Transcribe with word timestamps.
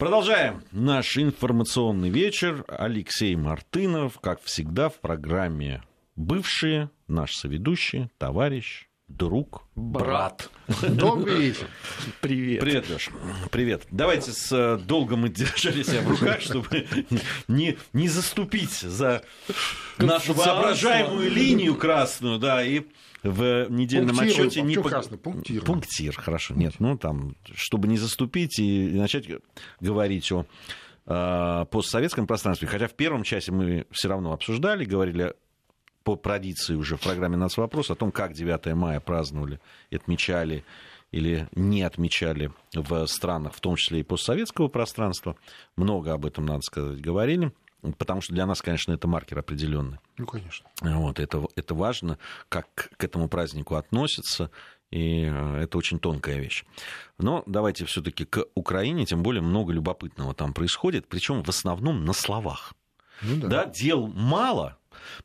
Продолжаем 0.00 0.62
наш 0.72 1.18
информационный 1.18 2.08
вечер. 2.08 2.64
Алексей 2.68 3.36
Мартынов, 3.36 4.18
как 4.18 4.40
всегда, 4.42 4.88
в 4.88 4.98
программе 4.98 5.82
«Бывшие», 6.16 6.88
наш 7.06 7.34
соведущий, 7.34 8.08
товарищ, 8.16 8.88
друг, 9.10 9.64
брат. 9.74 10.50
Добрый 10.82 11.36
вечер. 11.36 11.66
Привет. 12.20 12.60
Привет, 12.60 12.88
Леш. 12.88 13.10
Привет. 13.50 13.86
Давайте 13.90 14.32
с 14.32 14.52
э, 14.52 14.78
долго 14.78 15.16
мы 15.16 15.28
держали 15.28 15.82
себя 15.82 16.02
в 16.02 16.10
руках, 16.10 16.40
чтобы 16.40 16.86
не, 17.48 17.76
не 17.92 18.08
заступить 18.08 18.72
за 18.72 19.22
нашу 19.98 20.32
воображаемую 20.32 21.30
линию 21.30 21.74
красную, 21.74 22.38
да, 22.38 22.64
и 22.64 22.82
в 23.22 23.66
недельном 23.68 24.16
Пунктируй, 24.16 24.46
отчете 24.46 24.62
не 24.62 24.68
почему 24.68 24.84
пог- 24.84 24.90
красный? 24.90 25.18
Пунктир. 25.18 25.64
Пунктир, 25.64 26.16
хорошо. 26.16 26.54
Нет, 26.54 26.74
ну 26.78 26.96
там, 26.96 27.36
чтобы 27.54 27.88
не 27.88 27.98
заступить 27.98 28.58
и 28.58 28.90
начать 28.92 29.26
говорить 29.80 30.32
о 30.32 30.46
э, 31.06 31.66
постсоветском 31.70 32.26
пространстве. 32.26 32.68
Хотя 32.68 32.88
в 32.88 32.94
первом 32.94 33.24
часе 33.24 33.52
мы 33.52 33.86
все 33.90 34.08
равно 34.08 34.32
обсуждали, 34.32 34.84
говорили 34.84 35.34
по 36.04 36.16
традиции 36.16 36.74
уже 36.74 36.96
в 36.96 37.00
программе 37.00 37.36
«Нас 37.36 37.56
вопрос» 37.56 37.90
о 37.90 37.94
том, 37.94 38.12
как 38.12 38.32
9 38.32 38.74
мая 38.74 39.00
праздновали, 39.00 39.60
и 39.90 39.96
отмечали 39.96 40.64
или 41.12 41.48
не 41.54 41.82
отмечали 41.82 42.52
в 42.72 43.06
странах, 43.06 43.54
в 43.54 43.60
том 43.60 43.76
числе 43.76 44.00
и 44.00 44.04
постсоветского 44.04 44.68
пространства. 44.68 45.36
Много 45.76 46.12
об 46.12 46.24
этом, 46.24 46.46
надо 46.46 46.62
сказать, 46.62 47.00
говорили. 47.00 47.52
Потому 47.96 48.20
что 48.20 48.34
для 48.34 48.44
нас, 48.44 48.60
конечно, 48.60 48.92
это 48.92 49.08
маркер 49.08 49.38
определенный. 49.38 49.98
Ну, 50.18 50.26
конечно. 50.26 50.68
Вот, 50.82 51.18
это, 51.18 51.46
это 51.56 51.74
важно, 51.74 52.18
как 52.50 52.90
к 52.96 53.02
этому 53.02 53.26
празднику 53.26 53.76
относятся, 53.76 54.50
и 54.90 55.22
это 55.22 55.78
очень 55.78 55.98
тонкая 55.98 56.38
вещь. 56.38 56.64
Но 57.16 57.42
давайте 57.46 57.86
все-таки 57.86 58.26
к 58.26 58.44
Украине, 58.54 59.06
тем 59.06 59.22
более 59.22 59.40
много 59.40 59.72
любопытного 59.72 60.34
там 60.34 60.52
происходит, 60.52 61.08
причем 61.08 61.42
в 61.42 61.48
основном 61.48 62.04
на 62.04 62.12
словах. 62.12 62.74
Ну, 63.22 63.36
да. 63.36 63.48
Да, 63.48 63.66
дел 63.66 64.08
мало, 64.08 64.76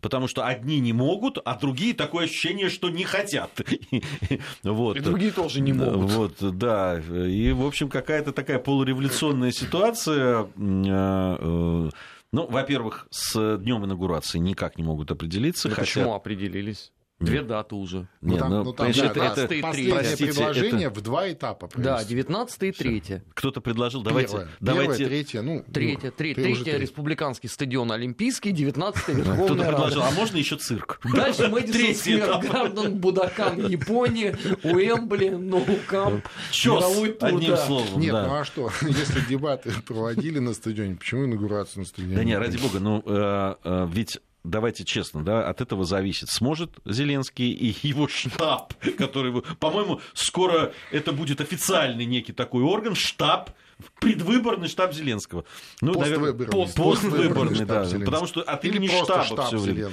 потому 0.02 0.28
что 0.28 0.46
одни 0.46 0.80
не 0.80 0.94
могут, 0.94 1.38
а 1.46 1.58
другие 1.58 1.94
такое 1.94 2.26
ощущение, 2.26 2.70
что 2.70 2.90
не 2.90 3.04
хотят. 3.04 3.52
Вот. 4.64 4.98
И 4.98 5.00
другие 5.00 5.32
тоже 5.32 5.62
не 5.62 5.74
могут. 5.74 6.12
Вот, 6.12 6.58
да. 6.58 7.00
И, 7.00 7.52
в 7.52 7.66
общем, 7.66 7.90
какая-то 7.90 8.32
такая 8.32 8.60
полуреволюционная 8.60 9.52
ситуация. 9.52 10.44
э, 10.44 10.46
э, 10.58 11.90
Ну, 12.32 12.48
во-первых, 12.48 13.08
с 13.12 13.58
днем 13.58 13.86
инаугурации 13.86 14.40
никак 14.40 14.78
не 14.78 14.84
могут 14.84 15.12
определиться. 15.12 15.70
Да 15.70 15.76
хотя- 15.76 15.86
Почему 15.86 16.14
определились? 16.16 16.92
Две 17.20 17.44
даты 17.44 17.76
уже. 17.76 18.10
Ну, 18.20 18.34
Не, 18.34 18.38
там, 18.40 18.50
ну, 18.50 18.64
ну, 18.66 18.74
там, 18.74 18.92
понимаешь, 18.92 18.98
да, 18.98 19.06
это- 19.06 19.36
да, 19.36 19.44
это- 19.44 19.62
последнее 19.62 19.94
простите, 19.96 20.26
предложение 20.26 20.88
это- 20.88 21.00
в 21.00 21.02
два 21.02 21.32
этапа. 21.32 21.70
Да, 21.78 21.94
провести. 21.96 22.10
19 22.10 22.64
и 22.64 22.72
3. 22.74 23.22
Кто-то 23.34 23.62
предложил, 23.62 24.04
давайте, 24.04 24.32
Первое, 24.34 24.50
давайте 24.60 24.98
первое, 24.98 25.08
третье, 25.10 25.42
ну, 25.42 25.64
Третье, 25.74 26.00
ну, 26.08 26.12
третье, 26.12 26.44
третье 26.44 26.64
три. 26.74 26.78
республиканский 26.78 27.48
стадион 27.48 27.94
Олимпийский, 27.94 28.52
19 28.52 29.02
кто-то 29.04 29.18
Верховная 29.22 29.68
предложил, 29.70 30.02
Рада. 30.02 30.14
а 30.14 30.20
можно 30.20 30.38
еще 30.38 30.58
цирк? 30.58 31.00
Дальше 31.16 31.48
Мэдисон 31.48 31.96
Сквер. 31.96 32.52
Гарден, 32.52 32.98
Будакан, 32.98 33.66
Япония, 33.66 34.38
Уэмбли, 34.64 35.30
Ноукамп, 35.30 36.26
мировой 36.66 37.14
тур, 37.14 37.30
одним 37.30 37.50
да. 37.52 37.58
словом. 37.66 38.00
Нет, 38.02 38.12
да. 38.12 38.28
ну 38.28 38.34
а 38.36 38.44
что, 38.44 38.70
если 38.82 39.22
дебаты 39.30 39.72
проводили 39.88 40.40
на 40.40 40.54
стадионе, 40.54 40.96
почему 40.96 41.24
инаугурацию 41.26 41.84
на 41.84 41.86
стадионе? 41.88 42.16
Да 42.18 42.24
не, 42.26 42.38
ради 42.38 42.58
бога, 42.58 42.80
ну 42.82 43.02
э, 43.06 43.56
э, 43.64 43.88
ведь 43.90 44.20
давайте 44.46 44.84
честно, 44.86 45.24
да, 45.24 45.48
от 45.48 45.62
этого 45.62 45.84
зависит, 45.86 46.30
сможет 46.30 46.72
Зеленский 46.86 47.52
и 47.52 47.76
его 47.88 48.08
штаб, 48.08 48.74
который, 48.98 49.42
по-моему, 49.60 50.00
скоро 50.14 50.74
это 50.92 51.12
будет 51.12 51.42
официальный 51.42 52.06
некий 52.06 52.34
такой 52.34 52.64
орган, 52.64 52.96
штаб, 52.96 53.52
предвыборный 54.00 54.70
штаб 54.70 54.94
Зеленского. 54.94 55.44
Ну, 55.82 56.00
наверное, 56.00 56.32
Поствыборный. 56.32 56.52
пост- 56.54 56.76
Поствыборный 56.76 57.28
поствыборный, 57.28 57.56
штаб 57.56 58.00
да, 58.00 58.06
потому 58.06 58.28
что 58.28 58.42
от 58.42 58.64
Или 58.66 58.78
имени 58.78 58.88
штаба 59.04 59.24
штаб 59.26 59.48
все 59.48 59.58
время 59.58 59.92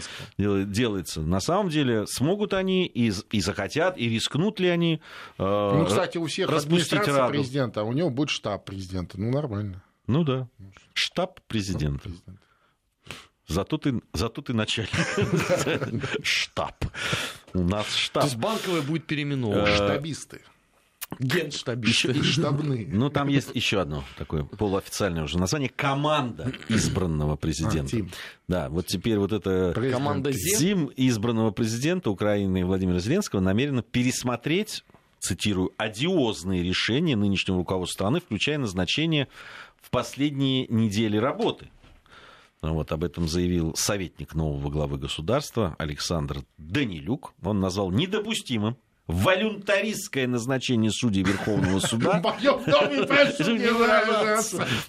делается. 0.67 1.21
На 1.21 1.41
самом 1.41 1.69
деле, 1.69 2.07
смогут 2.07 2.55
они 2.55 2.87
и, 2.87 3.13
и 3.33 3.41
захотят, 3.41 3.99
и 3.99 4.09
рискнут 4.09 4.61
ли 4.61 4.69
они 4.69 5.01
э, 5.39 5.71
Ну, 5.77 5.85
кстати, 5.87 6.17
у 6.19 6.27
всех 6.27 6.49
администрация 6.51 7.17
Раду? 7.17 7.33
президента, 7.33 7.81
а 7.81 7.85
у 7.85 7.93
него 7.93 8.11
будет 8.11 8.31
штаб 8.31 8.65
президента. 8.65 9.19
Ну, 9.21 9.31
нормально. 9.33 9.83
Ну 10.07 10.23
да. 10.23 10.49
Штаб 10.95 11.41
президента. 11.49 12.03
Президент. 12.05 12.39
Зато 13.53 13.77
ты, 13.77 14.01
зато 14.15 14.41
ты 14.43 14.55
начальник. 14.55 14.91
Штаб. 16.23 16.85
У 17.55 17.63
нас 17.63 17.87
То 17.87 17.99
штаб. 17.99 18.25
есть 18.25 18.37
банковая 18.37 18.81
будет 18.83 19.07
переименована. 19.07 19.69
Э, 19.69 19.75
Штабисты. 19.75 20.41
Генштабисты. 21.19 22.13
И 22.13 22.23
штабные. 22.23 22.87
Ну, 22.91 23.11
там 23.11 23.29
есть 23.29 23.51
еще 23.55 23.81
одно 23.81 24.05
такое 24.17 24.45
полуофициальное 24.45 25.25
уже 25.25 25.39
название. 25.39 25.69
Команда 25.69 26.51
избранного 26.69 27.37
президента. 27.37 27.97
Да, 28.49 28.71
вот 28.71 28.87
теперь 28.87 29.19
вот 29.19 29.33
это 29.33 29.73
Президент. 29.75 29.99
Команда 29.99 30.33
Зе. 30.33 30.57
Тим 30.57 30.91
избранного 30.97 31.51
президента 31.51 32.11
Украины 32.11 32.65
Владимира 32.65 32.99
Зеленского 32.99 33.41
намерена 33.41 33.83
пересмотреть, 33.83 34.85
цитирую, 35.19 35.73
одиозные 35.77 36.63
решения 36.63 37.17
нынешнего 37.17 37.59
руководства 37.59 37.95
страны, 38.05 38.21
включая 38.21 38.57
назначение 38.57 39.29
в 39.83 39.91
последние 39.91 40.67
недели 40.69 41.19
работы. 41.19 41.69
Вот 42.63 42.93
об 42.93 43.03
этом 43.03 43.27
заявил 43.27 43.75
советник 43.75 44.35
нового 44.35 44.71
главы 44.71 44.97
государства 44.97 45.75
Александр 45.79 46.45
Данилюк. 46.59 47.35
Он 47.43 47.59
назвал 47.59 47.91
недопустимым 47.91 48.77
волюнтаристское 49.07 50.27
назначение 50.27 50.91
судей 50.91 51.23
Верховного 51.23 51.81
суда 51.87 52.23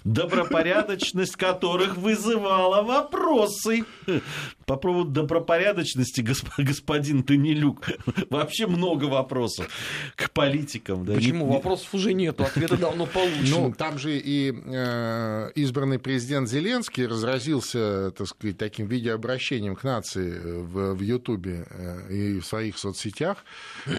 добропорядочность 0.04 1.36
которых 1.36 1.96
вызывала 1.96 2.82
вопросы. 2.82 3.84
По 4.66 4.76
поводу 4.76 5.10
добропорядочности 5.10 6.20
госп- 6.22 6.48
господин 6.58 7.22
Танилюк 7.22 7.86
вообще 8.30 8.66
много 8.66 9.04
вопросов 9.04 9.68
к 10.16 10.30
политикам. 10.30 11.04
да. 11.04 11.14
Почему? 11.14 11.52
Вопросов 11.52 11.92
уже 11.94 12.14
нету, 12.14 12.44
ответы 12.44 12.76
давно 12.78 13.04
Ну, 13.04 13.10
получены. 13.12 13.74
там 13.74 13.98
же 13.98 14.16
и 14.18 14.52
э, 14.52 15.50
избранный 15.54 15.98
президент 15.98 16.48
Зеленский 16.48 17.06
разразился, 17.06 18.10
так 18.12 18.26
сказать, 18.26 18.56
таким 18.56 18.86
видеообращением 18.86 19.76
к 19.76 19.84
нации 19.84 20.38
в, 20.62 20.94
в 20.94 21.00
Ютубе 21.02 21.66
э, 21.70 22.12
и 22.12 22.40
в 22.40 22.46
своих 22.46 22.78
соцсетях, 22.78 23.44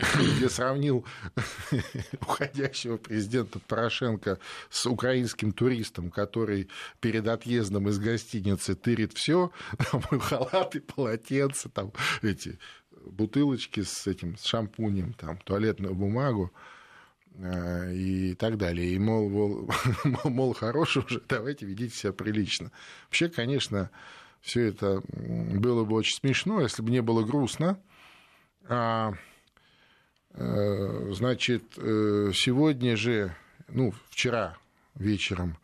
где 0.38 0.50
сравнил 0.50 1.06
уходящего 2.22 2.98
президента 2.98 3.60
Порошенко 3.60 4.40
с 4.70 4.86
украинским 4.86 5.52
туристом, 5.52 6.12
который 6.12 6.70
перед 7.00 7.28
отъездом 7.28 7.90
из 7.90 8.00
гостиницы 8.00 8.76
тырит 8.76 9.14
все, 9.14 9.52
халаты, 10.20 10.82
полотенца, 10.82 11.70
там 11.70 11.92
эти 12.22 12.60
бутылочки 13.06 13.82
с 13.82 14.08
этим 14.08 14.38
с 14.38 14.46
шампунем, 14.46 15.14
там 15.14 15.38
туалетную 15.38 15.96
бумагу 15.96 16.52
э, 17.36 17.94
и 17.94 18.36
так 18.36 18.58
далее. 18.58 18.90
И, 18.94 19.00
мол, 19.00 19.30
мол, 19.30 19.70
мол, 20.24 20.54
хорош 20.54 20.98
уже, 20.98 21.22
давайте 21.30 21.66
ведите 21.66 21.96
себя 21.96 22.14
прилично. 22.14 22.72
Вообще, 23.06 23.30
конечно, 23.30 23.92
все 24.42 24.68
это 24.68 25.02
было 25.10 25.86
бы 25.86 25.96
очень 25.96 26.18
смешно, 26.18 26.62
если 26.62 26.82
бы 26.82 26.92
не 26.92 27.02
было 27.02 27.24
грустно. 27.24 27.80
А, 28.68 29.14
значит, 30.38 31.63
э, 31.78 32.31
сегодня 32.34 32.96
же, 32.97 33.35
ну, 33.68 33.94
вчера 34.09 34.57
вечером 34.96 35.57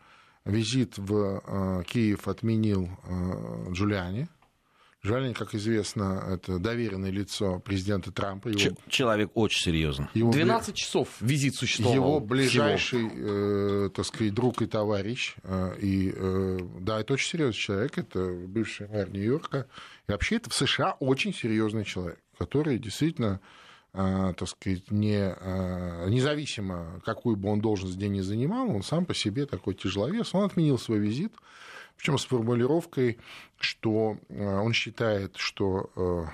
визит 0.46 0.98
в 0.98 1.42
э, 1.46 1.84
Киев 1.86 2.28
отменил 2.28 2.90
э, 3.08 3.72
Джулиани. 3.72 4.28
Джулиани, 5.04 5.34
как 5.34 5.56
известно, 5.56 6.24
это 6.30 6.60
доверенное 6.60 7.10
лицо 7.10 7.60
президента 7.60 8.12
Трампа. 8.12 8.50
Его, 8.50 8.60
Ч- 8.60 8.76
Человек 8.88 9.32
очень 9.34 9.60
серьезный. 9.64 10.08
его 10.14 10.30
бли- 10.30 10.44
12 10.44 10.76
часов 10.76 11.10
визит 11.22 11.56
существовал. 11.56 11.96
его 11.96 12.16
всего. 12.18 12.28
ближайший, 12.28 13.10
э, 13.14 13.90
так 13.96 14.06
сказать, 14.06 14.34
друг 14.36 14.62
и 14.62 14.68
товарищ. 14.68 15.36
э, 15.44 15.76
и, 15.82 16.14
э, 16.16 16.60
да, 16.82 17.00
это 17.02 17.14
очень 17.14 17.30
серьезный 17.32 17.54
человек, 17.60 17.98
это 17.98 18.32
бывший 18.48 18.88
мэр 18.90 19.10
Нью-Йорка. 19.10 19.66
И 20.08 20.12
вообще 20.12 20.36
это 20.36 20.52
в 20.52 20.54
США 20.54 20.92
очень 21.00 21.34
серьезный 21.34 21.84
человек, 21.84 22.20
который 22.38 22.78
действительно, 22.78 23.40
э, 23.44 23.48
так 23.94 24.48
сказать, 24.48 24.90
не, 24.90 25.36
э, 25.38 26.10
независимо, 26.10 27.02
какую 27.04 27.36
бы 27.36 27.50
он 27.50 27.60
должность 27.60 27.98
где 27.98 28.08
ни 28.08 28.22
занимал, 28.22 28.70
он 28.70 28.84
сам 28.84 29.06
по 29.06 29.14
себе 29.14 29.46
такой 29.46 29.74
тяжеловес. 29.74 30.34
Он 30.34 30.46
отменил 30.46 30.80
свой 30.80 31.00
визит, 31.00 31.34
причем 31.98 32.18
с 32.18 32.26
формулировкой, 32.26 33.20
что 33.60 34.18
э, 34.30 34.60
он 34.60 34.74
считает, 34.74 35.36
что 35.38 36.30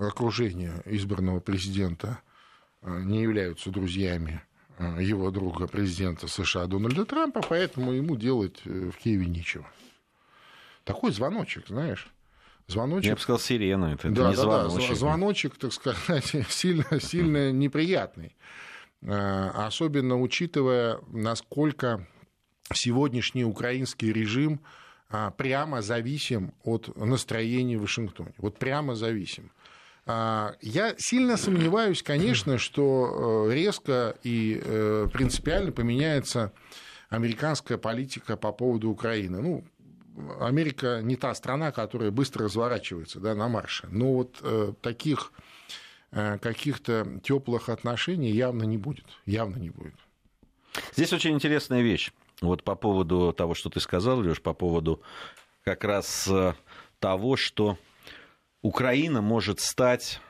окружение 0.00 0.82
избранного 0.84 1.38
президента 1.38 2.18
не 2.82 3.22
являются 3.22 3.70
друзьями 3.70 4.42
его 4.98 5.30
друга, 5.30 5.66
президента 5.66 6.26
США 6.26 6.66
Дональда 6.66 7.04
Трампа, 7.04 7.42
поэтому 7.46 7.92
ему 7.92 8.16
делать 8.16 8.60
э, 8.64 8.90
в 8.90 8.96
Киеве 8.96 9.26
нечего. 9.26 9.66
Такой 10.84 11.12
звоночек, 11.12 11.68
знаешь. 11.68 12.10
Я 12.70 12.74
Звоночек. 12.74 13.14
бы 13.14 13.20
сказал, 13.20 13.38
сирена. 13.40 13.86
Это, 13.94 14.08
это 14.08 14.16
Да, 14.22 14.30
не 14.30 14.36
да, 14.36 14.44
да, 14.44 14.68
звоночек. 14.68 14.96
звоночек, 14.96 15.56
так 15.56 15.72
сказать, 15.72 16.34
сильно, 16.48 17.00
сильно 17.00 17.52
неприятный. 17.52 18.36
Э, 19.02 19.50
Особенно 19.54 20.20
учитывая, 20.20 20.98
насколько 21.08 22.06
сегодняшний 22.72 23.44
украинский 23.44 24.12
режим 24.12 24.60
а, 25.08 25.30
прямо 25.32 25.82
зависим 25.82 26.54
от 26.62 26.96
настроений 26.96 27.76
в 27.76 27.82
Вашингтоне. 27.82 28.32
Вот 28.38 28.58
прямо 28.58 28.94
зависим. 28.94 29.50
А, 30.06 30.54
я 30.60 30.94
сильно 30.98 31.36
сомневаюсь, 31.36 32.02
конечно, 32.02 32.58
что 32.58 33.46
э, 33.50 33.54
резко 33.54 34.16
и 34.22 34.60
э, 34.64 35.08
принципиально 35.12 35.72
поменяется 35.72 36.52
американская 37.08 37.76
политика 37.76 38.36
по 38.36 38.52
поводу 38.52 38.88
Украины. 38.90 39.40
Ну, 39.42 39.64
Америка 40.40 41.00
не 41.02 41.16
та 41.16 41.34
страна, 41.34 41.72
которая 41.72 42.10
быстро 42.10 42.44
разворачивается 42.44 43.20
да, 43.20 43.34
на 43.34 43.48
марше. 43.48 43.88
Но 43.90 44.12
вот 44.14 44.38
э, 44.42 44.72
таких 44.80 45.32
э, 46.10 46.38
каких-то 46.38 47.20
теплых 47.22 47.68
отношений 47.68 48.30
явно 48.30 48.64
не 48.64 48.76
будет. 48.76 49.06
Явно 49.26 49.56
не 49.56 49.70
будет. 49.70 49.94
Здесь 50.94 51.12
очень 51.12 51.32
интересная 51.32 51.82
вещь. 51.82 52.12
Вот 52.40 52.62
по 52.62 52.74
поводу 52.74 53.32
того, 53.32 53.54
что 53.54 53.70
ты 53.70 53.80
сказал, 53.80 54.20
Леш, 54.20 54.40
по 54.40 54.54
поводу 54.54 55.02
как 55.64 55.84
раз 55.84 56.26
э, 56.28 56.54
того, 56.98 57.36
что 57.36 57.78
Украина 58.62 59.20
может 59.20 59.60
стать 59.60 60.20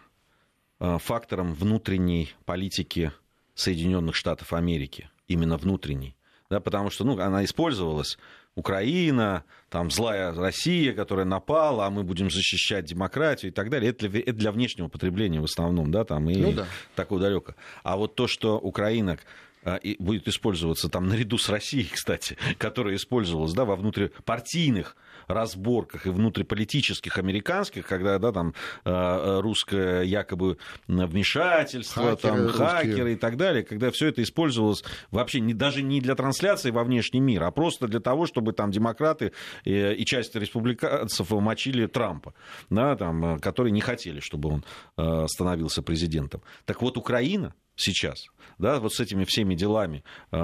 э, 0.78 0.98
фактором 0.98 1.54
внутренней 1.54 2.34
политики 2.44 3.12
Соединенных 3.54 4.14
Штатов 4.14 4.52
Америки, 4.52 5.10
именно 5.28 5.56
внутренней. 5.56 6.16
Да, 6.48 6.60
потому 6.60 6.90
что 6.90 7.04
ну, 7.04 7.20
она 7.20 7.44
использовалась 7.44 8.18
Украина, 8.56 9.44
там 9.68 9.90
злая 9.90 10.32
Россия, 10.32 10.92
которая 10.92 11.24
напала, 11.24 11.86
а 11.86 11.90
мы 11.90 12.02
будем 12.02 12.30
защищать 12.30 12.84
демократию 12.84 13.52
и 13.52 13.54
так 13.54 13.70
далее. 13.70 13.90
Это 13.90 14.08
для, 14.08 14.20
это 14.20 14.32
для 14.32 14.52
внешнего 14.52 14.88
потребления 14.88 15.40
в 15.40 15.44
основном, 15.44 15.90
да, 15.90 16.04
там 16.04 16.28
и 16.28 16.36
ну, 16.36 16.52
да. 16.52 16.66
такого 16.96 17.20
далеко. 17.20 17.54
А 17.82 17.96
вот 17.96 18.16
то, 18.16 18.26
что 18.26 18.58
Украина 18.58 19.18
а, 19.62 19.76
и 19.76 20.02
будет 20.02 20.26
использоваться 20.26 20.88
там 20.88 21.08
наряду 21.08 21.38
с 21.38 21.48
Россией, 21.48 21.88
кстати, 21.92 22.36
которая 22.58 22.96
использовалась 22.96 23.52
да, 23.52 23.64
во 23.64 23.76
внутрипартийных 23.76 24.96
разборках 25.32 26.06
и 26.06 26.10
внутриполитических 26.10 27.18
американских, 27.18 27.86
когда 27.86 28.18
да, 28.18 28.32
там 28.32 28.54
а, 28.84 29.40
русское 29.40 30.02
якобы 30.02 30.58
вмешательство, 30.86 32.16
хакеры, 32.16 32.16
там, 32.16 32.48
хакеры 32.48 33.12
и 33.14 33.16
так 33.16 33.36
далее, 33.36 33.62
когда 33.62 33.90
все 33.90 34.08
это 34.08 34.22
использовалось 34.22 34.84
вообще 35.10 35.40
не, 35.40 35.54
даже 35.54 35.82
не 35.82 36.00
для 36.00 36.14
трансляции 36.14 36.70
во 36.70 36.84
внешний 36.84 37.20
мир, 37.20 37.44
а 37.44 37.50
просто 37.50 37.88
для 37.88 38.00
того, 38.00 38.26
чтобы 38.26 38.52
там 38.52 38.70
демократы 38.70 39.32
и, 39.64 39.72
э, 39.72 39.94
и 39.94 40.04
часть 40.04 40.34
республиканцев 40.36 41.30
мочили 41.30 41.86
Трампа, 41.86 42.34
да, 42.70 42.96
там, 42.96 43.36
э, 43.36 43.38
которые 43.38 43.72
не 43.72 43.80
хотели, 43.80 44.20
чтобы 44.20 44.50
он 44.50 44.64
э, 44.96 45.26
становился 45.28 45.82
президентом. 45.82 46.42
Так 46.64 46.82
вот, 46.82 46.96
Украина 46.96 47.54
сейчас, 47.80 48.26
да, 48.60 48.78
вот 48.78 48.92
с 48.92 49.00
этими 49.00 49.24
всеми 49.24 49.54
делами, 49.54 50.04
э, 50.32 50.36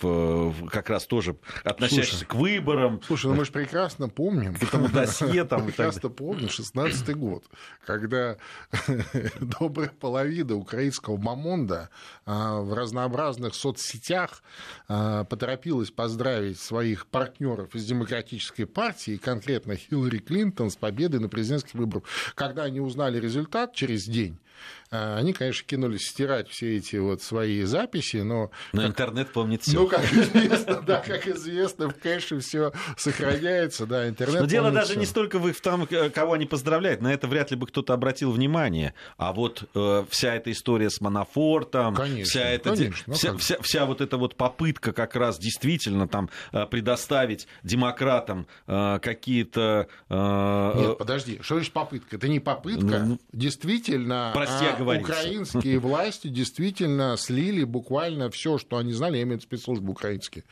в, 0.00 0.68
как 0.68 0.88
раз 0.90 1.06
тоже 1.06 1.36
относящиеся 1.64 2.24
к 2.24 2.34
выборам. 2.34 3.00
Слушай, 3.04 3.26
ну 3.26 3.34
мы 3.34 3.44
же 3.44 3.50
прекрасно 3.50 4.08
помним. 4.08 4.54
К 4.54 4.62
этому 4.62 4.88
досье 4.88 5.44
там. 5.44 5.66
Прекрасно 5.66 6.08
помним 6.08 6.48
16 6.48 7.16
год, 7.16 7.44
когда 7.84 8.36
добрая 9.40 9.90
половина 9.98 10.54
украинского 10.54 11.16
мамонда 11.16 11.90
э, 12.26 12.32
в 12.32 12.74
разнообразных 12.74 13.54
соцсетях 13.56 14.42
э, 14.88 15.24
поторопилась 15.28 15.90
поздравить 15.90 16.60
своих 16.60 17.06
партнеров 17.08 17.74
из 17.74 17.84
Демократической 17.84 18.66
партии, 18.66 19.16
конкретно 19.16 19.74
Хиллари 19.74 20.18
Клинтон, 20.18 20.70
с 20.70 20.76
победой 20.76 21.18
на 21.18 21.28
президентских 21.28 21.74
выборах. 21.74 22.04
Когда 22.36 22.62
они 22.62 22.80
узнали 22.80 23.18
результат 23.18 23.74
через 23.74 24.04
день, 24.04 24.38
они, 24.90 25.32
конечно, 25.32 25.66
кинулись 25.66 26.08
стирать 26.08 26.50
все 26.50 26.76
эти 26.76 26.96
вот 26.96 27.22
свои 27.22 27.62
записи, 27.62 28.18
но... 28.18 28.50
Но 28.72 28.82
как... 28.82 28.90
интернет 28.90 29.32
помнит 29.32 29.62
все. 29.62 29.80
Ну, 29.80 29.88
как 29.88 30.04
известно, 30.12 30.82
да, 30.82 30.98
как 30.98 31.26
известно, 31.26 31.90
кэше 31.90 32.40
все 32.40 32.72
сохраняется, 32.98 33.86
да, 33.86 34.06
интернет 34.08 34.40
Но 34.42 34.46
дело 34.46 34.70
даже 34.70 34.96
не 34.96 35.06
столько 35.06 35.38
в 35.38 35.60
том, 35.60 35.88
кого 36.14 36.34
они 36.34 36.44
поздравляют, 36.44 37.00
на 37.00 37.12
это 37.12 37.26
вряд 37.26 37.50
ли 37.50 37.56
бы 37.56 37.66
кто-то 37.66 37.94
обратил 37.94 38.32
внимание, 38.32 38.94
а 39.16 39.32
вот 39.32 39.68
э, 39.74 40.04
вся 40.10 40.34
эта 40.34 40.52
история 40.52 40.90
с 40.90 41.00
Манафортом, 41.00 41.94
конечно, 41.94 42.24
вся, 42.24 42.50
эта, 42.50 42.70
конечно, 42.76 43.04
ну 43.06 43.14
вся, 43.14 43.36
вся, 43.38 43.56
вся 43.62 43.86
вот 43.86 44.00
эта 44.00 44.18
вот 44.18 44.36
попытка 44.36 44.92
как 44.92 45.16
раз 45.16 45.38
действительно 45.38 46.06
там 46.06 46.28
э, 46.52 46.66
предоставить 46.66 47.46
демократам 47.62 48.46
э, 48.66 48.98
какие-то... 49.00 49.88
Э, 50.10 50.72
Нет, 50.76 50.98
подожди, 50.98 51.38
что 51.40 51.54
значит 51.54 51.72
попытка? 51.72 52.16
Это 52.16 52.28
не 52.28 52.40
попытка, 52.40 52.98
ну, 52.98 53.18
действительно... 53.32 54.32
Прости, 54.46 54.66
а 54.66 54.76
говорится. 54.76 55.12
Украинские 55.12 55.78
власти 55.78 56.28
действительно 56.28 57.16
слили 57.16 57.64
буквально 57.64 58.30
все, 58.30 58.58
что 58.58 58.76
они 58.76 58.92
знали, 58.92 59.16
я 59.16 59.22
имею 59.22 59.38
в 59.38 59.40
виду 59.40 59.42
спецслужбы 59.42 59.92
украинские, 59.92 60.44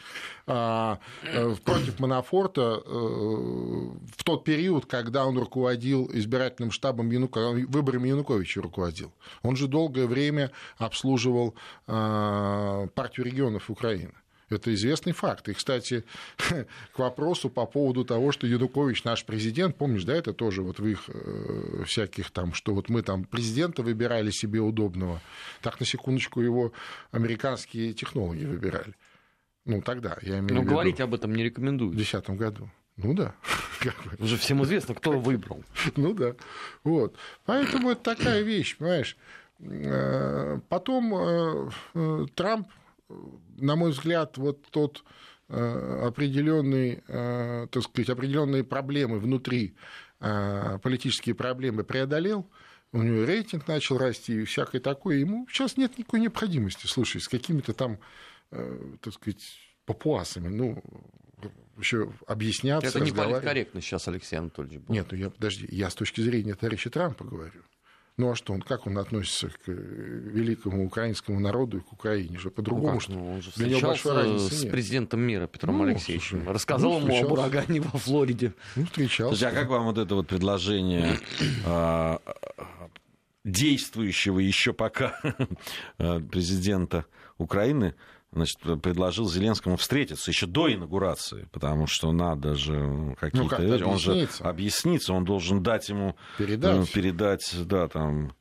а, 0.46 0.98
э, 1.22 1.54
против 1.64 1.98
Манафорта 1.98 2.82
э, 2.84 2.90
в 2.90 4.24
тот 4.24 4.44
период, 4.44 4.86
когда 4.86 5.26
он 5.26 5.38
руководил 5.38 6.10
избирательным 6.12 6.70
штабом 6.70 7.10
Януковича, 7.10 7.66
выборами 7.68 8.08
Януковича 8.08 8.62
руководил. 8.62 9.12
Он 9.42 9.56
же 9.56 9.68
долгое 9.68 10.06
время 10.06 10.50
обслуживал 10.78 11.54
а, 11.86 12.86
партию 12.94 13.26
регионов 13.26 13.70
Украины. 13.70 14.12
Это 14.50 14.74
известный 14.74 15.12
факт. 15.12 15.48
И, 15.48 15.54
кстати, 15.54 16.04
к 16.92 16.98
вопросу 16.98 17.48
по 17.48 17.66
поводу 17.66 18.04
того, 18.04 18.32
что 18.32 18.46
Янукович 18.46 19.04
наш 19.04 19.24
президент, 19.24 19.76
помнишь, 19.76 20.04
да, 20.04 20.14
это 20.14 20.32
тоже 20.32 20.62
вот 20.62 20.80
в 20.80 20.86
их 20.86 21.04
э, 21.08 21.84
всяких 21.86 22.30
там, 22.30 22.52
что 22.52 22.74
вот 22.74 22.88
мы 22.88 23.02
там 23.02 23.24
президента 23.24 23.82
выбирали 23.82 24.30
себе 24.30 24.60
удобного, 24.60 25.20
так 25.62 25.78
на 25.78 25.86
секундочку 25.86 26.40
его 26.40 26.72
американские 27.12 27.92
технологи 27.92 28.44
выбирали. 28.44 28.94
Ну, 29.64 29.82
тогда, 29.82 30.18
я 30.22 30.40
имею 30.40 30.54
Но 30.54 30.60
в 30.60 30.64
виду. 30.64 30.70
говорить 30.70 31.00
об 31.00 31.14
этом 31.14 31.34
не 31.34 31.44
рекомендую. 31.44 31.90
В 31.90 31.94
2010 31.94 32.30
году. 32.30 32.68
Ну 32.96 33.14
да. 33.14 33.34
Уже 34.18 34.36
всем 34.36 34.64
известно, 34.64 34.94
кто 34.94 35.12
выбрал. 35.12 35.62
Ну 35.96 36.12
да. 36.12 36.34
Вот. 36.82 37.14
Поэтому 37.44 37.90
это 37.90 38.16
такая 38.16 38.42
вещь, 38.42 38.76
понимаешь. 38.76 39.16
Э, 39.60 40.58
потом 40.68 41.14
э, 41.14 42.26
Трамп 42.34 42.68
на 43.56 43.76
мой 43.76 43.90
взгляд, 43.90 44.38
вот 44.38 44.64
тот 44.70 45.04
э, 45.48 46.06
определенный, 46.06 47.02
э, 47.06 47.66
так 47.70 47.82
сказать, 47.82 48.10
определенные 48.10 48.64
проблемы 48.64 49.18
внутри, 49.18 49.74
э, 50.20 50.78
политические 50.82 51.34
проблемы 51.34 51.84
преодолел, 51.84 52.48
у 52.92 53.02
него 53.02 53.24
рейтинг 53.24 53.68
начал 53.68 53.98
расти 53.98 54.42
и 54.42 54.44
всякое 54.44 54.80
такое, 54.80 55.16
ему 55.16 55.46
сейчас 55.50 55.76
нет 55.76 55.96
никакой 55.98 56.20
необходимости, 56.20 56.86
слушай, 56.86 57.20
с 57.20 57.28
какими-то 57.28 57.72
там, 57.72 57.98
так 58.50 59.14
сказать, 59.14 59.44
папуасами, 59.84 60.48
ну, 60.48 60.82
еще 61.78 62.12
объясняться, 62.26 62.88
Это 62.88 63.00
не 63.00 63.12
политкорректно 63.12 63.80
сейчас, 63.80 64.08
Алексей 64.08 64.36
Анатольевич. 64.36 64.88
Нет, 64.88 65.06
ну 65.10 65.16
я, 65.16 65.30
подожди, 65.30 65.68
я 65.70 65.88
с 65.88 65.94
точки 65.94 66.20
зрения 66.20 66.54
товарища 66.54 66.90
Трампа 66.90 67.24
говорю. 67.24 67.62
Ну 68.20 68.32
а 68.32 68.34
что 68.34 68.52
он, 68.52 68.60
как 68.60 68.86
он 68.86 68.98
относится 68.98 69.48
к 69.48 69.68
э, 69.68 69.72
великому 69.72 70.84
украинскому 70.84 71.40
народу 71.40 71.78
и 71.78 71.80
к 71.80 71.90
Украине? 71.90 72.38
Же 72.38 72.50
по-другому, 72.50 72.92
ну, 72.94 73.00
что 73.00 73.12
ну, 73.12 73.32
он 73.32 73.40
же 73.40 73.50
встречался 73.50 74.38
с 74.38 74.62
нет. 74.62 74.70
президентом 74.70 75.20
мира 75.20 75.46
Петром 75.46 75.78
ну, 75.78 75.84
Алексеевичем. 75.84 76.40
Слушай, 76.40 76.52
Рассказал 76.52 77.00
ну, 77.00 77.06
ему 77.06 77.24
об 77.24 77.32
урагане 77.32 77.80
во 77.80 77.98
Флориде. 77.98 78.52
Ну, 78.76 78.84
встречался. 78.84 79.38
Слушай, 79.38 79.52
а 79.52 79.58
как 79.58 79.70
вам 79.70 79.84
вот 79.84 79.96
это 79.96 80.14
вот 80.14 80.26
предложение 80.26 81.18
а, 81.64 82.20
действующего 83.42 84.38
еще 84.38 84.74
пока 84.74 85.18
президента 85.96 87.06
Украины 87.38 87.94
значит, 88.32 88.58
предложил 88.82 89.28
Зеленскому 89.28 89.76
встретиться 89.76 90.30
еще 90.30 90.46
до 90.46 90.72
инаугурации, 90.72 91.48
потому 91.52 91.86
что 91.86 92.12
надо 92.12 92.54
же 92.54 92.78
ну, 92.78 93.14
какие-то... 93.16 93.78
Ну, 93.78 93.90
он 93.90 93.98
же 93.98 94.28
объяснится, 94.40 95.12
он 95.12 95.24
должен 95.24 95.62
дать 95.62 95.88
ему... 95.88 96.16
Передать. 96.38 96.76
Ну, 96.76 96.86
передать, 96.86 97.52
да, 97.66 97.88
там... 97.88 98.34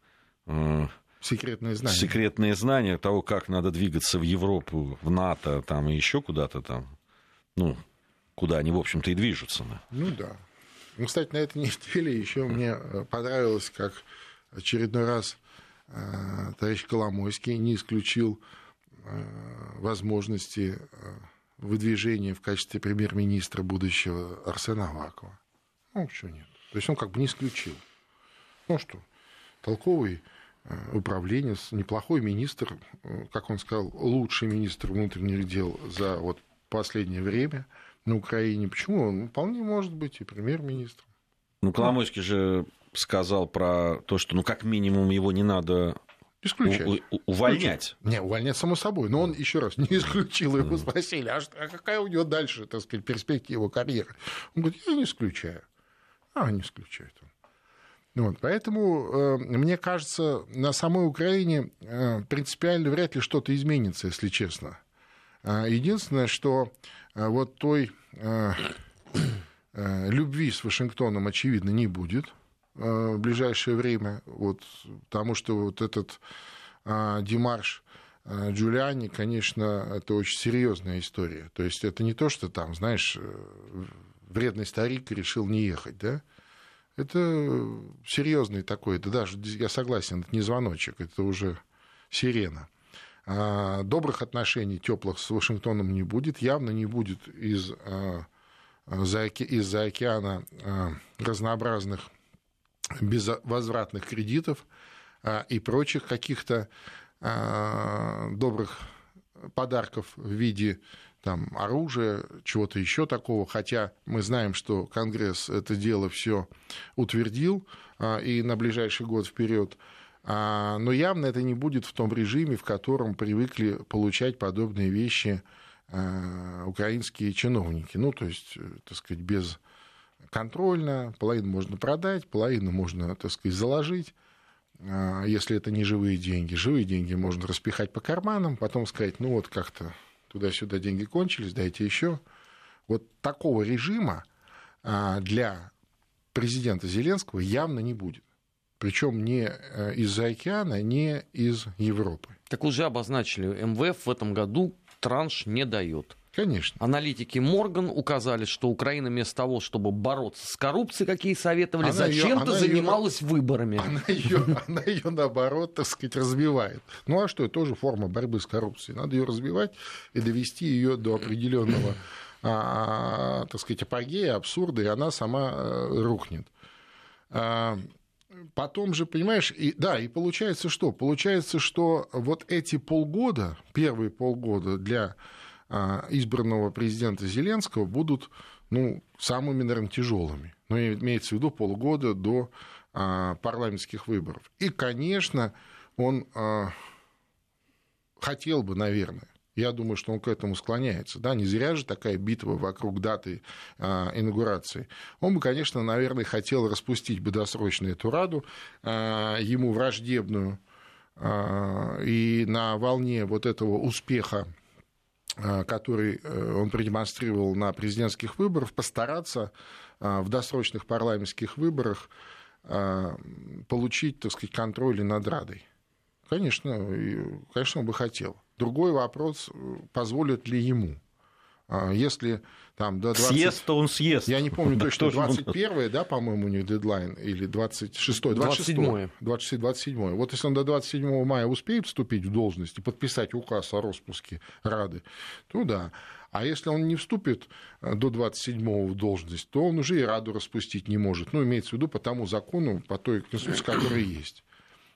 Э, 0.46 0.88
секретные 1.22 1.76
знания. 1.76 1.98
Секретные 1.98 2.56
знания 2.56 2.98
того, 2.98 3.22
как 3.22 3.50
надо 3.50 3.72
двигаться 3.72 4.20
в 4.20 4.22
Европу, 4.22 5.00
в 5.02 5.10
НАТО, 5.10 5.64
там 5.64 5.90
и 5.90 5.96
еще 5.96 6.22
куда-то 6.22 6.62
там. 6.62 6.98
Ну, 7.56 7.76
куда 8.36 8.60
они, 8.60 8.72
в 8.72 8.78
общем-то, 8.78 9.10
и 9.10 9.16
движутся. 9.16 9.64
Да. 9.64 9.82
Ну 9.92 10.12
да. 10.12 10.38
Ну, 10.98 11.08
кстати, 11.08 11.34
на 11.34 11.38
этой 11.38 11.64
неделе 11.64 12.18
еще 12.18 12.44
мне 12.46 12.76
понравилось, 13.10 13.72
как 13.72 13.94
очередной 14.52 15.06
раз 15.06 15.36
э, 15.88 16.54
товарищ 16.60 16.86
Коломойский 16.86 17.58
не 17.58 17.74
исключил 17.74 18.40
Э, 18.40 18.59
возможности 19.76 20.78
э, 20.80 21.18
выдвижения 21.58 22.34
в 22.34 22.42
качестве 22.42 22.80
премьер-министра 22.80 23.64
будущего 23.64 24.42
Арсена 24.46 24.90
Авакова. 24.90 25.38
Ну, 25.94 26.08
что 26.10 26.30
нет. 26.30 26.46
То 26.72 26.78
есть 26.78 26.90
он 26.90 26.96
как 26.96 27.12
бы 27.12 27.20
не 27.20 27.26
исключил. 27.26 27.74
Ну 28.68 28.78
что, 28.78 29.00
толковый 29.62 30.22
э, 30.64 30.98
управленец, 30.98 31.72
неплохой 31.72 32.22
министр, 32.22 32.78
как 33.32 33.50
он 33.50 33.58
сказал, 33.60 33.92
лучший 33.94 34.48
министр 34.48 34.92
внутренних 34.92 35.48
дел 35.48 35.80
за 35.90 36.18
вот 36.18 36.40
последнее 36.70 37.22
время 37.22 37.66
на 38.06 38.16
Украине. 38.16 38.68
Почему? 38.68 39.08
Он 39.08 39.28
вполне 39.30 39.62
может 39.62 39.94
быть 39.94 40.22
и 40.22 40.24
премьер-министром. 40.24 41.08
Ну, 41.62 41.74
Коломойский 41.74 42.22
же 42.22 42.66
сказал 42.94 43.48
про 43.48 43.98
то, 44.06 44.18
что, 44.18 44.36
ну, 44.36 44.44
как 44.44 44.64
минимум, 44.64 45.10
его 45.10 45.32
не 45.32 45.44
надо 45.44 45.96
Исключать. 46.42 46.88
У, 46.88 47.00
у, 47.12 47.20
увольнять. 47.26 47.98
Не, 48.02 48.22
увольнять 48.22 48.56
само 48.56 48.76
собой. 48.76 49.10
Но 49.10 49.22
он, 49.22 49.34
еще 49.34 49.60
раз, 49.60 49.78
не 49.78 49.88
исключил. 49.90 50.56
Его 50.58 50.78
спросили, 50.78 51.28
а, 51.28 51.42
а 51.58 51.68
какая 51.68 52.00
у 52.00 52.08
него 52.08 52.24
дальше, 52.24 52.66
так 52.66 52.82
сказать, 52.82 53.06
перспектива 53.06 53.68
карьеры? 53.68 54.16
Он 54.56 54.64
говорит, 54.64 54.82
я 54.88 54.94
не 54.94 55.04
исключаю. 55.04 55.62
А, 56.34 56.50
не 56.52 56.62
исключает 56.62 57.14
он. 57.22 57.30
Вот, 58.16 58.38
поэтому, 58.42 59.12
э, 59.12 59.38
мне 59.38 59.78
кажется, 59.78 60.44
на 60.50 60.74
самой 60.74 61.06
Украине 61.06 61.72
э, 61.82 62.22
принципиально 62.28 62.90
вряд 62.90 63.16
ли 63.16 63.22
что-то 63.22 63.56
изменится, 63.56 64.08
если 64.08 64.30
честно. 64.30 64.80
А, 65.44 65.66
единственное, 65.68 66.28
что 66.28 66.74
э, 67.16 67.28
вот 67.28 67.56
той 67.56 67.92
любви 69.74 70.52
с 70.52 70.64
Вашингтоном, 70.64 71.28
очевидно, 71.28 71.70
не 71.70 71.88
будет 71.88 72.26
в 72.80 73.18
ближайшее 73.18 73.76
время, 73.76 74.22
вот, 74.26 74.62
потому 75.10 75.36
что 75.36 75.58
вот 75.58 75.82
этот 75.82 76.20
а, 76.86 77.22
демарш 77.22 77.84
Джулиани, 78.28 79.08
конечно, 79.08 79.92
это 79.96 80.14
очень 80.14 80.38
серьезная 80.38 81.00
история. 81.00 81.50
То 81.54 81.64
есть 81.64 81.84
это 81.84 82.04
не 82.04 82.14
то, 82.14 82.30
что 82.30 82.48
там, 82.48 82.76
знаешь, 82.76 83.18
вредный 84.28 84.66
старик 84.66 85.12
решил 85.12 85.48
не 85.48 85.62
ехать, 85.62 85.98
да? 85.98 86.22
Это 86.96 87.18
серьезный 88.06 88.62
такой, 88.62 89.00
да 89.00 89.10
даже, 89.10 89.38
я 89.38 89.70
согласен, 89.70 90.22
это 90.22 90.30
не 90.32 90.42
звоночек, 90.42 91.00
это 91.00 91.24
уже 91.24 91.58
сирена. 92.10 92.68
А, 93.26 93.84
добрых 93.84 94.22
отношений 94.22 94.80
теплых 94.80 95.20
с 95.20 95.30
Вашингтоном 95.30 95.94
не 95.94 96.04
будет, 96.04 96.40
явно 96.40 96.72
не 96.72 96.86
будет 96.86 97.28
из, 97.28 97.72
а, 97.86 98.26
из-за 98.88 99.84
океана 99.84 100.44
а, 100.64 100.94
разнообразных 101.20 102.10
безвозвратных 103.02 104.06
кредитов 104.06 104.66
и 105.50 105.60
прочих 105.60 106.06
каких-то 106.06 106.70
добрых 107.20 108.80
подарков 109.54 110.14
в 110.16 110.30
виде 110.30 110.80
там, 111.22 111.52
оружия, 111.58 112.24
чего-то 112.46 112.80
еще 112.80 113.06
такого, 113.06 113.46
хотя 113.46 113.92
мы 114.06 114.22
знаем, 114.22 114.54
что 114.54 114.86
Конгресс 114.86 115.50
это 115.50 115.76
дело 115.76 116.08
все 116.10 116.48
утвердил 116.96 117.68
и 118.24 118.42
на 118.42 118.56
ближайший 118.56 119.06
год 119.06 119.28
вперед 119.28 119.78
а, 120.24 120.78
но 120.78 120.92
явно 120.92 121.26
это 121.26 121.42
не 121.42 121.54
будет 121.54 121.86
в 121.86 121.94
том 121.94 122.14
режиме, 122.14 122.56
в 122.56 122.64
котором 122.64 123.16
привыкли 123.16 123.80
получать 123.88 124.38
подобные 124.38 124.90
вещи 124.90 125.42
а, 125.88 126.66
украинские 126.66 127.34
чиновники. 127.34 127.98
Ну, 127.98 128.12
то 128.12 128.26
есть, 128.26 128.58
э, 128.58 128.70
так 128.84 128.98
сказать, 128.98 129.24
без 129.24 129.60
контрольно, 130.30 131.14
половину 131.20 131.48
можно 131.48 131.78
продать, 131.78 132.28
половину 132.28 132.72
можно, 132.72 133.16
так 133.16 133.32
сказать, 133.32 133.58
заложить, 133.58 134.14
а, 134.80 135.24
если 135.24 135.58
это 135.58 135.72
не 135.72 135.84
живые 135.84 136.18
деньги. 136.18 136.56
Живые 136.56 136.86
деньги 136.86 137.14
можно 137.14 137.48
распихать 137.48 137.92
по 137.92 138.00
карманам, 138.00 138.58
потом 138.58 138.86
сказать, 138.86 139.20
ну 139.20 139.30
вот 139.30 139.48
как-то 139.48 139.94
туда-сюда 140.28 140.80
деньги 140.80 141.06
кончились, 141.06 141.54
дайте 141.54 141.86
еще. 141.86 142.20
Вот 142.88 143.04
такого 143.22 143.64
режима 143.64 144.24
для 144.84 145.72
президента 146.34 146.88
Зеленского 146.88 147.40
явно 147.40 147.80
не 147.80 147.94
будет 147.94 148.24
причем 148.80 149.24
не 149.24 149.44
э, 149.44 149.94
из-за 149.96 150.28
океана, 150.28 150.82
не 150.82 151.24
из 151.34 151.66
Европы. 151.78 152.30
Так 152.48 152.64
уже 152.64 152.86
обозначили, 152.86 153.48
МВФ 153.48 154.06
в 154.06 154.10
этом 154.10 154.34
году 154.34 154.74
транш 155.00 155.46
не 155.46 155.66
дает. 155.66 156.16
Конечно. 156.32 156.78
Аналитики 156.80 157.40
Морган 157.40 157.90
указали, 157.90 158.46
что 158.46 158.70
Украина 158.70 159.10
вместо 159.10 159.36
того, 159.36 159.60
чтобы 159.60 159.92
бороться 159.92 160.46
с 160.46 160.56
коррупцией, 160.56 161.08
какие 161.08 161.34
советовали, 161.34 161.90
зачем-то 161.90 162.52
занималась 162.52 163.22
ее, 163.22 163.28
выборами. 163.28 163.80
Она 163.80 164.04
ее, 164.08 164.46
она 164.68 164.82
ее, 164.84 165.10
наоборот, 165.10 165.74
так 165.76 165.88
сказать, 165.88 166.16
развивает. 166.16 166.84
Ну 167.08 167.22
а 167.22 167.28
что, 167.28 167.46
это 167.46 167.54
тоже 167.54 167.74
форма 167.74 168.08
борьбы 168.08 168.40
с 168.40 168.46
коррупцией. 168.46 168.96
Надо 168.96 169.16
ее 169.16 169.24
развивать 169.24 169.74
и 170.14 170.22
довести 170.22 170.66
ее 170.66 170.98
до 170.98 171.16
определенного, 171.16 171.96
а, 172.44 173.46
так 173.48 173.60
сказать, 173.60 173.82
апогея, 173.82 174.36
абсурда, 174.36 174.84
и 174.84 174.86
она 174.86 175.10
сама 175.10 175.52
э, 175.52 176.02
рухнет. 176.04 176.48
А, 177.32 177.80
потом 178.54 178.94
же, 178.94 179.08
понимаешь, 179.08 179.52
и, 179.52 179.74
да, 179.76 180.00
и 180.00 180.08
получается 180.08 180.70
что? 180.70 180.92
Получается, 180.92 181.58
что 181.58 182.08
вот 182.14 182.46
эти 182.50 182.78
полгода, 182.78 183.58
первые 183.74 184.12
полгода 184.12 184.78
для 184.78 185.04
а, 185.04 185.16
избранного 185.70 186.72
президента 186.72 187.28
Зеленского 187.28 187.86
будут 187.86 188.30
ну, 188.70 189.04
самыми, 189.18 189.64
наверное, 189.64 189.90
тяжелыми. 189.90 190.54
Но 190.70 190.76
ну, 190.76 190.94
имеется 190.94 191.30
в 191.30 191.38
виду 191.38 191.52
полгода 191.52 192.14
до 192.14 192.52
а, 192.94 193.36
парламентских 193.36 194.08
выборов. 194.08 194.52
И, 194.60 194.70
конечно, 194.70 195.54
он 195.98 196.28
а, 196.36 196.70
хотел 198.20 198.64
бы, 198.64 198.76
наверное, 198.76 199.28
я 199.56 199.72
думаю, 199.72 199.98
что 199.98 200.14
он 200.14 200.20
к 200.20 200.28
этому 200.28 200.56
склоняется. 200.56 201.20
Да, 201.20 201.36
не 201.36 201.46
зря 201.46 201.76
же 201.76 201.86
такая 201.86 202.18
битва 202.18 202.56
вокруг 202.56 203.02
даты 203.02 203.42
а, 203.78 204.12
инаугурации. 204.16 204.88
Он 205.20 205.34
бы, 205.34 205.40
конечно, 205.40 205.84
наверное, 205.84 206.24
хотел 206.24 206.70
распустить 206.70 207.20
бы 207.20 207.32
досрочно 207.32 207.88
эту 207.88 208.10
Раду, 208.10 208.46
а, 208.84 209.38
ему 209.40 209.74
враждебную, 209.74 210.60
а, 211.16 212.00
и 212.02 212.46
на 212.48 212.78
волне 212.78 213.26
вот 213.26 213.46
этого 213.46 213.78
успеха 213.78 214.48
а, 214.48 214.59
который 215.36 216.20
э, 216.22 216.54
он 216.54 216.70
продемонстрировал 216.70 217.56
на 217.56 217.72
президентских 217.72 218.40
выборах, 218.40 218.74
постараться 218.74 219.52
а, 220.00 220.22
в 220.22 220.30
досрочных 220.30 220.86
парламентских 220.86 221.58
выборах 221.58 222.10
получить, 223.70 224.20
так 224.20 224.34
сказать, 224.34 224.54
контроль 224.54 225.02
над 225.02 225.26
Радой. 225.28 225.66
Конечно, 226.30 226.78
конечно, 227.54 227.80
он 227.80 227.88
бы 227.88 227.94
хотел. 227.94 228.36
Другой 228.58 228.92
вопрос, 228.92 229.50
позволят 229.94 230.46
ли 230.50 230.60
ему. 230.60 230.98
А 231.70 231.92
если 231.92 232.42
там 232.76 233.00
до 233.00 233.14
20... 233.14 233.28
Съест, 233.28 233.66
то 233.66 233.78
он 233.78 233.88
съест. 233.88 234.28
Я 234.28 234.42
не 234.42 234.50
помню 234.50 234.80
точно, 234.80 235.12
21 235.12 235.92
да, 235.92 236.04
по-моему, 236.04 236.48
у 236.48 236.50
них 236.50 236.66
дедлайн, 236.66 237.14
или 237.14 237.46
26 237.46 238.22
26 238.22 238.76
27 238.76 239.10
26 239.22 239.62
27 239.62 240.16
Вот 240.16 240.32
если 240.32 240.48
он 240.48 240.56
до 240.56 240.64
27 240.64 241.24
мая 241.26 241.46
успеет 241.46 241.86
вступить 241.86 242.26
в 242.26 242.32
должность 242.32 242.80
и 242.80 242.82
подписать 242.82 243.36
указ 243.36 243.72
о 243.74 243.82
распуске 243.82 244.42
Рады, 244.64 245.04
то 245.48 245.64
да. 245.64 245.92
А 246.32 246.46
если 246.46 246.70
он 246.70 246.88
не 246.88 246.96
вступит 246.96 247.48
э, 247.82 247.96
до 247.96 248.10
27 248.10 248.88
в 248.88 248.96
должность, 248.96 249.50
то 249.50 249.66
он 249.66 249.80
уже 249.80 250.00
и 250.00 250.04
Раду 250.04 250.34
распустить 250.34 250.88
не 250.88 250.98
может. 250.98 251.34
Ну, 251.34 251.44
имеется 251.44 251.72
в 251.72 251.74
виду 251.74 251.88
по 251.88 252.00
тому 252.00 252.28
закону, 252.28 252.82
по 252.88 252.98
той 252.98 253.22
конституции, 253.22 253.64
которая 253.64 254.00
есть. 254.00 254.44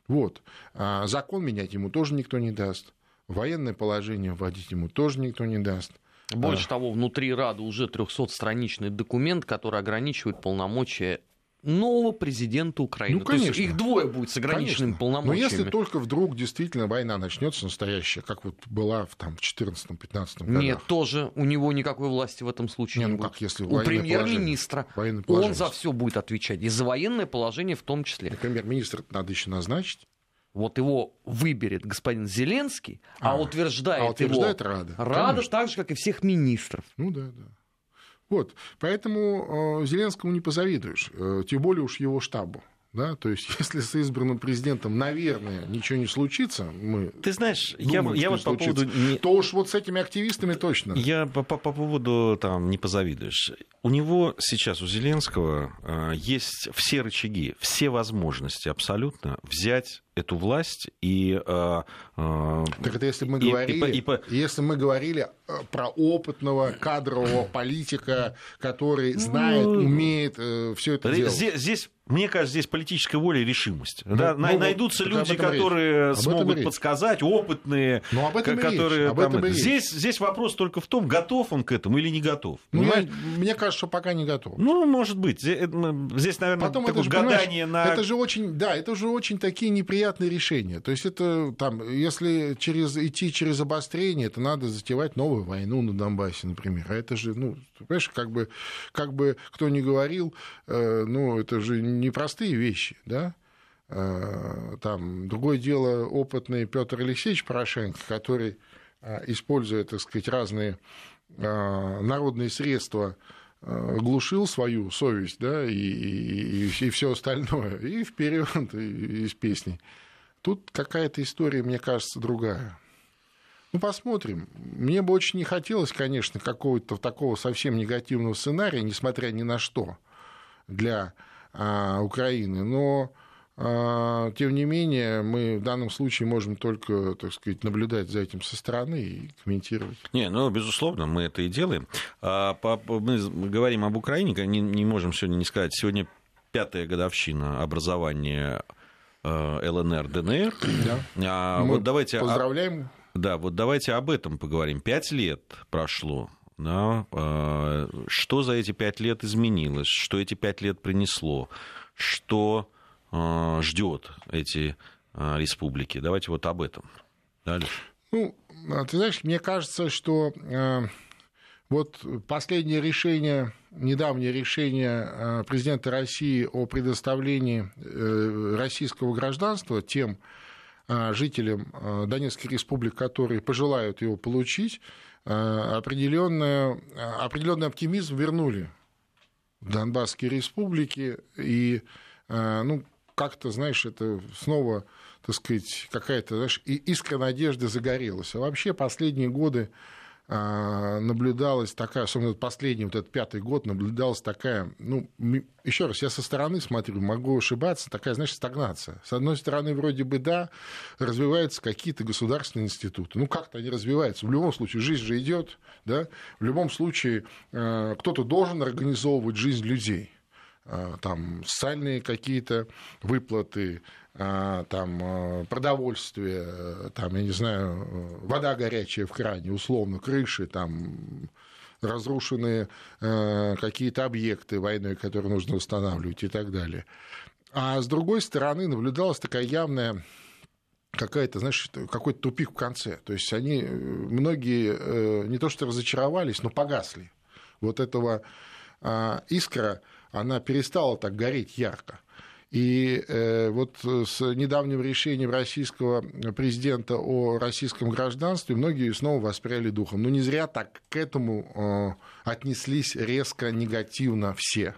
Вот. 0.08 0.42
А 0.74 1.06
закон 1.08 1.44
менять 1.44 1.74
ему 1.74 1.90
тоже 1.90 2.14
никто 2.14 2.40
не 2.40 2.52
даст. 2.52 2.94
Военное 3.28 3.74
положение 3.74 4.34
вводить 4.34 4.72
ему 4.72 4.90
тоже 4.90 5.20
никто 5.20 5.46
не 5.46 5.60
даст. 5.60 5.92
Больше 6.38 6.68
того, 6.68 6.92
внутри 6.92 7.34
Рады 7.34 7.62
уже 7.62 7.86
300-страничный 7.86 8.90
документ, 8.90 9.46
который 9.46 9.80
ограничивает 9.80 10.42
полномочия 10.42 11.22
нового 11.64 12.12
президента 12.12 12.84
Украины. 12.84 13.20
Ну, 13.20 13.26
конечно. 13.26 13.54
То 13.54 13.60
есть 13.60 13.72
их 13.72 13.78
двое 13.78 14.08
будет 14.08 14.30
с 14.30 14.38
ограниченными 14.38 14.92
конечно. 14.92 15.00
полномочиями. 15.00 15.40
Но 15.40 15.50
если 15.50 15.70
только 15.70 16.00
вдруг 16.00 16.36
действительно 16.36 16.88
война 16.88 17.18
начнется 17.18 17.64
настоящая, 17.64 18.22
как 18.22 18.44
вот 18.44 18.56
была 18.68 19.06
в 19.06 19.16
там, 19.16 19.36
14-15 19.36 20.46
годах. 20.46 20.62
Нет, 20.62 20.80
тоже 20.88 21.32
у 21.36 21.46
него 21.46 21.72
никакой 21.72 22.10
власти 22.10 22.44
в 22.44 22.50
этом 22.50 22.68
случае 22.68 23.06
не, 23.06 23.06
не 23.06 23.12
ну, 23.14 23.18
будет. 23.18 23.32
Как, 23.32 23.42
если 23.42 23.64
у 23.64 23.80
премьер-министра 23.80 24.86
он 25.28 25.54
за 25.54 25.70
все 25.70 25.92
будет 25.92 26.18
отвечать. 26.18 26.62
И 26.62 26.70
за 26.70 26.84
военное 26.84 27.26
положение 27.26 27.76
в 27.76 27.84
том 27.84 28.04
числе. 28.04 28.32
Премьер-министр 28.32 29.04
надо 29.10 29.32
еще 29.32 29.50
назначить. 29.50 30.08
Вот 30.54 30.78
его 30.78 31.14
выберет 31.26 31.86
господин 31.86 32.28
Зеленский, 32.28 33.02
а, 33.20 33.32
а 33.32 33.42
утверждает, 33.42 34.04
а 34.04 34.12
утверждает 34.12 34.60
его 34.60 34.70
Рада. 34.70 34.96
Рада 34.98 35.32
Конечно. 35.32 35.52
так 35.52 35.70
же, 35.70 35.76
как 35.76 35.92
и 35.92 35.96
всех 35.96 36.24
министров. 36.24 36.86
Ну 36.98 37.10
да, 37.12 37.32
да. 37.36 37.46
Вот, 38.30 38.54
поэтому 38.80 39.82
э, 39.82 39.86
Зеленскому 39.86 40.32
не 40.32 40.42
позавидуешь, 40.42 41.12
э, 41.14 41.44
тем 41.48 41.62
более 41.62 41.84
уж 41.84 42.00
его 42.00 42.20
штабу. 42.20 42.64
Да, 42.94 43.16
то 43.16 43.30
есть, 43.30 43.48
если 43.60 43.80
с 43.80 43.96
избранным 43.96 44.38
президентом, 44.38 44.98
наверное, 44.98 45.66
ничего 45.66 45.98
не 45.98 46.06
случится, 46.06 46.66
мы 46.66 47.08
Ты 47.22 47.34
знаешь, 47.34 47.76
думаем, 47.80 48.14
я, 48.14 48.22
я 48.24 48.30
вот 48.30 48.42
случится, 48.42 48.86
по 48.86 48.92
поводу... 48.92 49.20
То 49.20 49.34
уж 49.34 49.54
вот 49.54 49.70
с 49.70 49.76
этими 49.76 50.00
активистами 50.00 50.54
точно. 50.54 50.94
Я 50.94 51.26
по, 51.26 51.44
по, 51.44 51.58
по 51.58 51.74
поводу, 51.74 52.38
там, 52.40 52.70
не 52.70 52.78
позавидуешь. 52.78 53.52
У 53.82 53.90
него 53.90 54.36
сейчас, 54.38 54.82
у 54.82 54.88
Зеленского, 54.88 55.74
э, 55.82 56.14
есть 56.16 56.70
все 56.74 57.02
рычаги, 57.02 57.56
все 57.60 57.90
возможности 57.90 58.70
абсолютно 58.70 59.40
взять 59.44 60.04
эту 60.16 60.38
власть 60.38 60.90
и... 61.02 61.42
Э, 61.46 61.84
э, 62.18 62.66
так 62.84 62.96
это 62.96 63.06
если 63.06 63.26
мы 63.26 63.40
и, 63.40 63.50
говорили, 63.50 63.92
и, 63.92 64.34
и, 64.34 64.38
если 64.38 64.62
мы 64.62 64.78
говорили 64.78 65.28
э, 65.48 65.54
про 65.72 65.88
опытного 65.88 66.72
кадрового 66.72 67.46
политика, 67.46 68.36
который 68.60 69.14
знает, 69.14 69.66
ну, 69.66 69.72
умеет 69.72 70.36
все 70.78 70.94
это 70.94 71.12
делать. 71.14 71.34
Здесь, 71.34 71.56
здесь 71.56 71.90
мне 72.06 72.28
кажется, 72.28 72.52
здесь 72.52 72.68
политическая 72.68 73.18
воля 73.18 73.40
и 73.40 73.46
решимость. 73.46 74.02
Ну, 74.04 74.18
да, 74.18 74.36
ну, 74.36 74.60
найдутся 74.60 75.06
люди, 75.06 75.36
которые 75.36 76.10
речь. 76.10 76.18
смогут 76.18 76.62
подсказать, 76.62 77.24
опытные, 77.24 78.04
ну, 78.12 78.28
об 78.28 78.36
этом 78.36 78.58
которые... 78.58 79.10
Об 79.10 79.22
этом 79.22 79.42
там, 79.42 79.50
здесь, 79.52 79.90
здесь 79.90 80.20
вопрос 80.20 80.56
только 80.56 80.82
в 80.82 80.88
том, 80.88 81.08
готов 81.08 81.54
он 81.54 81.64
к 81.64 81.72
этому 81.72 81.98
или 82.00 82.10
не 82.10 82.20
готов. 82.20 82.60
Ну, 82.74 82.84
я, 82.84 83.08
мне 83.38 83.56
кажется, 83.56 83.78
что 83.78 83.88
пока 83.88 84.12
не 84.12 84.26
готов. 84.26 84.58
Ну, 84.58 84.86
может 84.86 85.18
быть. 85.18 85.40
Здесь, 85.40 86.40
наверное, 86.42 86.68
Потом 86.68 86.86
такое 86.86 87.04
же, 87.04 87.10
гадание 87.10 87.66
на... 87.66 87.86
Это 87.86 88.04
же 88.04 88.16
очень, 88.16 88.58
да, 88.58 88.76
это 88.76 88.96
же 88.96 89.08
очень 89.08 89.38
такие 89.38 89.72
неприятные 89.72 90.03
неприятное 90.04 90.30
решение. 90.30 90.80
То 90.80 90.92
есть 90.92 91.06
это 91.06 91.54
там, 91.58 91.88
если 91.90 92.56
через, 92.60 92.98
идти 92.98 93.32
через 93.32 93.60
обострение, 93.62 94.28
это 94.28 94.42
надо 94.42 94.68
затевать 94.68 95.16
новую 95.16 95.44
войну 95.44 95.82
на 95.82 95.94
Донбассе, 95.94 96.48
например. 96.48 96.86
А 96.90 96.96
это 96.96 97.16
же, 97.16 97.34
ну, 97.34 97.58
понимаешь, 97.80 98.10
как 98.10 98.32
бы, 98.32 98.50
как 98.92 99.14
бы 99.14 99.38
кто 99.52 99.70
ни 99.70 99.82
говорил, 99.82 100.34
э, 100.68 101.06
ну, 101.08 101.40
это 101.40 101.62
же 101.62 101.82
непростые 101.82 102.56
вещи, 102.56 102.98
да? 103.06 103.34
Э, 103.90 104.76
там 104.82 105.30
другое 105.30 105.58
дело 105.58 106.06
опытный 106.06 106.66
Петр 106.66 107.00
Алексеевич 107.00 107.46
Порошенко, 107.46 108.00
который, 108.08 108.58
э, 109.02 109.24
используя, 109.28 109.84
так 109.86 110.02
сказать, 110.02 110.28
разные 110.28 110.78
э, 111.38 112.02
народные 112.02 112.50
средства, 112.50 113.16
глушил 113.66 114.48
свою 114.48 114.92
совесть, 114.92 115.38
да, 115.40 115.66
и, 115.66 115.74
и, 115.74 116.66
и 116.68 116.90
все 116.90 117.12
остальное, 117.12 117.78
и 117.78 118.04
вперед 118.04 118.74
из 118.74 119.34
песни. 119.34 119.80
Тут 120.42 120.70
какая-то 120.72 121.22
история, 121.22 121.64
мне 121.64 121.80
кажется, 121.80 122.20
другая. 122.20 122.78
Ну, 123.72 123.80
посмотрим. 123.80 124.48
Мне 124.54 125.02
бы 125.02 125.14
очень 125.14 125.40
не 125.40 125.46
хотелось, 125.46 125.92
конечно, 125.92 126.40
какого-то 126.40 126.98
такого 126.98 127.36
совсем 127.36 127.76
негативного 127.76 128.34
сценария, 128.34 128.84
несмотря 128.84 129.32
ни 129.32 129.42
на 129.42 129.58
что, 129.58 129.98
для 130.68 131.14
а, 131.54 132.02
Украины. 132.02 132.64
Но 132.64 133.14
тем 133.56 134.56
не 134.56 134.66
менее, 134.66 135.22
мы 135.22 135.60
в 135.60 135.64
данном 135.64 135.92
случае 135.92 136.28
можем 136.28 136.56
только, 136.56 137.14
так 137.14 137.32
сказать, 137.34 137.64
наблюдать 137.64 138.10
за 138.10 138.22
этим 138.22 138.42
со 138.42 138.56
стороны 138.56 139.00
и 139.00 139.30
комментировать. 139.44 139.98
Не, 140.12 140.30
ну, 140.30 140.50
безусловно, 140.50 141.06
мы 141.06 141.24
это 141.24 141.44
и 141.44 141.50
делаем. 141.50 141.88
А, 142.22 142.58
мы 142.88 143.50
говорим 143.50 143.86
об 143.86 143.96
Украине, 143.96 144.34
не, 144.48 144.86
можем 144.86 145.14
сегодня 145.14 145.38
не 145.38 145.46
сказать. 145.46 145.72
Сегодня 145.76 146.08
пятая 146.52 146.88
годовщина 146.88 147.62
образования 147.62 148.64
э, 149.24 149.70
ЛНР, 149.70 150.08
ДНР. 150.08 150.54
Да. 150.86 151.00
А, 151.18 151.64
мы 151.64 151.76
вот 151.76 151.84
давайте 151.84 152.20
поздравляем. 152.20 152.90
Да, 153.14 153.38
вот 153.38 153.54
давайте 153.54 153.94
об 153.94 154.10
этом 154.10 154.40
поговорим. 154.40 154.80
Пять 154.80 155.12
лет 155.12 155.42
прошло. 155.70 156.30
Да, 156.58 157.06
что 158.08 158.44
за 158.44 158.54
эти 158.54 158.72
пять 158.72 159.00
лет 159.00 159.24
изменилось? 159.24 159.88
Что 159.88 160.20
эти 160.20 160.34
пять 160.34 160.62
лет 160.62 160.82
принесло? 160.82 161.50
Что 161.96 162.70
ждет 163.14 164.10
эти 164.32 164.76
э, 165.14 165.38
республики. 165.38 166.00
Давайте 166.00 166.32
вот 166.32 166.46
об 166.46 166.62
этом. 166.62 166.90
Дальше. 167.46 167.70
Ну, 168.12 168.36
а 168.70 168.86
ты 168.86 168.98
знаешь, 168.98 169.24
мне 169.24 169.40
кажется, 169.40 169.90
что 169.90 170.34
э, 170.36 170.82
вот 171.70 172.04
последнее 172.28 172.82
решение, 172.82 173.54
недавнее 173.72 174.32
решение 174.32 175.44
президента 175.46 175.92
России 175.92 176.46
о 176.46 176.66
предоставлении 176.66 177.72
российского 178.56 179.14
гражданства 179.14 179.82
тем 179.82 180.20
жителям 180.88 181.72
Донецкой 182.08 182.52
республики, 182.52 182.96
которые 182.96 183.42
пожелают 183.42 184.02
его 184.02 184.18
получить, 184.18 184.82
определенный, 185.24 186.74
определенный 187.20 187.68
оптимизм 187.68 188.16
вернули 188.16 188.70
в 189.62 189.72
Донбасские 189.72 190.30
республики. 190.30 191.18
И 191.38 191.82
ну, 192.28 192.84
как-то, 193.16 193.52
знаешь, 193.52 193.86
это 193.86 194.22
снова, 194.36 194.86
так 195.26 195.36
сказать, 195.36 195.88
какая-то, 195.92 196.36
знаешь, 196.36 196.62
искра 196.66 197.18
надежды 197.18 197.68
загорелась. 197.68 198.36
А 198.36 198.40
вообще 198.40 198.74
последние 198.74 199.30
годы 199.30 199.70
а, 200.30 201.02
наблюдалась 201.02 201.74
такая, 201.74 202.06
особенно 202.06 202.34
последний, 202.34 202.86
вот 202.86 202.96
этот 202.96 203.12
пятый 203.12 203.42
год, 203.42 203.66
наблюдалась 203.66 204.22
такая, 204.22 204.74
ну, 204.80 205.10
еще 205.66 205.86
раз, 205.86 206.02
я 206.02 206.10
со 206.10 206.22
стороны 206.22 206.62
смотрю, 206.62 207.02
могу 207.02 207.38
ошибаться, 207.38 207.90
такая, 207.90 208.14
знаешь, 208.14 208.32
стагнация. 208.32 209.02
С 209.04 209.12
одной 209.12 209.36
стороны, 209.36 209.76
вроде 209.76 210.06
бы, 210.06 210.20
да, 210.20 210.50
развиваются 210.98 211.62
какие-то 211.62 212.06
государственные 212.06 212.68
институты. 212.68 213.20
Ну, 213.20 213.28
как-то 213.28 213.58
они 213.58 213.70
развиваются. 213.70 214.26
В 214.26 214.32
любом 214.32 214.54
случае, 214.54 214.82
жизнь 214.82 215.04
же 215.04 215.20
идет, 215.20 215.60
да, 215.84 216.08
в 216.40 216.44
любом 216.46 216.70
случае, 216.70 217.26
а, 217.52 217.96
кто-то 217.96 218.24
должен 218.24 218.64
организовывать 218.64 219.36
жизнь 219.36 219.66
людей. 219.66 220.13
А, 220.66 220.98
там 221.02 221.44
социальные 221.46 222.02
какие-то 222.02 222.68
выплаты, 223.02 223.82
а, 224.14 224.64
там 224.66 225.00
а, 225.04 225.46
продовольствие, 225.46 226.90
там, 226.92 227.16
я 227.16 227.22
не 227.22 227.32
знаю, 227.32 228.20
вода 228.22 228.56
горячая 228.56 229.06
в 229.06 229.12
кране, 229.12 229.52
условно, 229.52 230.00
крыши, 230.00 230.48
там 230.48 231.30
разрушенные 231.82 232.70
какие-то 233.02 234.06
объекты 234.06 234.62
войной, 234.62 234.96
которые 234.96 235.30
нужно 235.34 235.56
восстанавливать 235.56 236.24
и 236.24 236.30
так 236.30 236.50
далее. 236.50 236.86
А 237.52 237.82
с 237.82 237.88
другой 237.88 238.22
стороны 238.22 238.70
наблюдалась 238.70 239.20
такая 239.20 239.44
явная 239.44 240.02
какая-то, 240.92 241.40
знаешь, 241.40 241.70
какой-то 241.92 242.20
тупик 242.20 242.52
в 242.52 242.54
конце. 242.54 243.00
То 243.04 243.12
есть 243.12 243.34
они, 243.34 243.64
многие 243.64 244.78
э, 244.80 245.28
не 245.28 245.40
то 245.40 245.50
что 245.50 245.66
разочаровались, 245.66 246.42
но 246.42 246.50
погасли. 246.50 247.12
Вот 247.60 247.82
этого 247.82 248.22
искра 249.30 249.82
она 250.14 250.40
перестала 250.40 250.96
так 250.98 251.16
гореть 251.16 251.58
ярко. 251.58 252.00
И 252.52 253.04
э, 253.08 253.50
вот 253.50 253.78
с 253.82 254.22
недавним 254.22 254.80
решением 254.80 255.32
российского 255.32 256.02
президента 256.34 256.98
о 256.98 257.40
российском 257.40 257.90
гражданстве 257.90 258.56
многие 258.56 258.94
снова 258.94 259.20
воспряли 259.20 259.72
духом. 259.72 260.04
Но 260.04 260.10
не 260.10 260.22
зря 260.22 260.46
так 260.46 260.84
к 260.90 260.96
этому 260.96 261.98
э, 262.26 262.30
отнеслись 262.30 262.96
резко 262.96 263.52
негативно 263.52 264.36
все. 264.38 264.76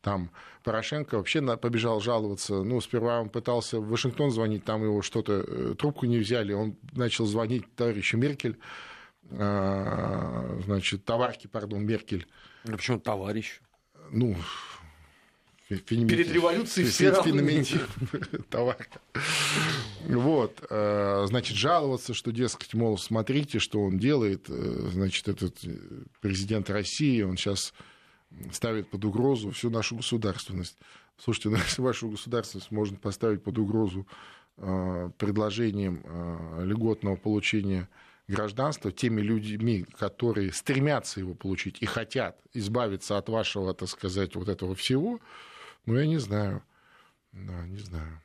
Там 0.00 0.30
Порошенко 0.64 1.18
вообще 1.18 1.42
побежал 1.58 2.00
жаловаться. 2.00 2.62
Ну, 2.62 2.80
сперва 2.80 3.20
он 3.20 3.28
пытался 3.28 3.80
в 3.80 3.88
Вашингтон 3.90 4.30
звонить, 4.30 4.64
там 4.64 4.82
его 4.82 5.02
что-то, 5.02 5.44
э, 5.46 5.74
трубку 5.78 6.06
не 6.06 6.16
взяли. 6.16 6.54
Он 6.54 6.78
начал 6.92 7.26
звонить 7.26 7.66
товарищу 7.76 8.16
Меркель, 8.16 8.58
значит, 9.30 11.04
товарки, 11.04 11.46
пардон, 11.46 11.84
Меркель. 11.84 12.26
Да 12.64 12.76
почему 12.78 12.98
товарищ? 12.98 13.60
Ну, 14.10 14.36
Перед 15.78 16.32
революцией 16.32 16.88
все 16.88 17.10
равны. 17.10 17.64
товар. 18.50 18.88
Вот, 20.08 20.66
э, 20.68 21.26
значит, 21.28 21.56
жаловаться, 21.56 22.12
что, 22.12 22.32
дескать, 22.32 22.74
мол, 22.74 22.98
смотрите, 22.98 23.60
что 23.60 23.80
он 23.80 23.96
делает, 23.96 24.46
э, 24.48 24.88
значит, 24.90 25.28
этот 25.28 25.64
э, 25.64 25.76
президент 26.20 26.70
России, 26.70 27.22
он 27.22 27.36
сейчас 27.36 27.72
ставит 28.50 28.90
под 28.90 29.04
угрозу 29.04 29.52
всю 29.52 29.70
нашу 29.70 29.96
государственность. 29.96 30.76
Слушайте, 31.16 31.50
ну, 31.50 31.56
если 31.64 31.82
вашу 31.82 32.08
государственность 32.08 32.72
можно 32.72 32.96
поставить 32.96 33.42
под 33.42 33.58
угрозу 33.58 34.06
предложением 34.56 36.04
льготного 36.62 37.16
получения 37.16 37.88
гражданства 38.28 38.92
теми 38.92 39.22
людьми, 39.22 39.86
которые 39.98 40.52
стремятся 40.52 41.20
его 41.20 41.32
получить 41.32 41.78
и 41.80 41.86
хотят 41.86 42.38
избавиться 42.52 43.16
от 43.16 43.30
вашего, 43.30 43.72
так 43.72 43.88
сказать, 43.88 44.36
вот 44.36 44.50
этого 44.50 44.74
всего, 44.74 45.18
ну, 45.86 45.98
я 45.98 46.06
не 46.06 46.18
знаю. 46.18 46.62
Да, 47.32 47.66
не 47.66 47.78
знаю. 47.78 48.20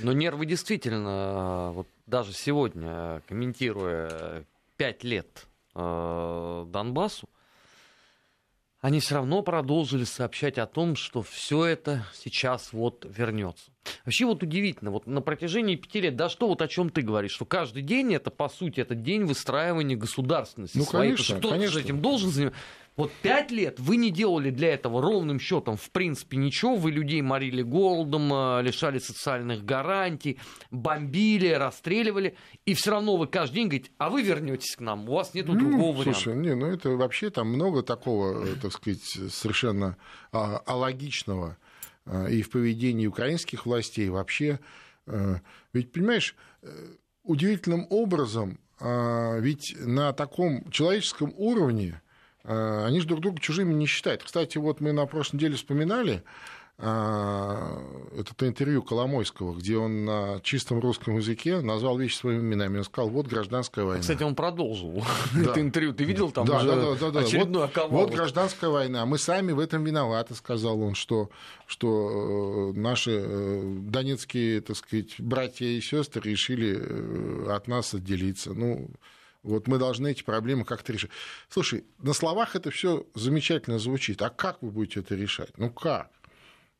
Но 0.00 0.12
нервы 0.12 0.46
действительно, 0.46 1.72
вот 1.72 1.86
даже 2.06 2.32
сегодня, 2.32 3.22
комментируя 3.26 4.44
пять 4.76 5.04
лет 5.04 5.46
э, 5.74 6.66
Донбассу, 6.68 7.28
они 8.82 8.98
все 8.98 9.14
равно 9.14 9.42
продолжили 9.42 10.02
сообщать 10.02 10.58
о 10.58 10.66
том, 10.66 10.96
что 10.96 11.22
все 11.22 11.64
это 11.66 12.04
сейчас 12.14 12.72
вот 12.72 13.06
вернется. 13.08 13.70
Вообще 14.04 14.26
вот 14.26 14.42
удивительно, 14.42 14.90
вот 14.90 15.06
на 15.06 15.20
протяжении 15.20 15.76
пяти 15.76 16.00
лет, 16.00 16.16
да 16.16 16.28
что 16.28 16.48
вот 16.48 16.62
о 16.62 16.68
чем 16.68 16.90
ты 16.90 17.02
говоришь, 17.02 17.30
что 17.30 17.44
каждый 17.44 17.82
день 17.82 18.12
это 18.12 18.32
по 18.32 18.48
сути 18.48 18.80
это 18.80 18.96
день 18.96 19.24
выстраивания 19.24 19.96
государственности. 19.96 20.78
Ну 20.78 20.84
своей, 20.84 21.12
конечно, 21.12 21.38
кто-то 21.38 21.54
конечно. 21.54 21.78
этим 21.78 22.02
должен 22.02 22.30
заниматься. 22.30 22.58
Вот 22.94 23.10
пять 23.22 23.50
лет 23.50 23.80
вы 23.80 23.96
не 23.96 24.10
делали 24.10 24.50
для 24.50 24.74
этого 24.74 25.00
ровным 25.00 25.40
счетом, 25.40 25.76
в 25.78 25.90
принципе, 25.90 26.36
ничего. 26.36 26.76
Вы 26.76 26.90
людей 26.90 27.22
морили 27.22 27.62
голодом, 27.62 28.32
э, 28.32 28.62
лишали 28.62 28.98
социальных 28.98 29.64
гарантий, 29.64 30.38
бомбили, 30.70 31.48
расстреливали. 31.48 32.36
И 32.66 32.74
все 32.74 32.90
равно 32.90 33.16
вы 33.16 33.28
каждый 33.28 33.54
день 33.54 33.68
говорите, 33.68 33.90
а 33.96 34.10
вы 34.10 34.22
вернетесь 34.22 34.76
к 34.76 34.80
нам, 34.80 35.08
у 35.08 35.14
вас 35.14 35.32
нет 35.32 35.46
ну, 35.48 35.54
другого 35.54 36.02
слушай, 36.02 36.34
варианта. 36.34 36.48
Не, 36.48 36.54
ну 36.54 36.66
это 36.66 36.90
вообще 36.90 37.30
там 37.30 37.48
много 37.48 37.82
такого, 37.82 38.44
э, 38.44 38.56
так 38.60 38.72
сказать, 38.72 39.02
совершенно 39.30 39.96
а, 40.30 40.58
алогичного 40.66 41.56
а, 42.04 42.26
и 42.26 42.42
в 42.42 42.50
поведении 42.50 43.06
украинских 43.06 43.64
властей 43.64 44.10
вообще. 44.10 44.60
А, 45.06 45.40
ведь, 45.72 45.92
понимаешь, 45.92 46.36
удивительным 47.24 47.86
образом, 47.90 48.58
ведь 48.80 49.76
на 49.78 50.12
таком 50.12 50.68
человеческом 50.70 51.32
уровне 51.36 52.02
они 52.44 53.00
же 53.00 53.06
друг 53.06 53.20
друга 53.20 53.40
чужими 53.40 53.72
не 53.72 53.86
считают. 53.86 54.22
Кстати, 54.22 54.58
вот 54.58 54.80
мы 54.80 54.92
на 54.92 55.06
прошлой 55.06 55.36
неделе 55.36 55.56
вспоминали, 55.56 56.22
а, 56.84 57.80
это 58.18 58.48
интервью 58.48 58.82
Коломойского, 58.82 59.54
где 59.54 59.76
он 59.76 60.04
на 60.04 60.40
чистом 60.42 60.80
русском 60.80 61.16
языке 61.16 61.60
назвал 61.60 61.96
вещи 61.96 62.16
своими 62.16 62.40
именами. 62.40 62.78
Он 62.78 62.84
сказал, 62.84 63.08
вот 63.08 63.28
гражданская 63.28 63.84
война. 63.84 64.00
Кстати, 64.00 64.24
он 64.24 64.34
продолжил 64.34 65.04
это 65.36 65.60
интервью. 65.60 65.92
Ты 65.92 66.02
видел 66.02 66.32
там 66.32 66.44
да, 66.44 66.56
уже 66.56 66.66
да, 66.66 66.94
да, 66.98 67.10
да, 67.10 67.20
очередной 67.20 67.70
вот, 67.72 67.90
вот 67.90 68.10
гражданская 68.10 68.68
война. 68.68 69.06
Мы 69.06 69.18
сами 69.18 69.52
в 69.52 69.60
этом 69.60 69.84
виноваты, 69.84 70.34
сказал 70.34 70.80
он, 70.80 70.96
что, 70.96 71.30
что 71.66 72.72
э, 72.74 72.78
наши 72.78 73.22
э, 73.22 73.62
донецкие, 73.82 74.60
так 74.60 74.76
сказать, 74.76 75.14
братья 75.18 75.66
и 75.66 75.80
сестры 75.80 76.30
решили 76.30 76.76
э, 76.80 77.52
от 77.54 77.68
нас 77.68 77.94
отделиться. 77.94 78.54
Ну, 78.54 78.90
вот 79.42 79.66
мы 79.66 79.78
должны 79.78 80.12
эти 80.12 80.22
проблемы 80.22 80.64
как-то 80.64 80.92
решить. 80.92 81.10
Слушай, 81.48 81.84
на 81.98 82.12
словах 82.12 82.54
это 82.56 82.70
все 82.70 83.06
замечательно 83.14 83.78
звучит. 83.78 84.22
А 84.22 84.30
как 84.30 84.62
вы 84.62 84.70
будете 84.70 85.00
это 85.00 85.14
решать? 85.14 85.56
Ну 85.58 85.70
как? 85.70 86.10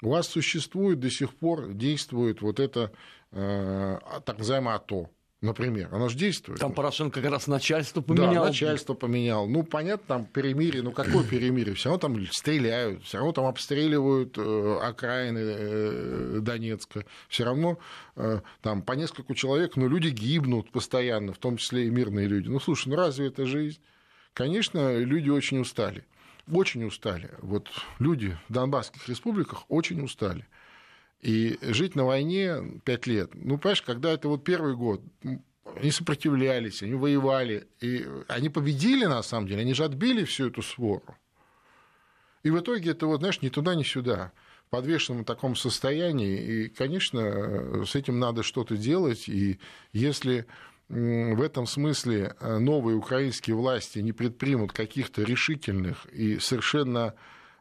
У 0.03 0.11
вас 0.11 0.29
существует 0.29 0.99
до 0.99 1.11
сих 1.11 1.35
пор, 1.35 1.73
действует 1.73 2.43
вот 2.43 2.59
это 2.59 2.93
э, 3.31 3.99
так 4.25 4.39
называемое 4.39 4.77
АТО, 4.77 5.11
например, 5.43 5.89
оно 5.93 6.09
же 6.09 6.17
действует. 6.17 6.61
Там 6.61 6.73
Порошенко 6.73 7.21
как 7.21 7.31
раз 7.31 7.47
начальство 7.47 8.01
поменял. 8.01 8.33
Да, 8.33 8.45
начальство 8.45 8.95
поменял. 8.95 9.47
Ну, 9.47 9.65
понятно, 9.65 10.07
там 10.07 10.25
перемирие, 10.25 10.83
ну 10.83 10.93
какое 10.93 11.25
перемирие? 11.25 11.75
Все 11.75 11.91
равно 11.91 11.99
там 12.01 12.27
стреляют, 12.31 13.05
все 13.05 13.19
равно 13.19 13.33
там 13.33 13.47
обстреливают 13.47 14.39
э, 14.39 14.79
окраины 14.83 15.39
э, 15.39 16.39
Донецка, 16.41 17.05
все 17.29 17.45
равно 17.45 17.79
э, 18.17 18.41
там 18.63 18.83
по 18.83 18.93
нескольку 18.93 19.35
человек, 19.35 19.77
но 19.77 19.89
люди 19.89 20.09
гибнут 20.09 20.71
постоянно, 20.71 21.33
в 21.33 21.39
том 21.39 21.57
числе 21.57 21.89
и 21.89 21.91
мирные 21.91 22.29
люди. 22.29 22.49
Ну, 22.49 22.61
слушай, 22.61 22.89
ну 22.89 22.97
разве 22.97 23.27
это 23.27 23.45
жизнь? 23.45 23.81
Конечно, 24.33 24.97
люди 24.97 25.29
очень 25.29 25.59
устали 25.59 26.05
очень 26.51 26.85
устали. 26.85 27.31
Вот 27.41 27.69
люди 27.99 28.37
в 28.49 28.53
Донбасских 28.53 29.09
республиках 29.09 29.65
очень 29.69 30.03
устали. 30.03 30.47
И 31.23 31.57
жить 31.63 31.95
на 31.95 32.05
войне 32.05 32.81
пять 32.85 33.07
лет, 33.07 33.31
ну, 33.35 33.57
понимаешь, 33.57 33.83
когда 33.83 34.13
это 34.13 34.29
вот 34.29 34.43
первый 34.43 34.75
год, 34.75 35.01
они 35.77 35.93
сопротивлялись, 35.93 36.83
они 36.83 36.95
воевали, 36.95 37.69
и 37.81 38.07
они 38.27 38.49
победили, 38.49 39.05
на 39.05 39.23
самом 39.23 39.47
деле, 39.47 39.61
они 39.61 39.73
же 39.73 39.85
отбили 39.85 40.25
всю 40.25 40.49
эту 40.49 40.63
свору. 40.63 41.17
И 42.43 42.51
в 42.51 42.59
итоге 42.59 42.91
это 42.91 43.07
вот, 43.07 43.21
знаешь, 43.21 43.41
ни 43.41 43.51
туда, 43.51 43.77
ни 43.77 43.85
сюда, 43.85 44.33
в 44.67 44.71
подвешенном 44.71 45.25
таком 45.25 45.55
состоянии, 45.55 46.39
и, 46.39 46.69
конечно, 46.69 47.87
с 47.87 47.95
этим 47.95 48.19
надо 48.19 48.43
что-то 48.43 48.77
делать, 48.77 49.29
и 49.29 49.61
если 49.93 50.47
в 50.89 51.41
этом 51.41 51.67
смысле 51.67 52.35
э, 52.39 52.59
новые 52.59 52.97
украинские 52.97 53.57
власти 53.57 54.01
не 54.01 54.13
предпримут 54.13 54.73
каких-то 54.73 55.23
решительных 55.23 56.05
и 56.07 56.39
совершенно 56.39 57.15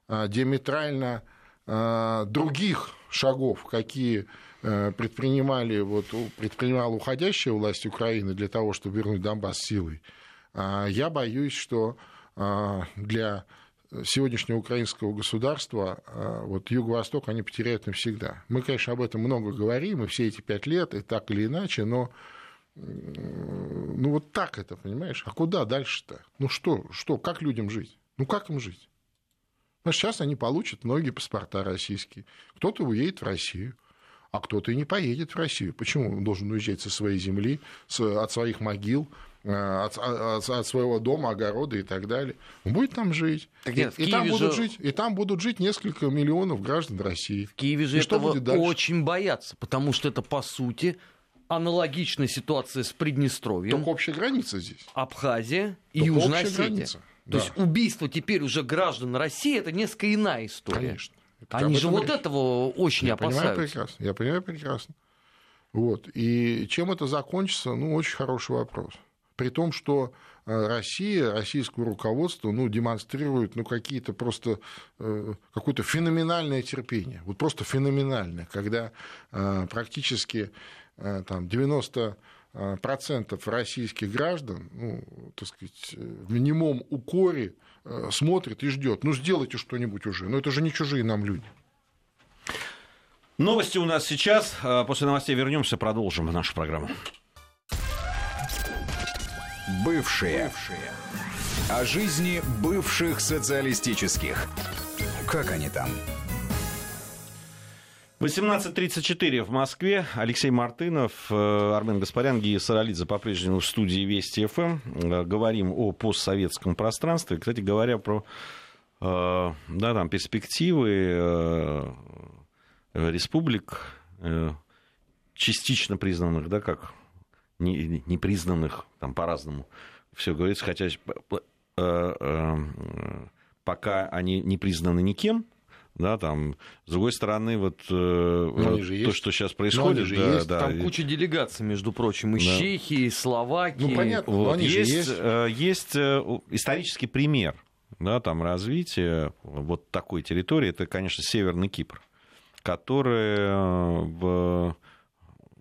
э, 0.09 0.27
диаметрально 0.27 1.23
э, 1.23 1.30
других 1.65 2.89
шагов, 3.09 3.65
какие 3.65 4.27
предпринимали, 4.61 5.79
вот, 5.79 6.05
предпринимала 6.37 6.93
уходящая 6.93 7.53
власть 7.53 7.85
Украины 7.85 8.33
для 8.33 8.47
того, 8.47 8.73
чтобы 8.73 8.97
вернуть 8.97 9.21
Донбасс 9.21 9.57
силой, 9.57 10.01
я 10.53 11.09
боюсь, 11.09 11.53
что 11.53 11.97
для 12.95 13.45
сегодняшнего 14.03 14.57
украинского 14.57 15.13
государства 15.13 16.03
вот 16.45 16.71
Юго-Восток 16.71 17.27
они 17.27 17.41
потеряют 17.41 17.87
навсегда. 17.87 18.43
Мы, 18.47 18.61
конечно, 18.61 18.93
об 18.93 19.01
этом 19.01 19.21
много 19.21 19.51
говорим, 19.51 20.03
и 20.03 20.07
все 20.07 20.27
эти 20.27 20.41
пять 20.41 20.65
лет, 20.65 20.93
и 20.93 21.01
так 21.01 21.29
или 21.31 21.45
иначе, 21.45 21.83
но 21.85 22.09
ну 22.73 24.11
вот 24.11 24.31
так 24.31 24.57
это, 24.57 24.77
понимаешь? 24.77 25.23
А 25.25 25.31
куда 25.31 25.65
дальше-то? 25.65 26.23
Ну 26.39 26.47
что, 26.47 26.85
что, 26.91 27.17
как 27.17 27.41
людям 27.41 27.69
жить? 27.69 27.99
Ну 28.17 28.25
как 28.25 28.49
им 28.49 28.61
жить? 28.61 28.87
Ну, 29.83 29.91
сейчас 29.91 30.21
они 30.21 30.35
получат 30.35 30.83
многие 30.83 31.11
паспорта 31.11 31.63
российские. 31.63 32.25
Кто-то 32.55 32.83
уедет 32.83 33.21
в 33.21 33.23
Россию, 33.23 33.75
а 34.31 34.39
кто-то 34.39 34.71
и 34.71 34.75
не 34.75 34.85
поедет 34.85 35.31
в 35.31 35.35
Россию. 35.35 35.73
Почему 35.73 36.17
он 36.17 36.23
должен 36.23 36.49
уезжать 36.51 36.81
со 36.81 36.89
своей 36.89 37.17
земли, 37.17 37.59
от 37.99 38.31
своих 38.31 38.59
могил, 38.61 39.09
э, 39.43 39.51
от, 39.51 39.97
от, 39.97 40.49
от 40.49 40.67
своего 40.67 40.99
дома, 40.99 41.31
огорода 41.31 41.77
и 41.77 41.83
так 41.83 42.07
далее? 42.07 42.35
Он 42.63 42.73
будет 42.73 42.91
там 42.91 43.13
жить. 43.13 43.49
Так 43.63 43.75
нет, 43.75 43.93
и, 43.97 44.03
и, 44.03 44.11
там 44.11 44.25
же... 44.27 44.31
будут 44.31 44.55
жить 44.55 44.77
и 44.79 44.91
там 44.91 45.15
будут 45.15 45.41
жить 45.41 45.59
несколько 45.59 46.05
миллионов 46.07 46.61
граждан 46.61 46.99
России. 47.01 47.45
В 47.45 47.55
Киеве 47.55 47.85
же 47.87 47.97
и 47.97 48.01
этого 48.01 48.31
очень 48.55 49.03
боятся, 49.03 49.55
потому 49.57 49.91
что 49.91 50.07
это, 50.07 50.21
по 50.21 50.41
сути, 50.41 50.97
аналогичная 51.49 52.27
ситуация 52.27 52.83
с 52.83 52.93
Приднестровьем. 52.93 53.71
Только 53.71 53.89
общая 53.89 54.13
граница 54.13 54.59
здесь. 54.59 54.85
Абхазия 54.93 55.77
и 55.91 55.99
Только 55.99 56.13
Южная 56.13 56.43
Осетия. 56.43 56.57
Граница. 56.57 57.01
То 57.31 57.37
да. 57.37 57.43
есть 57.43 57.57
убийство 57.57 58.09
теперь 58.09 58.43
уже 58.43 58.61
граждан 58.61 59.15
России 59.15 59.57
это 59.57 59.71
несколько 59.71 60.13
иная 60.13 60.45
история. 60.45 60.87
Конечно. 60.89 61.15
Это 61.39 61.57
Они 61.57 61.77
же 61.77 61.87
вот 61.87 62.09
этого 62.09 62.69
очень 62.69 63.07
я 63.07 63.13
опасаются. 63.13 63.41
Понимаю 63.41 63.67
прекрасно. 63.67 64.03
Я 64.03 64.13
понимаю 64.13 64.41
прекрасно. 64.41 64.95
Вот. 65.71 66.09
И 66.13 66.67
чем 66.67 66.91
это 66.91 67.07
закончится, 67.07 67.73
ну, 67.73 67.95
очень 67.95 68.17
хороший 68.17 68.51
вопрос. 68.51 68.93
При 69.37 69.49
том, 69.49 69.71
что 69.71 70.11
э, 70.45 70.67
Россия, 70.67 71.31
российское 71.31 71.85
руководство 71.85 72.51
ну, 72.51 72.67
демонстрирует 72.67 73.55
ну, 73.55 73.63
какие-то 73.63 74.11
просто 74.11 74.59
э, 74.99 75.33
какое-то 75.53 75.83
феноменальное 75.83 76.61
терпение. 76.61 77.21
Вот 77.25 77.37
просто 77.37 77.63
феноменальное, 77.63 78.47
когда 78.51 78.91
э, 79.31 79.67
практически 79.69 80.51
там, 80.97 81.47
90 81.47 82.17
процентов 82.81 83.47
российских 83.47 84.11
граждан, 84.11 84.69
ну, 84.73 85.03
так 85.35 85.47
сказать, 85.47 85.95
в 85.95 86.37
немом 86.37 86.83
укоре 86.89 87.55
э, 87.85 88.09
смотрит 88.11 88.63
и 88.63 88.67
ждет. 88.67 89.03
Ну, 89.03 89.13
сделайте 89.13 89.57
что-нибудь 89.57 90.05
уже. 90.05 90.27
Но 90.27 90.37
это 90.37 90.51
же 90.51 90.61
не 90.61 90.71
чужие 90.71 91.03
нам 91.03 91.25
люди. 91.25 91.45
Новости 93.37 93.77
у 93.77 93.85
нас 93.85 94.05
сейчас. 94.05 94.55
Э, 94.63 94.83
после 94.85 95.07
новостей 95.07 95.35
вернемся, 95.35 95.77
продолжим 95.77 96.25
нашу 96.25 96.53
программу. 96.53 96.89
Бывшие. 99.85 100.45
Бывшие. 100.45 100.91
О 101.69 101.85
жизни 101.85 102.41
бывших 102.61 103.21
социалистических. 103.21 104.49
Как 105.25 105.51
они 105.51 105.69
там? 105.69 105.89
18.34 108.21 109.41
в 109.41 109.49
Москве. 109.49 110.05
Алексей 110.13 110.51
Мартынов, 110.51 111.31
э, 111.31 111.73
Армен 111.73 111.99
Гаспарян, 111.99 112.39
Гия 112.39 112.59
Саралидзе 112.59 113.07
по-прежнему 113.07 113.57
в 113.61 113.65
студии 113.65 114.01
Вести 114.01 114.45
ФМ. 114.45 114.77
Э, 114.85 115.23
говорим 115.23 115.71
о 115.71 115.91
постсоветском 115.91 116.75
пространстве. 116.75 117.37
Кстати 117.37 117.61
говоря, 117.61 117.97
про 117.97 118.23
э, 119.01 119.53
да, 119.69 119.93
там, 119.95 120.07
перспективы 120.09 121.95
республик, 122.93 123.95
частично 125.33 125.97
признанных, 125.97 126.47
да, 126.47 126.61
как 126.61 126.93
непризнанных, 127.57 128.85
там 128.99 129.15
по-разному 129.15 129.65
все 130.13 130.35
говорится, 130.35 130.65
хотя 130.65 130.89
пока 133.63 134.09
они 134.09 134.41
не 134.41 134.57
признаны 134.59 135.01
никем, 135.01 135.45
да, 135.95 136.17
там, 136.17 136.55
с 136.85 136.91
другой 136.91 137.11
стороны, 137.11 137.57
вот 137.57 137.81
э, 137.89 137.89
то, 137.89 138.77
есть. 138.77 139.15
что 139.15 139.31
сейчас 139.31 139.53
происходит, 139.53 140.07
же 140.07 140.15
да, 140.15 140.33
есть. 140.35 140.47
Да, 140.47 140.59
там 140.59 140.77
и... 140.77 140.81
куча 140.81 141.03
делегаций, 141.03 141.65
между 141.65 141.91
прочим, 141.91 142.35
из 142.35 142.45
да. 142.45 142.57
Чехии, 142.57 143.09
Словакии. 143.09 143.81
Ну, 143.81 143.95
понятно, 143.95 144.33
вот. 144.33 144.59
есть, 144.59 144.91
есть. 144.91 145.13
Э, 145.17 145.47
есть 145.49 145.95
э, 145.95 146.21
исторический 146.49 147.07
пример, 147.07 147.55
да, 147.99 148.19
там, 148.19 148.41
развития 148.41 149.33
вот 149.43 149.89
такой 149.91 150.23
территории, 150.23 150.69
это, 150.69 150.85
конечно, 150.85 151.23
Северный 151.23 151.67
Кипр, 151.67 152.01
который 152.63 153.53
в 154.03 154.75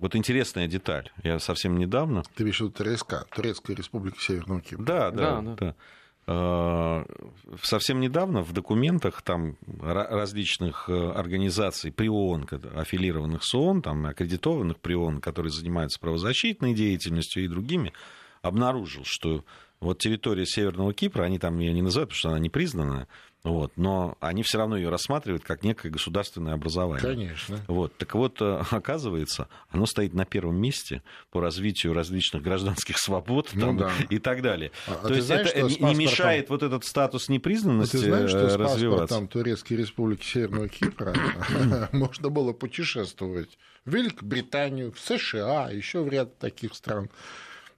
вот 0.01 0.17
интересная 0.17 0.67
деталь. 0.67 1.11
Я 1.23 1.39
совсем 1.39 1.79
недавно... 1.79 2.23
Ты 2.35 2.45
имеешь 2.45 2.57
в 2.57 2.61
виду 2.63 2.71
ТРСК, 2.73 3.27
Турецкая 3.35 3.77
республика 3.77 4.19
Северного 4.19 4.63
Кипра. 4.63 4.83
Да, 4.83 5.11
да, 5.11 5.41
да. 5.43 5.55
да. 5.55 5.75
Э, 6.33 7.05
совсем 7.61 7.99
недавно 7.99 8.43
в 8.43 8.53
документах 8.53 9.21
там 9.23 9.57
различных 9.81 10.89
э, 10.89 11.11
организаций 11.11 11.91
при 11.91 12.09
ООН, 12.09 12.47
аффилированных 12.77 13.43
с 13.43 13.53
ООН, 13.53 13.83
там, 13.83 14.07
аккредитованных 14.07 14.79
при 14.79 14.95
ООН, 14.95 15.21
которые 15.21 15.51
занимаются 15.51 15.99
правозащитной 15.99 16.73
деятельностью 16.73 17.45
и 17.45 17.49
другими, 17.49 17.93
обнаружил, 18.43 19.03
что 19.05 19.45
вот 19.81 19.99
территория 19.99 20.47
Северного 20.47 20.95
Кипра, 20.95 21.25
они 21.25 21.41
там 21.41 21.59
ее 21.59 21.73
не 21.73 21.83
называют, 21.83 22.11
потому 22.11 22.19
что 22.19 22.29
она 22.29 22.39
не 22.39 22.51
признана, 22.51 23.09
вот, 23.43 23.73
но 23.77 24.19
они 24.21 24.43
все 24.43 24.59
равно 24.59 24.77
ее 24.77 24.91
рассматривают 24.91 25.45
как 25.45 25.63
некое 25.63 25.89
государственное 25.89 26.53
образование. 26.53 27.01
Конечно. 27.01 27.59
Вот, 27.69 27.97
так 27.97 28.15
вот, 28.15 28.41
э, 28.43 28.63
оказывается, 28.71 29.49
оно 29.71 29.87
стоит 29.87 30.13
на 30.13 30.27
первом 30.27 30.61
месте 30.61 31.03
по 31.31 31.41
развитию 31.41 31.95
различных 31.95 32.43
гражданских 32.43 32.99
свобод 32.99 33.51
ну, 33.55 33.61
там, 33.61 33.77
да. 33.79 33.93
и 34.11 34.19
так 34.19 34.43
далее. 34.43 34.73
А, 34.87 35.01
а 35.03 35.09
То 35.09 35.15
есть 35.15 35.27
знаешь, 35.27 35.49
это 35.49 35.63
не 35.63 35.69
паспортом... 35.69 35.99
мешает 35.99 36.51
вот 36.51 36.63
этот 36.63 36.85
статус 36.85 37.29
непризнанности 37.31 37.97
а 37.97 38.01
ты 38.01 38.07
знаешь, 38.07 38.31
что 38.31 38.59
развиваться. 38.59 39.15
Там 39.17 39.27
Турецкой 39.27 39.75
Республики 39.75 40.25
Северного 40.25 40.69
Кипра 40.69 41.15
можно 41.93 42.29
было 42.29 42.53
путешествовать 42.53 43.59
в 43.87 43.95
Великобританию, 43.95 44.93
в 44.93 45.01
США, 45.01 45.71
еще 45.71 46.03
в 46.03 46.09
ряд 46.09 46.39
таких 46.39 46.75
стран. 46.75 47.09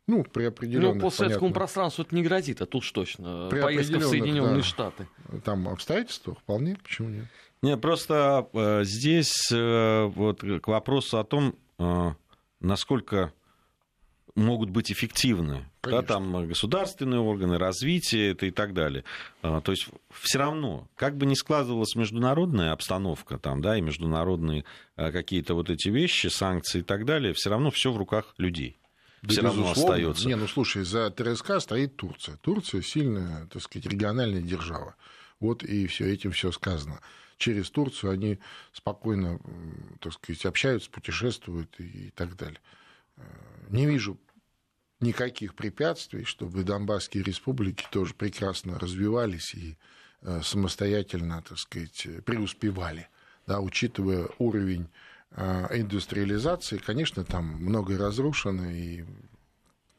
Ну, 0.08 0.24
при 0.24 0.44
определенных... 0.44 0.96
Ну, 0.96 1.00
по 1.00 1.10
советскому 1.10 1.48
понятно, 1.48 1.60
пространству 1.60 2.04
это 2.04 2.14
не 2.14 2.22
грозит, 2.22 2.60
а 2.60 2.66
тут 2.66 2.90
точно. 2.92 3.48
При 3.50 3.60
Поездка 3.60 3.98
в 3.98 4.04
Соединенные 4.04 4.56
да. 4.56 4.62
Штаты. 4.62 5.08
Там 5.44 5.68
обстоятельства 5.68 6.34
вполне, 6.34 6.76
почему 6.82 7.08
нет? 7.08 7.26
Нет, 7.62 7.80
просто 7.80 8.48
э, 8.52 8.82
здесь 8.84 9.50
э, 9.52 10.04
вот 10.06 10.40
к 10.40 10.66
вопросу 10.66 11.18
о 11.18 11.24
том, 11.24 11.54
э, 11.78 12.10
насколько 12.58 13.32
могут 14.34 14.70
быть 14.70 14.90
эффективны 14.90 15.66
да, 15.82 15.90
Конечно. 15.90 16.06
там 16.06 16.48
государственные 16.48 17.20
органы, 17.20 17.58
развитие 17.58 18.32
это 18.32 18.46
и 18.46 18.50
так 18.50 18.72
далее. 18.72 19.04
А, 19.42 19.60
То 19.60 19.72
есть 19.72 19.88
все 20.10 20.38
равно, 20.38 20.88
как 20.96 21.16
бы 21.16 21.26
ни 21.26 21.34
складывалась 21.34 21.96
международная 21.96 22.72
обстановка 22.72 23.38
там, 23.38 23.60
да, 23.60 23.76
и 23.76 23.80
международные 23.80 24.64
э, 24.96 25.10
какие-то 25.10 25.54
вот 25.54 25.70
эти 25.70 25.88
вещи, 25.88 26.28
санкции 26.28 26.80
и 26.80 26.82
так 26.82 27.04
далее, 27.04 27.34
все 27.34 27.50
равно 27.50 27.70
все 27.70 27.92
в 27.92 27.96
руках 27.96 28.34
людей. 28.38 28.78
Да, 29.22 29.28
все 29.32 29.42
равно 29.42 29.70
остается. 29.70 30.26
Не, 30.26 30.34
ну 30.34 30.48
слушай, 30.48 30.84
за 30.84 31.10
ТРСК 31.10 31.60
стоит 31.60 31.96
Турция. 31.96 32.36
Турция 32.38 32.82
сильная, 32.82 33.46
так 33.46 33.62
сказать, 33.62 33.86
региональная 33.86 34.42
держава. 34.42 34.96
Вот 35.38 35.62
и 35.62 35.86
все 35.86 36.12
этим 36.12 36.32
все 36.32 36.50
сказано. 36.50 37.00
Через 37.36 37.70
Турцию 37.70 38.12
они 38.12 38.38
спокойно, 38.72 39.40
так 40.00 40.12
сказать, 40.12 40.44
общаются, 40.44 40.90
путешествуют 40.90 41.74
и 41.78 42.10
так 42.14 42.36
далее. 42.36 42.60
Э, 43.16 43.22
Не 43.70 43.86
вижу 43.86 44.18
никаких 45.00 45.54
препятствий, 45.54 46.24
чтобы 46.24 46.62
Донбасские 46.62 47.22
республики 47.22 47.84
тоже 47.90 48.14
прекрасно 48.14 48.78
развивались 48.78 49.54
и 49.54 49.76
э, 50.22 50.40
самостоятельно, 50.42 51.42
так 51.42 51.58
сказать, 51.58 52.06
преуспевали, 52.24 53.08
да, 53.46 53.60
учитывая 53.60 54.28
уровень 54.38 54.88
индустриализации, 55.36 56.78
конечно, 56.78 57.24
там 57.24 57.44
многое 57.60 57.98
разрушено 57.98 58.70
и 58.70 59.04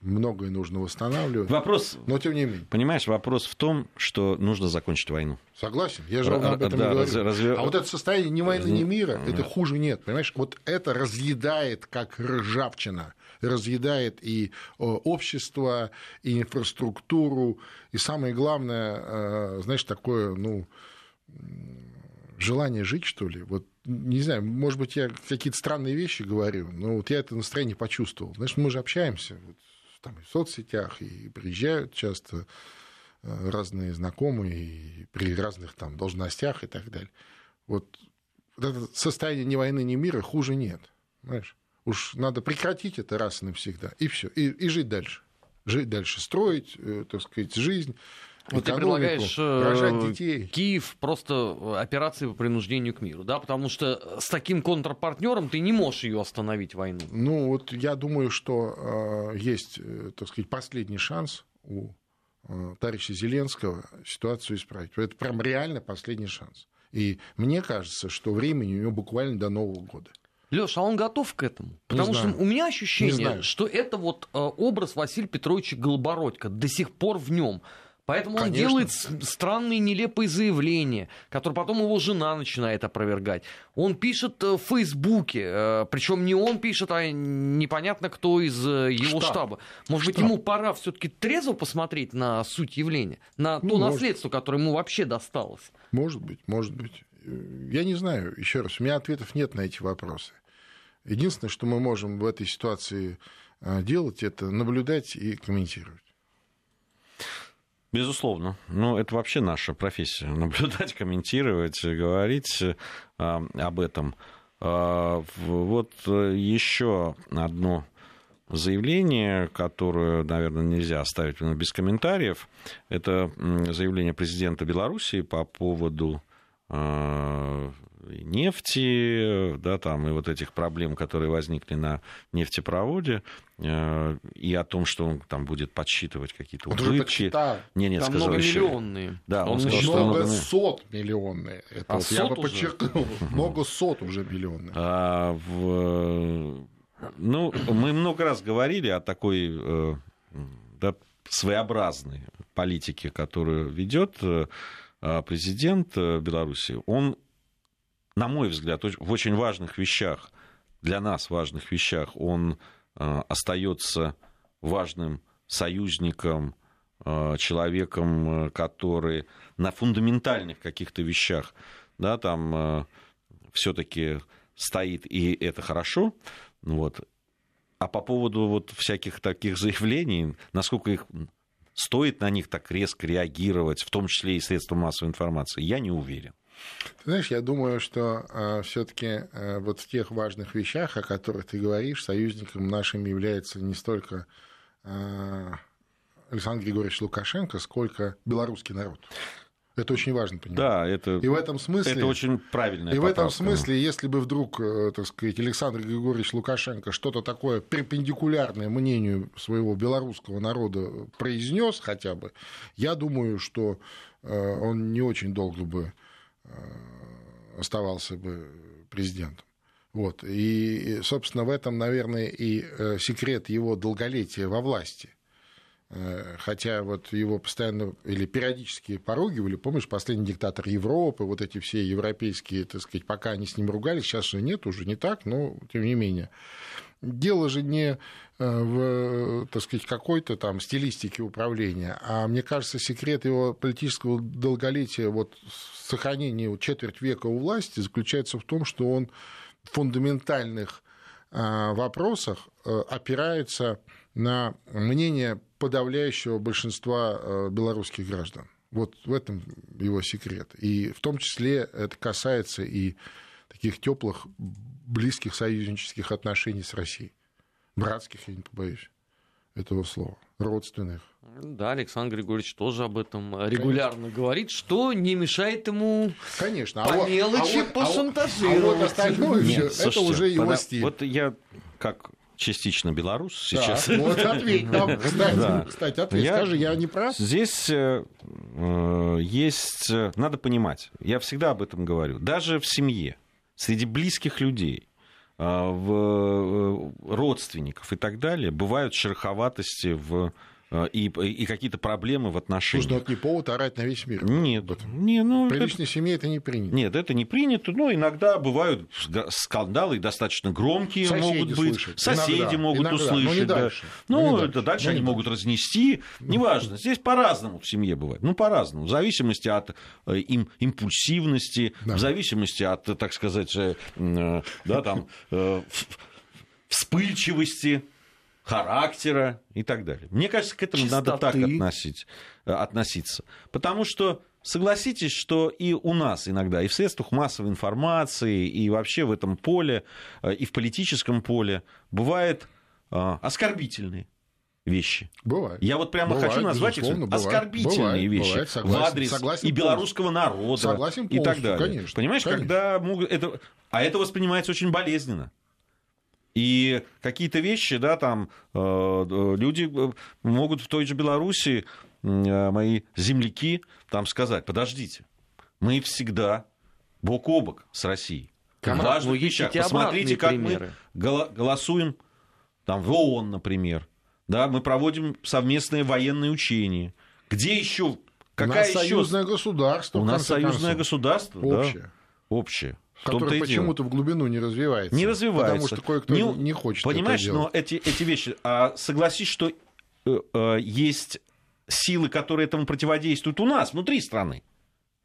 многое 0.02 0.50
нужно 0.50 0.80
восстанавливать, 0.80 1.50
Вопрос, 1.50 1.98
но 2.08 2.20
тем 2.20 2.34
не 2.34 2.44
менее, 2.46 2.66
понимаешь, 2.70 3.08
вопрос 3.08 3.46
в 3.46 3.56
том, 3.56 3.88
что 3.96 4.36
нужно 4.36 4.68
закончить 4.68 5.10
войну. 5.10 5.38
согласен, 5.56 6.04
я 6.10 6.24
же 6.24 6.30
ровно 6.32 6.52
об 6.54 6.62
этом 6.62 6.78
Да, 6.78 6.86
и 6.88 6.90
говорю. 6.92 7.00
раз- 7.00 7.16
разве- 7.16 7.54
А 7.54 7.62
вот 7.62 7.74
это 7.74 7.86
состояние 7.88 8.30
ни 8.30 8.42
войны, 8.42 8.68
ни 8.68 8.84
мира, 8.84 9.18
Нет. 9.18 9.34
это 9.36 9.44
хуже 9.44 9.80
нет, 9.80 10.04
понимаешь? 10.04 10.34
Вот 10.36 10.60
это 10.66 10.94
разъедает, 10.94 11.86
как 11.86 12.20
ржавчина, 12.20 13.14
разъедает 13.40 14.20
и 14.22 14.48
э, 14.48 14.84
общество, 14.84 15.90
и 16.22 16.42
инфраструктуру, 16.42 17.60
и 17.94 17.98
самое 17.98 18.34
главное, 18.34 19.00
э, 19.06 19.62
знаешь, 19.64 19.84
такое, 19.86 20.36
ну, 20.36 20.68
желание 22.38 22.84
жить, 22.84 23.06
что 23.06 23.28
ли. 23.28 23.42
Вот, 23.44 23.66
не 23.86 24.22
знаю, 24.22 24.44
может 24.44 24.80
быть, 24.80 24.96
я 24.96 25.10
какие-то 25.10 25.58
странные 25.58 25.96
вещи 25.96 26.24
говорю, 26.24 26.72
но 26.72 26.96
вот 26.96 27.10
я 27.10 27.20
это 27.20 27.36
настроение 27.36 27.76
почувствовал. 27.76 28.34
Знаешь, 28.36 28.58
мы 28.58 28.72
же 28.72 28.80
общаемся 28.80 29.38
вот, 29.46 29.56
там, 30.02 30.18
и 30.20 30.22
в 30.22 30.28
соцсетях, 30.28 31.02
и 31.02 31.30
приезжают 31.30 31.94
часто 31.94 32.46
э, 33.24 33.50
разные 33.50 33.94
знакомые 33.94 34.64
и 34.64 35.06
при 35.12 35.36
разных 35.36 35.74
там 35.74 35.98
должностях 35.98 36.64
и 36.64 36.68
так 36.68 36.90
далее. 36.90 37.12
Вот, 37.68 38.00
вот 38.56 38.66
это 38.66 38.88
состояние 38.94 39.46
ни 39.46 39.56
войны, 39.56 39.84
ни 39.84 39.96
мира 39.96 40.22
хуже 40.22 40.56
нет. 40.56 40.82
Знаешь? 41.24 41.56
Уж 41.86 42.14
надо 42.16 42.42
прекратить 42.42 43.00
это 43.00 43.18
раз 43.18 43.42
и 43.42 43.46
навсегда. 43.46 43.94
И 44.00 44.08
все. 44.08 44.30
И, 44.30 44.48
и 44.48 44.70
жить 44.70 44.88
дальше. 44.88 45.22
Жить 45.66 45.90
дальше, 45.90 46.22
строить, 46.22 46.76
э, 46.78 47.06
так 47.10 47.22
сказать, 47.22 47.54
жизнь. 47.56 47.96
Вот 48.52 48.66
ты 48.66 48.74
предлагаешь 48.74 49.40
э, 49.40 49.64
рожать 49.64 50.10
детей. 50.10 50.48
Киев 50.48 50.98
просто 51.00 51.58
э, 51.60 51.76
операции 51.78 52.28
по 52.28 52.34
принуждению 52.34 52.94
к 52.94 53.02
миру, 53.02 53.24
да, 53.24 53.40
потому 53.40 53.70
что 53.70 54.20
с 54.20 54.28
таким 54.28 54.62
контрпартнером 54.62 55.50
ты 55.50 55.60
не 55.60 55.72
можешь 55.72 56.04
ее 56.04 56.20
остановить 56.20 56.76
войну. 56.76 57.00
Ну, 57.10 57.48
вот 57.48 57.72
я 57.72 57.96
думаю, 57.96 58.30
что 58.30 59.32
э, 59.34 59.38
есть, 59.38 59.80
э, 59.80 60.12
так 60.16 60.28
сказать, 60.28 60.50
последний 60.50 60.98
шанс 60.98 61.46
у 61.64 61.92
э, 62.50 62.76
товарища 62.80 63.14
Зеленского 63.14 63.86
ситуацию 64.06 64.58
исправить. 64.58 64.92
Это 64.98 65.16
прям 65.16 65.42
реально 65.42 65.80
последний 65.80 66.28
шанс. 66.28 66.68
И 66.92 67.20
мне 67.38 67.62
кажется, 67.62 68.10
что 68.10 68.34
времени 68.34 68.76
у 68.76 68.82
него 68.82 68.92
буквально 68.92 69.40
до 69.40 69.50
Нового 69.50 69.80
года. 69.80 70.12
Леша, 70.52 70.82
а 70.82 70.84
он 70.84 70.96
готов 70.96 71.34
к 71.34 71.42
этому? 71.42 71.80
Потому 71.88 72.14
что 72.14 72.28
у 72.28 72.46
меня 72.46 72.68
ощущение, 72.68 73.42
что 73.42 73.66
это 73.66 73.98
вот 73.98 74.30
образ 74.34 74.96
Василия 74.96 75.28
Петровича 75.28 75.76
Голобородько 75.76 76.50
до 76.50 76.68
сих 76.68 76.92
пор 76.92 77.18
в 77.18 77.32
нем. 77.32 77.64
Поэтому 78.14 78.36
он 78.38 78.44
Конечно. 78.44 78.68
делает 78.70 78.92
с- 78.92 79.10
странные 79.28 79.80
нелепые 79.80 80.30
заявления, 80.30 81.10
которые 81.30 81.56
потом 81.56 81.80
его 81.80 81.98
жена 82.00 82.36
начинает 82.36 82.84
опровергать. 82.84 83.44
Он 83.76 83.96
пишет 83.96 84.44
э, 84.44 84.52
в 84.54 84.60
Фейсбуке, 84.60 85.88
причем 85.90 86.26
не 86.26 86.36
он 86.36 86.60
пишет, 86.60 86.92
а 86.92 87.10
непонятно 87.12 88.10
кто 88.10 88.40
из 88.42 88.66
э, 88.68 88.92
его 88.94 89.20
Штаб. 89.20 89.32
штаба. 89.34 89.60
Может 89.90 90.06
быть, 90.08 90.16
Штаб. 90.18 90.26
ему 90.30 90.38
пора 90.38 90.74
все-таки 90.74 91.08
трезво 91.08 91.54
посмотреть 91.54 92.14
на 92.14 92.44
суть 92.44 92.78
явления, 92.78 93.18
на 93.38 93.60
то 93.60 93.66
Ну, 93.66 93.78
может. 93.78 93.94
наследство, 93.96 94.30
которое 94.30 94.60
ему 94.60 94.74
вообще 94.74 95.06
досталось. 95.06 95.72
Может 95.92 96.22
быть, 96.22 96.40
может 96.46 96.76
быть. 96.76 97.04
Э, 97.26 97.68
Я 97.72 97.84
не 97.84 97.96
знаю, 97.96 98.34
еще 98.38 98.62
раз, 98.62 98.80
у 98.80 98.84
меня 98.84 98.96
ответов 98.98 99.34
нет 99.34 99.56
на 99.56 99.62
эти 99.62 99.82
вопросы. 99.82 100.34
Единственное, 101.06 101.50
что 101.50 101.66
мы 101.66 101.80
можем 101.80 102.20
в 102.20 102.26
этой 102.26 102.46
ситуации 102.46 103.18
э, 103.62 103.82
делать, 103.82 104.22
это 104.24 104.52
наблюдать 104.52 105.16
и 105.16 105.36
комментировать. 105.36 106.03
Безусловно. 107.94 108.58
Ну, 108.70 108.98
это 108.98 109.16
вообще 109.16 109.40
наша 109.40 109.74
профессия. 109.76 110.26
Наблюдать, 110.28 110.94
комментировать, 110.94 111.80
говорить 111.86 112.62
э, 112.62 112.76
об 113.18 113.80
этом. 113.80 114.16
А, 114.60 115.24
вот 115.46 115.92
э, 116.08 116.34
еще 116.36 117.16
одно 117.30 117.86
заявление, 118.50 119.48
которое, 119.50 120.24
наверное, 120.24 120.64
нельзя 120.64 121.02
оставить 121.02 121.40
без 121.42 121.72
комментариев. 121.72 122.50
Это 122.90 123.32
заявление 123.72 124.14
президента 124.14 124.66
Беларуси 124.66 125.22
по 125.22 125.44
поводу 125.46 126.22
нефти, 128.24 129.56
да, 129.58 129.78
там, 129.78 130.08
и 130.08 130.12
вот 130.12 130.28
этих 130.28 130.54
проблем, 130.54 130.96
которые 130.96 131.30
возникли 131.32 131.76
на 131.76 132.02
нефтепроводе, 132.32 133.24
э, 133.60 134.18
и 134.36 134.54
о 134.56 134.64
том, 134.64 134.86
что 134.86 135.06
он 135.06 135.20
там 135.20 135.46
будет 135.46 135.72
подсчитывать 135.72 136.34
какие-то 136.34 136.70
убытки. 136.70 137.32
Не, 137.76 137.90
нет, 137.90 138.02
Там 138.04 138.12
сказал 138.12 138.34
еще. 138.34 138.60
Да, 139.28 139.46
он 139.46 139.54
он 139.54 139.60
сказал, 139.60 139.78
еще- 139.80 139.88
что 139.88 139.94
Много 139.94 140.20
много- 140.20 140.28
сот 140.28 140.84
миллионные. 140.92 141.64
Это 141.70 141.86
А 141.88 141.96
вот 141.98 142.12
я 142.12 142.24
бы 142.24 142.30
сот 142.30 142.38
уже? 142.40 142.50
подчеркнул. 142.50 143.08
Много 143.32 143.64
сот 143.64 144.02
уже 144.02 144.24
миллионных. 144.26 144.74
А, 144.76 145.34
в- 145.48 146.68
ну, 147.18 147.54
мы 147.70 147.94
много 147.94 148.24
раз 148.26 148.42
говорили 148.42 148.88
о 148.90 149.00
такой 149.00 149.58
э, 149.60 149.96
да, 150.82 150.96
своеобразной 151.30 152.22
политике, 152.54 153.10
которую 153.10 153.70
ведет 153.70 154.18
э, 154.22 154.46
президент 155.22 155.98
э, 155.98 156.20
Беларуси. 156.20 156.78
Он, 156.86 157.18
на 158.16 158.28
мой 158.28 158.50
взгляд, 158.50 158.84
в 158.84 159.12
очень 159.12 159.36
важных 159.36 159.78
вещах, 159.78 160.32
для 160.82 161.00
нас 161.00 161.30
важных 161.30 161.72
вещах, 161.72 162.16
он 162.16 162.60
э, 162.96 163.22
остается 163.30 164.16
важным 164.62 165.22
союзником, 165.48 166.56
э, 167.06 167.36
человеком, 167.38 168.48
э, 168.48 168.50
который 168.52 169.26
на 169.58 169.72
фундаментальных 169.72 170.60
каких-то 170.60 171.02
вещах, 171.02 171.54
да, 171.98 172.18
там 172.18 172.88
все-таки 173.54 174.20
стоит, 174.56 175.06
и 175.06 175.34
это 175.34 175.62
хорошо. 175.62 176.14
Вот. 176.64 177.08
А 177.78 177.88
по 177.88 178.02
поводу 178.02 178.48
вот 178.48 178.72
всяких 178.72 179.20
таких 179.20 179.58
заявлений, 179.58 180.36
насколько 180.54 180.92
их 180.92 181.06
стоит 181.74 182.22
на 182.22 182.30
них 182.30 182.48
так 182.48 182.70
резко 182.72 183.08
реагировать, 183.08 183.82
в 183.82 183.90
том 183.90 184.08
числе 184.08 184.38
и 184.38 184.40
средства 184.40 184.76
массовой 184.76 185.10
информации, 185.10 185.62
я 185.62 185.80
не 185.80 185.92
уверен. 185.92 186.34
Ты 186.98 187.04
знаешь, 187.06 187.32
я 187.32 187.42
думаю, 187.42 187.80
что 187.80 188.62
все-таки 188.64 189.24
вот 189.60 189.80
в 189.80 189.88
тех 189.88 190.12
важных 190.12 190.56
вещах, 190.56 190.98
о 190.98 191.02
которых 191.02 191.46
ты 191.46 191.60
говоришь, 191.60 192.04
союзником 192.04 192.68
нашим 192.68 193.06
является 193.06 193.60
не 193.60 193.74
столько 193.74 194.28
а, 194.84 195.60
Александр 196.30 196.64
Григорьевич 196.66 197.02
Лукашенко, 197.02 197.60
сколько 197.60 198.16
белорусский 198.26 198.76
народ. 198.76 199.00
Это 199.76 199.94
очень 199.94 200.14
важно 200.14 200.38
понимать. 200.38 200.58
Да, 200.58 200.88
это, 200.88 201.18
И 201.18 201.28
в 201.28 201.34
этом 201.34 201.58
смысле... 201.58 201.94
это 201.94 202.06
очень 202.06 202.38
правильно. 202.38 202.92
И 202.92 203.00
в 203.00 203.06
этом 203.06 203.32
смысле, 203.32 203.82
если 203.82 204.08
бы 204.08 204.22
вдруг, 204.22 204.60
э, 204.60 204.92
так 204.96 205.08
сказать, 205.08 205.40
Александр 205.40 205.82
Григорьевич 205.82 206.32
Лукашенко 206.34 206.92
что-то 206.92 207.22
такое 207.24 207.60
перпендикулярное 207.60 208.70
мнению 208.70 209.32
своего 209.36 209.74
белорусского 209.76 210.40
народа 210.40 211.08
произнес 211.18 211.80
хотя 211.80 212.14
бы, 212.14 212.34
я 212.76 212.94
думаю, 212.94 213.40
что 213.40 213.80
э, 214.22 214.60
он 214.60 214.94
не 214.94 215.02
очень 215.02 215.34
долго 215.34 215.64
бы 215.64 215.92
э, 216.44 216.50
оставался 217.58 218.16
бы 218.16 218.48
президентом. 218.92 219.46
Вот. 219.92 220.24
И, 220.24 221.00
собственно, 221.02 221.46
в 221.46 221.50
этом, 221.50 221.80
наверное, 221.80 222.28
и 222.28 222.62
секрет 223.00 223.50
его 223.50 223.76
долголетия 223.76 224.48
во 224.48 224.62
власти– 224.62 225.10
Хотя 226.40 226.82
вот 226.82 227.14
его 227.14 227.38
постоянно 227.38 227.94
или 228.04 228.26
периодически 228.26 228.98
поругивали, 228.98 229.56
помнишь, 229.56 229.88
последний 229.88 230.26
диктатор 230.26 230.68
Европы, 230.68 231.24
вот 231.24 231.40
эти 231.42 231.60
все 231.60 231.84
европейские, 231.84 232.66
так 232.66 232.82
сказать, 232.82 233.06
пока 233.06 233.32
они 233.32 233.46
с 233.46 233.58
ним 233.58 233.70
ругались, 233.70 234.04
сейчас 234.04 234.26
же 234.26 234.42
нет, 234.42 234.66
уже 234.66 234.86
не 234.86 234.96
так, 234.96 235.26
но 235.26 235.56
тем 235.72 235.84
не 235.84 235.94
менее. 235.94 236.30
дело 237.04 237.50
же 237.50 237.62
не 237.62 237.98
в, 238.40 239.48
так 239.52 239.62
сказать, 239.62 239.86
какой-то 239.86 240.36
там 240.38 240.60
стилистике 240.60 241.22
управления, 241.22 242.00
а 242.02 242.28
мне 242.28 242.42
кажется, 242.42 242.80
секрет 242.80 243.26
его 243.26 243.54
политического 243.54 244.20
долголетия, 244.20 245.10
вот 245.10 245.38
сохранения 245.74 246.58
четверть 246.58 247.02
века 247.02 247.28
у 247.28 247.38
власти 247.38 247.80
заключается 247.82 248.40
в 248.40 248.44
том, 248.44 248.66
что 248.66 248.90
он 248.90 249.10
в 249.64 249.72
фундаментальных 249.72 250.82
вопросах 251.32 252.48
опирается 252.64 253.80
на 254.14 254.56
мнение 254.72 255.40
подавляющего 255.60 256.40
большинства 256.40 257.50
белорусских 257.50 258.08
граждан. 258.08 258.48
Вот 258.72 258.96
в 259.06 259.14
этом 259.14 259.44
его 259.80 260.02
секрет. 260.02 260.50
И 260.58 260.92
в 260.92 261.00
том 261.00 261.18
числе 261.18 261.70
это 261.74 261.96
касается 261.98 262.64
и 262.64 262.96
таких 263.48 263.80
теплых, 263.80 264.26
близких 264.38 265.36
союзнических 265.36 266.12
отношений 266.12 266.64
с 266.64 266.74
Россией. 266.74 267.14
Братских, 267.76 268.28
я 268.28 268.36
не 268.36 268.42
побоюсь 268.42 268.90
этого 269.56 269.84
слова, 269.84 270.18
родственных. 270.40 271.02
Да, 271.42 271.72
Александр 271.72 272.18
Григорьевич 272.18 272.54
тоже 272.56 272.84
об 272.84 272.98
этом 272.98 273.48
регулярно 273.48 274.02
Конечно. 274.02 274.22
говорит, 274.22 274.50
что 274.50 274.94
не 274.94 275.16
мешает 275.16 275.68
ему 275.68 276.12
Конечно. 276.38 276.84
А 276.84 276.88
по 276.88 277.06
а 277.06 277.10
мелочи 277.10 277.58
вот, 277.58 277.74
пошантажировать. 277.74 278.58
А 278.58 278.66
вот, 278.66 278.74
а 278.74 278.78
вот 278.78 278.86
остальное 278.86 279.44
Нет, 279.44 279.72
все, 279.72 279.92
слушайте, 279.92 280.00
это 280.00 280.10
уже 280.10 280.28
его 280.30 280.46
пода... 280.46 280.58
стиль. 280.58 280.82
Вот 280.82 281.02
я 281.02 281.34
как 281.78 282.12
частично 282.36 282.92
белорус 282.92 283.34
сейчас. 283.36 283.88
Да, 283.88 283.98
вот 283.98 284.20
ответь 284.20 284.70
нам, 284.70 284.98
кстати, 285.04 285.36
да. 285.36 285.66
кстати 285.68 286.00
ответь, 286.00 286.24
я, 286.24 286.36
скажи, 286.36 286.58
я 286.58 286.76
не 286.76 286.88
прав? 286.88 287.16
Здесь 287.18 287.70
э, 287.70 288.04
э 288.56 289.18
есть, 289.22 289.90
э, 289.92 290.12
надо 290.16 290.38
понимать, 290.38 290.92
я 291.00 291.20
всегда 291.20 291.52
об 291.52 291.62
этом 291.62 291.86
говорю, 291.86 292.20
даже 292.20 292.60
в 292.60 292.66
семье, 292.66 293.18
среди 293.56 293.86
близких 293.86 294.42
людей, 294.42 294.88
э, 295.38 295.44
в 295.44 296.94
родственников 297.04 297.94
и 297.94 297.96
так 297.96 298.20
далее, 298.20 298.52
бывают 298.52 298.94
шероховатости 298.94 299.94
в 299.94 300.28
Э, 300.28 300.32
и, 300.92 301.06
и 301.06 301.46
какие-то 301.46 301.78
проблемы 301.78 302.32
в 302.32 302.38
отношениях. 302.38 302.84
Слушай, 302.86 302.96
ну 302.96 303.02
это 303.02 303.12
не 303.12 303.16
повод 303.16 303.50
орать 303.50 303.78
на 303.78 303.84
весь 303.84 304.08
мир. 304.08 304.24
Нет. 304.24 304.66
Не, 304.88 305.24
ну, 305.24 305.46
в 305.46 305.50
приличной 305.50 305.84
это... 305.84 305.94
семье 305.94 306.16
это 306.16 306.28
не 306.28 306.40
принято. 306.40 306.76
Нет, 306.76 306.96
это 306.96 307.14
не 307.14 307.26
принято. 307.26 307.72
Но 307.72 307.92
иногда 307.92 308.40
бывают 308.40 308.90
скандалы 309.30 310.00
достаточно 310.00 310.52
громкие 310.52 311.08
Соседи 311.08 311.26
могут 311.26 311.58
быть. 311.58 311.76
Слышат. 311.76 312.00
Соседи 312.00 312.40
иногда, 312.40 312.58
могут 312.58 312.82
иногда. 312.82 312.96
услышать. 312.96 313.26
Но 313.26 313.34
не 313.36 313.46
да. 313.46 313.56
дальше. 313.56 313.86
Ну, 314.08 314.22
но 314.22 314.40
не 314.40 314.46
это 314.46 314.54
дальше, 314.54 314.66
дальше 314.66 314.88
они 314.90 315.00
дальше. 315.00 315.12
могут 315.12 315.28
разнести. 315.28 316.02
Неважно. 316.20 316.78
Здесь 316.78 316.98
по-разному 316.98 317.60
в 317.60 317.68
семье 317.68 317.96
бывает. 317.96 318.24
Ну, 318.24 318.34
по-разному. 318.34 318.86
В 318.86 318.90
зависимости 318.90 319.48
от 319.48 319.76
э, 320.08 320.18
им, 320.18 320.50
импульсивности, 320.60 321.74
да. 321.86 321.96
в 321.96 322.00
зависимости 322.00 322.64
от, 322.64 322.86
так 322.98 323.14
сказать, 323.14 323.56
э, 323.56 323.76
да, 324.66 324.82
там, 324.82 325.08
вспыльчивости 326.68 327.84
характера 328.44 329.42
и 329.54 329.64
так 329.64 329.86
далее. 329.86 330.08
Мне 330.12 330.28
кажется, 330.28 330.56
к 330.56 330.64
этому 330.64 330.84
Чистоты. 330.84 331.12
надо 331.12 331.18
так 331.20 331.36
относить, 331.36 332.06
э, 332.46 332.52
относиться. 332.52 333.24
Потому 333.52 333.86
что 333.86 334.22
согласитесь, 334.42 335.14
что 335.14 335.50
и 335.50 335.74
у 335.74 335.94
нас 335.94 336.28
иногда, 336.28 336.62
и 336.62 336.68
в 336.68 336.74
средствах 336.74 337.12
массовой 337.12 337.50
информации, 337.50 338.48
и 338.48 338.70
вообще 338.70 339.06
в 339.06 339.12
этом 339.12 339.38
поле, 339.38 339.84
э, 340.22 340.34
и 340.34 340.46
в 340.46 340.52
политическом 340.52 341.22
поле 341.22 341.64
бывает 341.92 342.48
э, 342.92 343.18
оскорбительные 343.22 344.08
вещи. 344.66 345.10
Бывает. 345.24 345.62
Я 345.62 345.78
вот 345.78 345.92
прямо 345.92 346.16
бывает, 346.16 346.32
хочу 346.32 346.46
назвать 346.46 346.78
их 346.78 346.84
бывает, 346.84 347.14
оскорбительные 347.14 347.78
бывает, 347.78 348.12
вещи 348.12 348.30
бывает, 348.30 348.50
согласен, 348.50 348.80
в 348.80 348.84
адрес 348.84 349.10
согласен 349.10 349.48
и 349.48 349.52
белорусского 349.52 350.10
народа 350.10 350.62
согласен 350.62 351.06
и 351.08 351.20
так 351.20 351.42
далее. 351.42 351.58
Конечно, 351.58 351.96
Понимаешь, 351.96 352.24
конечно. 352.24 352.42
когда 352.42 352.80
могут 352.80 353.12
это, 353.12 353.40
а 353.72 353.84
это 353.84 353.98
воспринимается 353.98 354.52
очень 354.52 354.72
болезненно. 354.72 355.32
И 356.36 356.84
какие-то 357.02 357.40
вещи, 357.40 357.78
да, 357.78 357.96
там 357.96 358.30
э, 358.54 358.58
э, 358.58 359.36
люди 359.38 359.70
э, 359.72 359.92
могут 360.24 360.62
в 360.62 360.68
той 360.68 360.86
же 360.86 360.96
Беларуси, 360.96 361.66
мои 362.02 362.82
земляки, 362.98 363.62
там 363.90 364.06
сказать, 364.06 364.44
подождите, 364.44 365.06
мы 365.62 365.80
всегда 365.80 366.46
бок 367.02 367.30
о 367.30 367.40
бок 367.40 367.66
с 367.72 367.86
Россией. 367.86 368.34
Как 368.60 368.84
важных 368.84 369.22
вещах. 369.22 369.54
Посмотрите, 369.54 370.18
как 370.18 370.32
примеры. 370.32 370.74
мы 370.94 371.02
голосуем 371.34 371.96
там, 372.66 372.82
в 372.82 372.92
ООН, 372.92 373.32
например. 373.32 373.88
Да, 374.28 374.48
мы 374.48 374.60
проводим 374.62 375.16
совместные 375.24 375.84
военные 375.84 376.32
учения. 376.32 376.94
Где 377.30 377.58
еще? 377.58 377.98
Какая 378.36 378.54
У 378.54 378.58
нас 378.58 378.70
еще? 378.70 378.80
союзное 378.80 379.24
государство. 379.24 380.00
У 380.00 380.06
нас 380.06 380.26
союзное 380.26 380.76
государство. 380.76 381.40
Общее. 381.40 381.84
Да, 381.84 381.92
общее 382.30 382.78
который 383.04 383.40
почему-то 383.40 383.84
в 383.84 383.90
глубину 383.90 384.28
не 384.28 384.40
развивается. 384.40 384.96
Не 384.96 385.06
развивается. 385.06 385.54
Потому 385.54 385.68
что 385.68 385.82
кое-кто 385.82 386.14
не, 386.14 386.22
не 386.22 386.52
хочет 386.52 386.84
Понимаешь, 386.84 387.26
но 387.28 387.50
эти, 387.54 387.76
эти 387.76 388.04
вещи... 388.04 388.36
А 388.44 388.74
согласись, 388.76 389.28
что 389.28 389.52
э, 390.06 390.20
э, 390.34 390.58
есть 390.60 391.20
силы, 391.68 392.10
которые 392.10 392.46
этому 392.46 392.66
противодействуют 392.66 393.40
у 393.40 393.46
нас, 393.46 393.74
внутри 393.74 394.02
страны. 394.02 394.44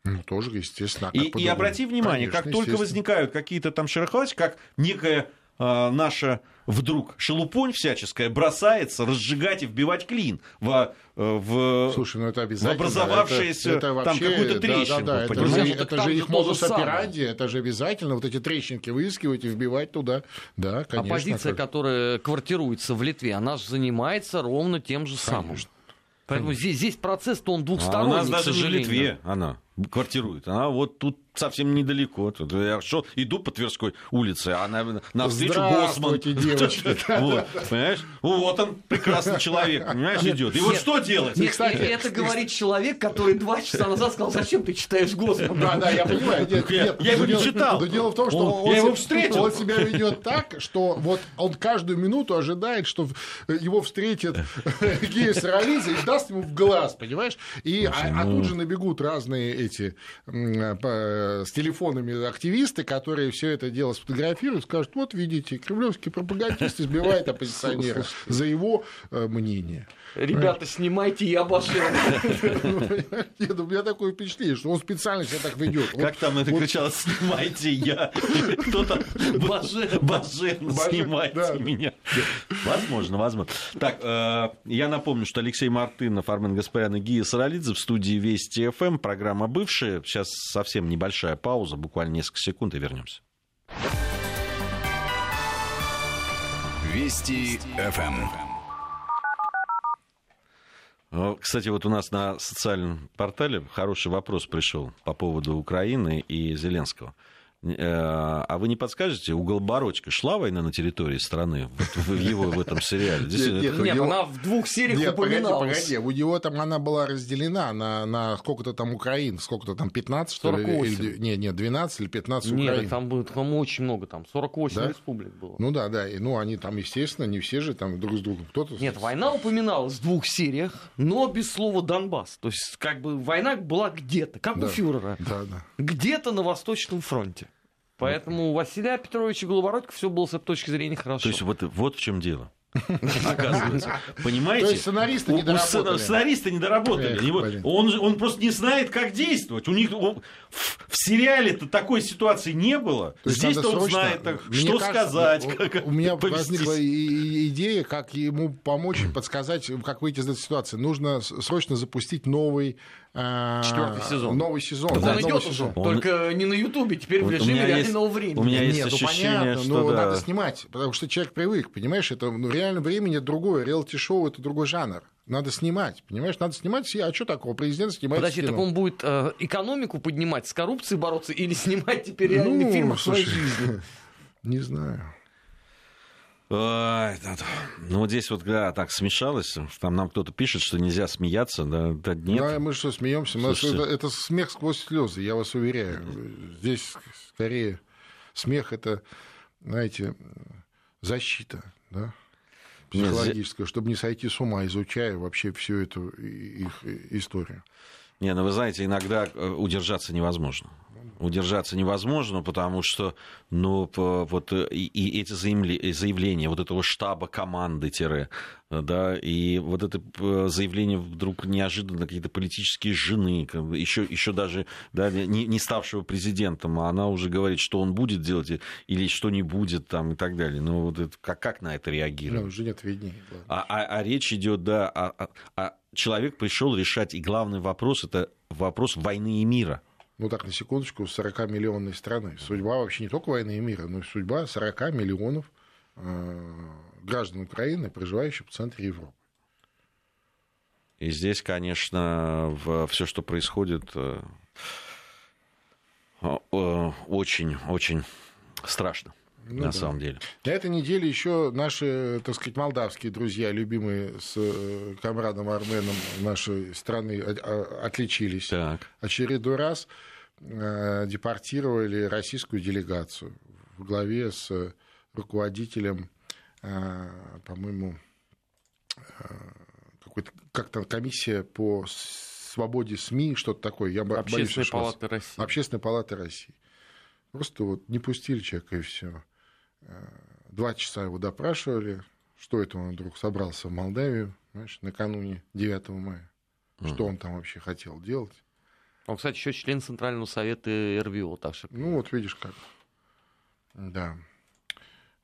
Ну, 0.04 0.22
тоже, 0.22 0.56
естественно. 0.56 1.10
А 1.12 1.16
и, 1.16 1.28
и 1.28 1.46
обрати 1.46 1.84
внимание, 1.84 2.28
Конечно, 2.28 2.50
как 2.50 2.52
только 2.52 2.78
возникают 2.78 3.32
какие-то 3.32 3.70
там 3.70 3.88
шероховатости, 3.88 4.36
как 4.36 4.56
некая 4.76 5.30
наша 5.58 6.40
вдруг 6.68 7.14
шелупонь 7.16 7.72
всяческая 7.72 8.28
бросается 8.28 9.06
разжигать 9.06 9.62
и 9.62 9.66
вбивать 9.66 10.06
клин 10.06 10.40
в, 10.60 10.94
э, 11.16 11.38
в, 11.38 11.92
Слушай, 11.94 12.18
ну 12.18 12.28
это 12.28 12.46
в 12.46 12.66
образовавшееся 12.66 13.70
это, 13.70 13.78
это 13.78 13.94
вообще, 13.94 14.20
там 14.20 14.30
какую-то 14.30 14.60
трещинку. 14.60 15.04
Да, 15.04 15.26
да, 15.26 15.28
да, 15.28 15.34
это 15.34 15.46
же, 15.46 15.72
это 15.72 16.02
же 16.02 16.14
их 16.14 16.28
модус 16.28 16.62
операнди, 16.62 17.22
это 17.22 17.48
же 17.48 17.58
обязательно 17.58 18.14
вот 18.14 18.24
эти 18.26 18.38
трещинки 18.38 18.90
выискивать 18.90 19.44
и 19.44 19.48
вбивать 19.48 19.92
туда. 19.92 20.22
Да, 20.58 20.84
конечно. 20.84 21.00
Оппозиция, 21.00 21.54
как... 21.54 21.56
которая 21.56 22.18
квартируется 22.18 22.94
в 22.94 23.02
Литве, 23.02 23.34
она 23.34 23.56
же 23.56 23.64
занимается 23.64 24.42
ровно 24.42 24.78
тем 24.78 25.06
же 25.06 25.16
самым. 25.16 25.46
Конечно. 25.48 25.70
Поэтому 26.26 26.52
здесь, 26.52 26.76
здесь 26.76 26.96
процесс-то 26.96 27.54
он 27.54 27.64
двухсторонний, 27.64 28.12
а 28.12 28.14
у 28.14 28.18
нас 28.18 28.28
даже 28.28 28.50
к 28.50 28.54
сожалению. 28.54 28.86
в 28.86 28.92
Литве 28.92 29.18
она 29.24 29.58
квартирует. 29.90 30.48
Она 30.48 30.68
вот 30.68 30.98
тут 30.98 31.18
совсем 31.38 31.74
недалеко. 31.74 32.30
Тут 32.30 32.52
я 32.52 32.80
шел, 32.80 33.06
иду 33.16 33.38
по 33.38 33.50
Тверской 33.50 33.94
улице, 34.10 34.48
а 34.48 34.66
на, 34.68 35.00
навстречу 35.14 35.60
Босман. 35.60 36.18
девочки. 36.18 36.96
вот, 37.20 37.46
понимаешь? 37.68 38.00
Вот 38.22 38.60
он, 38.60 38.74
прекрасный 38.88 39.38
человек, 39.38 39.86
понимаешь, 39.86 40.22
идет. 40.22 40.56
И 40.56 40.60
вот 40.60 40.76
что 40.76 40.98
делать? 40.98 41.36
Нет, 41.36 41.52
кстати, 41.52 41.76
это 41.76 42.10
говорит 42.10 42.50
человек, 42.50 42.98
который 42.98 43.34
два 43.34 43.62
часа 43.62 43.86
назад 43.88 44.12
сказал, 44.12 44.32
зачем 44.32 44.62
ты 44.62 44.74
читаешь 44.74 45.14
Госман? 45.14 45.58
Да, 45.58 45.76
да, 45.76 45.90
я 45.90 46.04
понимаю. 46.04 46.46
Нет, 46.50 46.70
я, 46.70 46.84
нет, 46.84 47.00
я 47.00 47.12
его 47.12 47.26
не 47.26 47.38
читал. 47.40 47.80
Но 47.80 47.86
дело 47.86 48.10
в 48.10 48.14
том, 48.14 48.30
что 48.30 48.38
он, 48.38 48.68
он, 48.68 48.74
я 48.74 48.78
его 48.78 48.94
встретил. 48.94 49.44
он 49.44 49.52
себя 49.52 49.76
ведет 49.76 50.22
так, 50.22 50.56
что 50.58 50.94
вот 50.94 51.20
он 51.36 51.54
каждую 51.54 51.98
минуту 51.98 52.36
ожидает, 52.36 52.86
что 52.86 53.08
его 53.48 53.80
встретит 53.82 54.36
Гея 55.14 55.32
Саралидзе 55.32 55.92
и 55.92 56.04
даст 56.04 56.30
ему 56.30 56.42
в 56.42 56.52
глаз, 56.54 56.94
понимаешь? 56.94 57.38
И, 57.62 57.84
а, 57.84 58.22
а 58.22 58.24
тут 58.24 58.44
же 58.44 58.56
набегут 58.56 59.00
разные 59.00 59.67
эти 59.68 59.94
с 60.26 61.50
телефонами 61.52 62.26
активисты, 62.26 62.84
которые 62.84 63.30
все 63.30 63.50
это 63.50 63.70
дело 63.70 63.92
сфотографируют, 63.92 64.64
скажут, 64.64 64.94
вот 64.94 65.14
видите, 65.14 65.58
кремлевский 65.58 66.10
пропагандист 66.10 66.80
избивает 66.80 67.28
оппозиционера 67.28 68.04
за 68.26 68.44
его 68.44 68.84
э, 69.10 69.26
мнение. 69.28 69.86
Ребята, 70.18 70.66
снимайте, 70.66 71.24
я 71.26 71.44
башен. 71.44 71.80
Нет, 73.38 73.60
у 73.60 73.66
меня 73.66 73.82
такое 73.84 74.12
впечатление, 74.12 74.56
что 74.56 74.70
он 74.70 74.80
специально 74.80 75.22
себя 75.22 75.38
так 75.40 75.56
ведет. 75.56 75.90
Как 75.90 76.16
там 76.16 76.38
это 76.38 76.50
кричал, 76.52 76.90
снимайте 76.90 77.70
я. 77.70 78.12
Кто-то 78.66 78.96
башен, 79.38 80.72
снимайте 80.72 81.58
меня. 81.60 81.92
Возможно, 82.64 83.16
возможно. 83.16 83.52
Так, 83.78 83.98
э, 84.02 84.48
я 84.64 84.88
напомню, 84.88 85.24
что 85.24 85.40
Алексей 85.40 85.68
Мартынов, 85.68 86.28
Армен 86.28 86.56
Гаспарян 86.56 86.96
и 86.96 87.00
Гия 87.00 87.22
Саралидзе 87.22 87.74
в 87.74 87.78
студии 87.78 88.14
Вести 88.14 88.68
ФМ. 88.70 88.98
Программа 88.98 89.46
«Бывшая». 89.46 90.02
Сейчас 90.04 90.28
совсем 90.30 90.88
небольшая 90.88 91.36
пауза, 91.36 91.76
буквально 91.76 92.14
несколько 92.14 92.40
секунд 92.40 92.74
и 92.74 92.78
вернемся. 92.78 93.20
Вести 96.92 97.60
ФМ. 97.76 98.47
Ну, 101.10 101.36
кстати, 101.36 101.70
вот 101.70 101.86
у 101.86 101.88
нас 101.88 102.10
на 102.10 102.38
социальном 102.38 103.08
портале 103.16 103.64
хороший 103.72 104.08
вопрос 104.08 104.46
пришел 104.46 104.92
по 105.04 105.14
поводу 105.14 105.56
Украины 105.56 106.22
и 106.28 106.54
Зеленского. 106.54 107.14
Э, 107.64 107.74
а 107.76 108.56
вы 108.58 108.68
не 108.68 108.76
подскажете, 108.76 109.32
у 109.32 109.42
Голбородько 109.42 110.12
шла 110.12 110.38
война 110.38 110.62
на 110.62 110.70
территории 110.70 111.18
страны 111.18 111.68
в 111.96 112.14
его 112.14 112.44
в 112.44 112.60
этом 112.60 112.80
сериале? 112.80 113.26
Нет, 113.26 113.62
нет, 113.62 113.78
нет 113.78 114.00
она 114.00 114.22
в 114.22 114.40
двух 114.42 114.68
сериях 114.68 115.00
нет, 115.00 115.14
упоминалась. 115.14 115.58
Погоди, 115.58 115.96
погоди, 115.96 115.98
у 115.98 116.10
него 116.12 116.38
там 116.38 116.60
она 116.60 116.78
была 116.78 117.06
разделена 117.06 117.72
на, 117.72 118.06
на 118.06 118.36
сколько-то 118.36 118.74
там 118.74 118.94
Украин, 118.94 119.40
сколько-то 119.40 119.74
там 119.74 119.90
15, 119.90 120.36
что 120.36 120.50
48. 120.52 121.02
ли? 121.02 121.08
Или, 121.08 121.18
нет, 121.18 121.38
нет, 121.38 121.56
12 121.56 122.00
или 122.00 122.06
15 122.06 122.52
нет, 122.52 122.70
Украин. 122.70 122.88
там 122.88 123.08
было 123.08 123.24
там 123.24 123.52
очень 123.54 123.84
много, 123.84 124.06
там 124.06 124.24
48 124.24 124.76
да? 124.76 124.88
республик 124.88 125.34
было. 125.34 125.56
Ну 125.58 125.72
да, 125.72 125.88
да, 125.88 126.08
и, 126.08 126.18
ну 126.18 126.38
они 126.38 126.56
там, 126.58 126.76
естественно, 126.76 127.26
не 127.26 127.40
все 127.40 127.60
же 127.60 127.74
там 127.74 127.98
друг 127.98 128.18
с 128.18 128.20
другом. 128.20 128.46
Кто-то... 128.50 128.76
Нет, 128.76 128.96
война 128.98 129.32
упоминалась 129.32 129.94
в 129.94 130.02
двух 130.02 130.26
сериях, 130.26 130.90
но 130.96 131.26
без 131.26 131.50
слова 131.50 131.82
Донбасс. 131.82 132.38
То 132.38 132.48
есть, 132.48 132.76
как 132.78 133.00
бы 133.00 133.18
война 133.18 133.56
была 133.56 133.90
где-то, 133.90 134.38
как 134.38 134.60
да, 134.60 134.68
у 134.68 134.70
фюрера. 134.70 135.16
Да, 135.18 135.42
да. 135.42 135.64
Где-то 135.76 136.30
на 136.30 136.42
Восточном 136.42 137.00
фронте. 137.00 137.47
Поэтому 137.98 138.50
у 138.50 138.52
Василия 138.54 138.96
Петровича 138.98 139.46
Голобородько 139.46 139.92
все 139.92 140.08
было 140.08 140.26
с 140.26 140.34
этой 140.34 140.44
точки 140.44 140.70
зрения 140.70 140.96
хорошо. 140.96 141.24
То 141.24 141.28
есть 141.28 141.42
вот, 141.42 141.62
вот 141.62 141.96
в 141.96 142.00
чем 142.00 142.20
дело. 142.20 142.50
Оказывается. 143.26 143.98
Понимаете? 144.22 144.66
То 144.66 144.70
есть 144.72 144.82
сценаристы 144.82 145.32
не 145.32 145.42
доработали. 145.42 145.68
сцена- 145.82 145.98
Сценаристы 145.98 146.50
не 146.50 146.58
доработали. 146.58 147.60
Он, 147.64 147.98
он 147.98 148.14
просто 148.18 148.40
не 148.40 148.50
знает, 148.50 148.90
как 148.90 149.12
действовать. 149.12 149.68
У 149.68 149.72
них 149.72 149.90
в, 150.50 150.78
в 150.88 150.96
сериале-то 150.96 151.66
такой 151.68 152.00
ситуации 152.02 152.52
не 152.52 152.78
было. 152.78 153.12
То 153.22 153.30
есть 153.30 153.38
Здесь-то 153.40 153.68
он 153.68 153.74
срочно- 153.80 153.90
знает, 154.00 154.22
так, 154.22 154.48
Мне 154.48 154.58
что 154.58 154.78
кажется, 154.78 155.08
сказать. 155.08 155.46
у- 155.46 155.50
как 155.50 155.86
У 155.86 155.90
меня 155.90 156.16
повестись. 156.16 156.60
возникла 156.60 156.74
идея, 156.78 157.84
как 157.84 158.14
ему 158.14 158.50
помочь, 158.52 159.00
подсказать, 159.14 159.70
как 159.84 160.02
выйти 160.02 160.20
из 160.20 160.28
этой 160.28 160.38
ситуации. 160.38 160.76
Нужно 160.76 161.20
срочно 161.20 161.76
запустить 161.76 162.26
новый 162.26 162.76
а, 163.14 163.62
Четвертый 163.64 164.02
сезон. 164.08 164.36
Новый 164.38 164.60
сезон. 164.60 164.92
Он 164.92 165.00
да, 165.00 165.14
идет 165.18 165.30
новый 165.30 165.48
уже. 165.48 165.64
Он- 165.64 165.72
только 165.84 166.30
не 166.34 166.44
на 166.44 166.52
Ютубе, 166.54 166.96
теперь 166.96 167.22
в 167.22 167.24
Вот 167.24 167.32
у 167.32 167.36
режиме 167.36 167.56
есть- 167.60 167.68
реального 167.68 168.08
времени. 168.08 168.38
у 168.38 168.44
меня 168.44 168.62
есть 168.62 168.76
Нет, 168.76 168.88
ну 168.90 168.94
ощущение, 168.96 169.38
понятно, 169.40 169.62
что 169.64 169.72
но 169.82 169.90
да. 169.90 169.96
надо 169.96 170.16
снимать, 170.20 170.66
потому 170.70 170.92
что 170.92 171.08
человек 171.08 171.32
привык, 171.32 171.70
понимаешь, 171.72 172.12
это 172.12 172.30
ну, 172.30 172.50
реально 172.50 172.80
времени 172.80 173.16
это 173.16 173.24
другое, 173.26 173.64
реалити-шоу 173.64 174.28
это 174.28 174.40
другой 174.42 174.66
жанр. 174.66 175.02
Надо 175.28 175.50
снимать, 175.50 176.02
понимаешь, 176.08 176.38
надо 176.38 176.54
снимать, 176.54 176.94
а 176.96 177.12
что 177.12 177.26
такого, 177.26 177.52
президент 177.52 177.92
снимает 177.92 178.22
Подожди, 178.22 178.40
кино. 178.40 178.52
так 178.52 178.60
он 178.60 178.72
будет 178.72 179.00
э, 179.04 179.32
экономику 179.38 179.98
поднимать, 179.98 180.46
с 180.46 180.54
коррупцией 180.54 180.98
бороться 180.98 181.34
или 181.34 181.52
снимать 181.52 182.04
теперь 182.04 182.32
реальный 182.32 182.64
Ну, 182.64 182.72
фильм 182.72 182.92
о 182.92 182.96
своей 182.96 183.26
жизни? 183.26 183.82
Не 184.42 184.60
знаю. 184.60 185.02
Ой, 186.50 186.56
да, 187.22 187.36
да. 187.38 187.44
Ну, 187.90 187.98
вот 187.98 188.08
здесь 188.08 188.30
вот, 188.30 188.42
да, 188.42 188.72
так 188.72 188.90
смешалось. 188.90 189.58
Там 189.80 189.94
нам 189.96 190.08
кто-то 190.08 190.32
пишет, 190.32 190.62
что 190.62 190.78
нельзя 190.78 191.06
смеяться. 191.06 191.64
Да, 191.64 191.92
да 191.92 192.14
нет. 192.14 192.40
Ну, 192.40 192.54
а 192.54 192.58
мы 192.58 192.72
что, 192.72 192.90
смеемся? 192.90 193.36
Мы- 193.36 193.54
Слушайте. 193.54 193.82
это, 193.82 193.92
это 193.92 194.08
смех 194.08 194.50
сквозь 194.50 194.82
слезы, 194.82 195.20
я 195.20 195.34
вас 195.34 195.54
уверяю. 195.54 196.06
Здесь 196.58 196.94
скорее 197.34 197.80
смех 198.32 198.72
это, 198.72 199.02
знаете, 199.62 200.14
защита, 201.02 201.62
да? 201.90 202.14
Нет, 202.92 203.06
психологическая, 203.06 203.66
чтобы 203.66 203.88
не 203.88 203.96
сойти 203.96 204.28
с 204.28 204.40
ума, 204.40 204.64
изучая 204.66 205.16
вообще 205.16 205.52
всю 205.52 205.76
эту 205.78 206.08
их 206.08 206.84
историю. 207.10 207.62
Не, 208.20 208.34
ну 208.34 208.42
вы 208.42 208.50
знаете, 208.50 208.84
иногда 208.84 209.28
э, 209.32 209.48
удержаться 209.48 210.12
невозможно. 210.12 210.70
Удержаться 211.18 211.76
невозможно, 211.76 212.42
потому 212.42 212.82
что, 212.82 213.14
ну, 213.50 213.90
вот 213.96 214.52
э, 214.52 214.68
и, 214.70 214.86
и 214.86 215.20
эти 215.20 215.32
заявле- 215.32 215.92
заявления 215.92 216.48
вот 216.48 216.60
этого 216.60 216.82
штаба 216.82 217.26
команды 217.26 217.90
тире, 217.90 218.28
э, 218.70 218.80
да, 218.82 219.16
и 219.16 219.58
вот 219.58 219.82
это 219.82 220.00
э, 220.20 220.48
заявление 220.48 220.98
вдруг 220.98 221.44
неожиданно 221.44 221.98
какие-то 221.98 222.28
политические 222.28 222.94
жены, 222.94 223.48
еще, 223.74 224.04
еще 224.08 224.32
даже 224.32 224.66
да, 224.92 225.10
не, 225.10 225.46
не 225.46 225.58
ставшего 225.58 226.02
президентом, 226.02 226.78
а 226.80 226.88
она 226.88 227.08
уже 227.08 227.28
говорит, 227.28 227.58
что 227.60 227.80
он 227.80 227.94
будет 227.94 228.22
делать 228.22 228.60
или 228.86 229.08
что 229.08 229.30
не 229.30 229.42
будет 229.42 229.88
там 229.88 230.12
и 230.12 230.14
так 230.14 230.36
далее. 230.36 230.60
Ну, 230.60 230.82
вот 230.82 230.98
это, 230.98 231.16
как, 231.20 231.40
как 231.40 231.62
на 231.62 231.74
это 231.74 231.90
реагировать? 231.90 232.42
Ну, 232.42 232.48
уже 232.48 232.64
нет 232.64 232.82
ладно. 232.84 233.12
А, 233.48 233.64
а- 233.68 233.98
а 233.98 234.02
речь 234.02 234.32
идет, 234.32 234.62
да, 234.64 234.88
а, 234.88 235.12
а- 235.18 235.28
а 235.56 235.74
человек 235.94 236.38
пришел 236.38 236.76
решать, 236.76 237.14
и 237.14 237.20
главный 237.20 237.60
вопрос 237.60 238.04
это 238.04 238.30
вопрос 238.50 238.96
войны 238.96 239.42
и 239.42 239.44
мира. 239.44 239.82
Ну 240.18 240.28
так, 240.28 240.44
на 240.44 240.52
секундочку, 240.52 241.04
40-миллионной 241.04 241.94
страны. 241.94 242.36
Судьба 242.38 242.78
вообще 242.78 243.04
не 243.04 243.08
только 243.08 243.30
войны 243.30 243.56
и 243.56 243.60
мира, 243.60 243.86
но 243.86 244.00
и 244.00 244.02
судьба 244.02 244.46
40 244.46 244.92
миллионов 244.92 245.50
э, 245.96 246.52
граждан 247.02 247.42
Украины, 247.42 247.88
проживающих 247.88 248.48
в 248.48 248.50
центре 248.50 248.86
Европы. 248.86 249.12
И 250.98 251.10
здесь, 251.10 251.42
конечно, 251.42 252.58
все, 252.88 253.06
что 253.06 253.22
происходит, 253.22 253.84
э, 253.94 254.20
э, 256.22 256.36
э, 256.52 256.90
очень-очень 257.06 258.02
страшно, 258.64 259.14
Ну 259.48 259.56
на 259.56 259.62
да. 259.64 259.72
самом 259.72 259.98
деле. 259.98 260.18
На 260.44 260.50
этой 260.50 260.70
неделе 260.70 261.08
еще 261.08 261.50
наши, 261.52 262.20
так 262.24 262.34
сказать, 262.34 262.56
молдавские 262.56 263.10
друзья, 263.10 263.50
любимые 263.50 264.20
с 264.20 264.34
э, 264.36 264.94
комрадом 265.00 265.48
Арменом 265.48 265.94
нашей 266.20 266.74
страны, 266.74 267.20
от- 267.20 267.38
отличились. 267.84 268.48
Так. 268.48 268.80
очередной 269.00 269.56
раз 269.56 269.88
э, 270.40 271.06
депортировали 271.06 272.02
российскую 272.04 272.60
делегацию 272.60 273.32
в 273.78 273.84
главе 273.84 274.30
с 274.32 274.72
руководителем, 275.14 276.08
э, 276.62 277.08
по-моему, 277.44 277.96
э, 278.96 279.24
какой-то 280.04 280.30
как-то 280.52 280.84
комиссия 280.84 281.42
по 281.42 281.84
свободе 281.88 282.96
СМИ, 282.96 283.34
что-то 283.36 283.60
такое. 283.60 283.90
Я 283.92 284.04
бо- 284.04 284.16
боюсь 284.22 284.48
Общественной 284.50 284.62
ошибаться. 284.64 284.98
палаты 284.98 285.08
России. 285.08 285.42
Общественной 285.42 285.80
палаты 285.80 286.16
России. 286.16 286.54
Просто 287.32 287.62
вот 287.64 287.88
не 287.88 287.98
пустили 287.98 288.40
человека 288.40 288.76
и 288.76 288.80
все. 288.80 289.22
Два 290.50 290.74
часа 290.74 291.04
его 291.04 291.18
допрашивали. 291.18 292.02
Что 292.36 292.62
это 292.62 292.78
он 292.78 292.92
вдруг 292.92 293.16
собрался 293.16 293.68
в 293.68 293.72
Молдавию, 293.72 294.34
знаешь, 294.52 294.78
накануне 294.82 295.42
9 295.54 295.88
мая? 295.88 296.30
Что 296.84 297.06
он 297.06 297.18
там 297.18 297.34
вообще 297.34 297.58
хотел 297.58 298.00
делать? 298.00 298.44
Он, 299.06 299.16
кстати, 299.16 299.36
еще 299.36 299.52
член 299.52 299.80
Центрального 299.80 300.26
совета 300.26 300.70
РВО, 301.02 301.36
так 301.36 301.54
что... 301.54 301.66
Ну, 301.70 301.94
вот 301.94 302.12
видишь 302.12 302.34
как. 302.34 302.54
Да. 303.74 304.16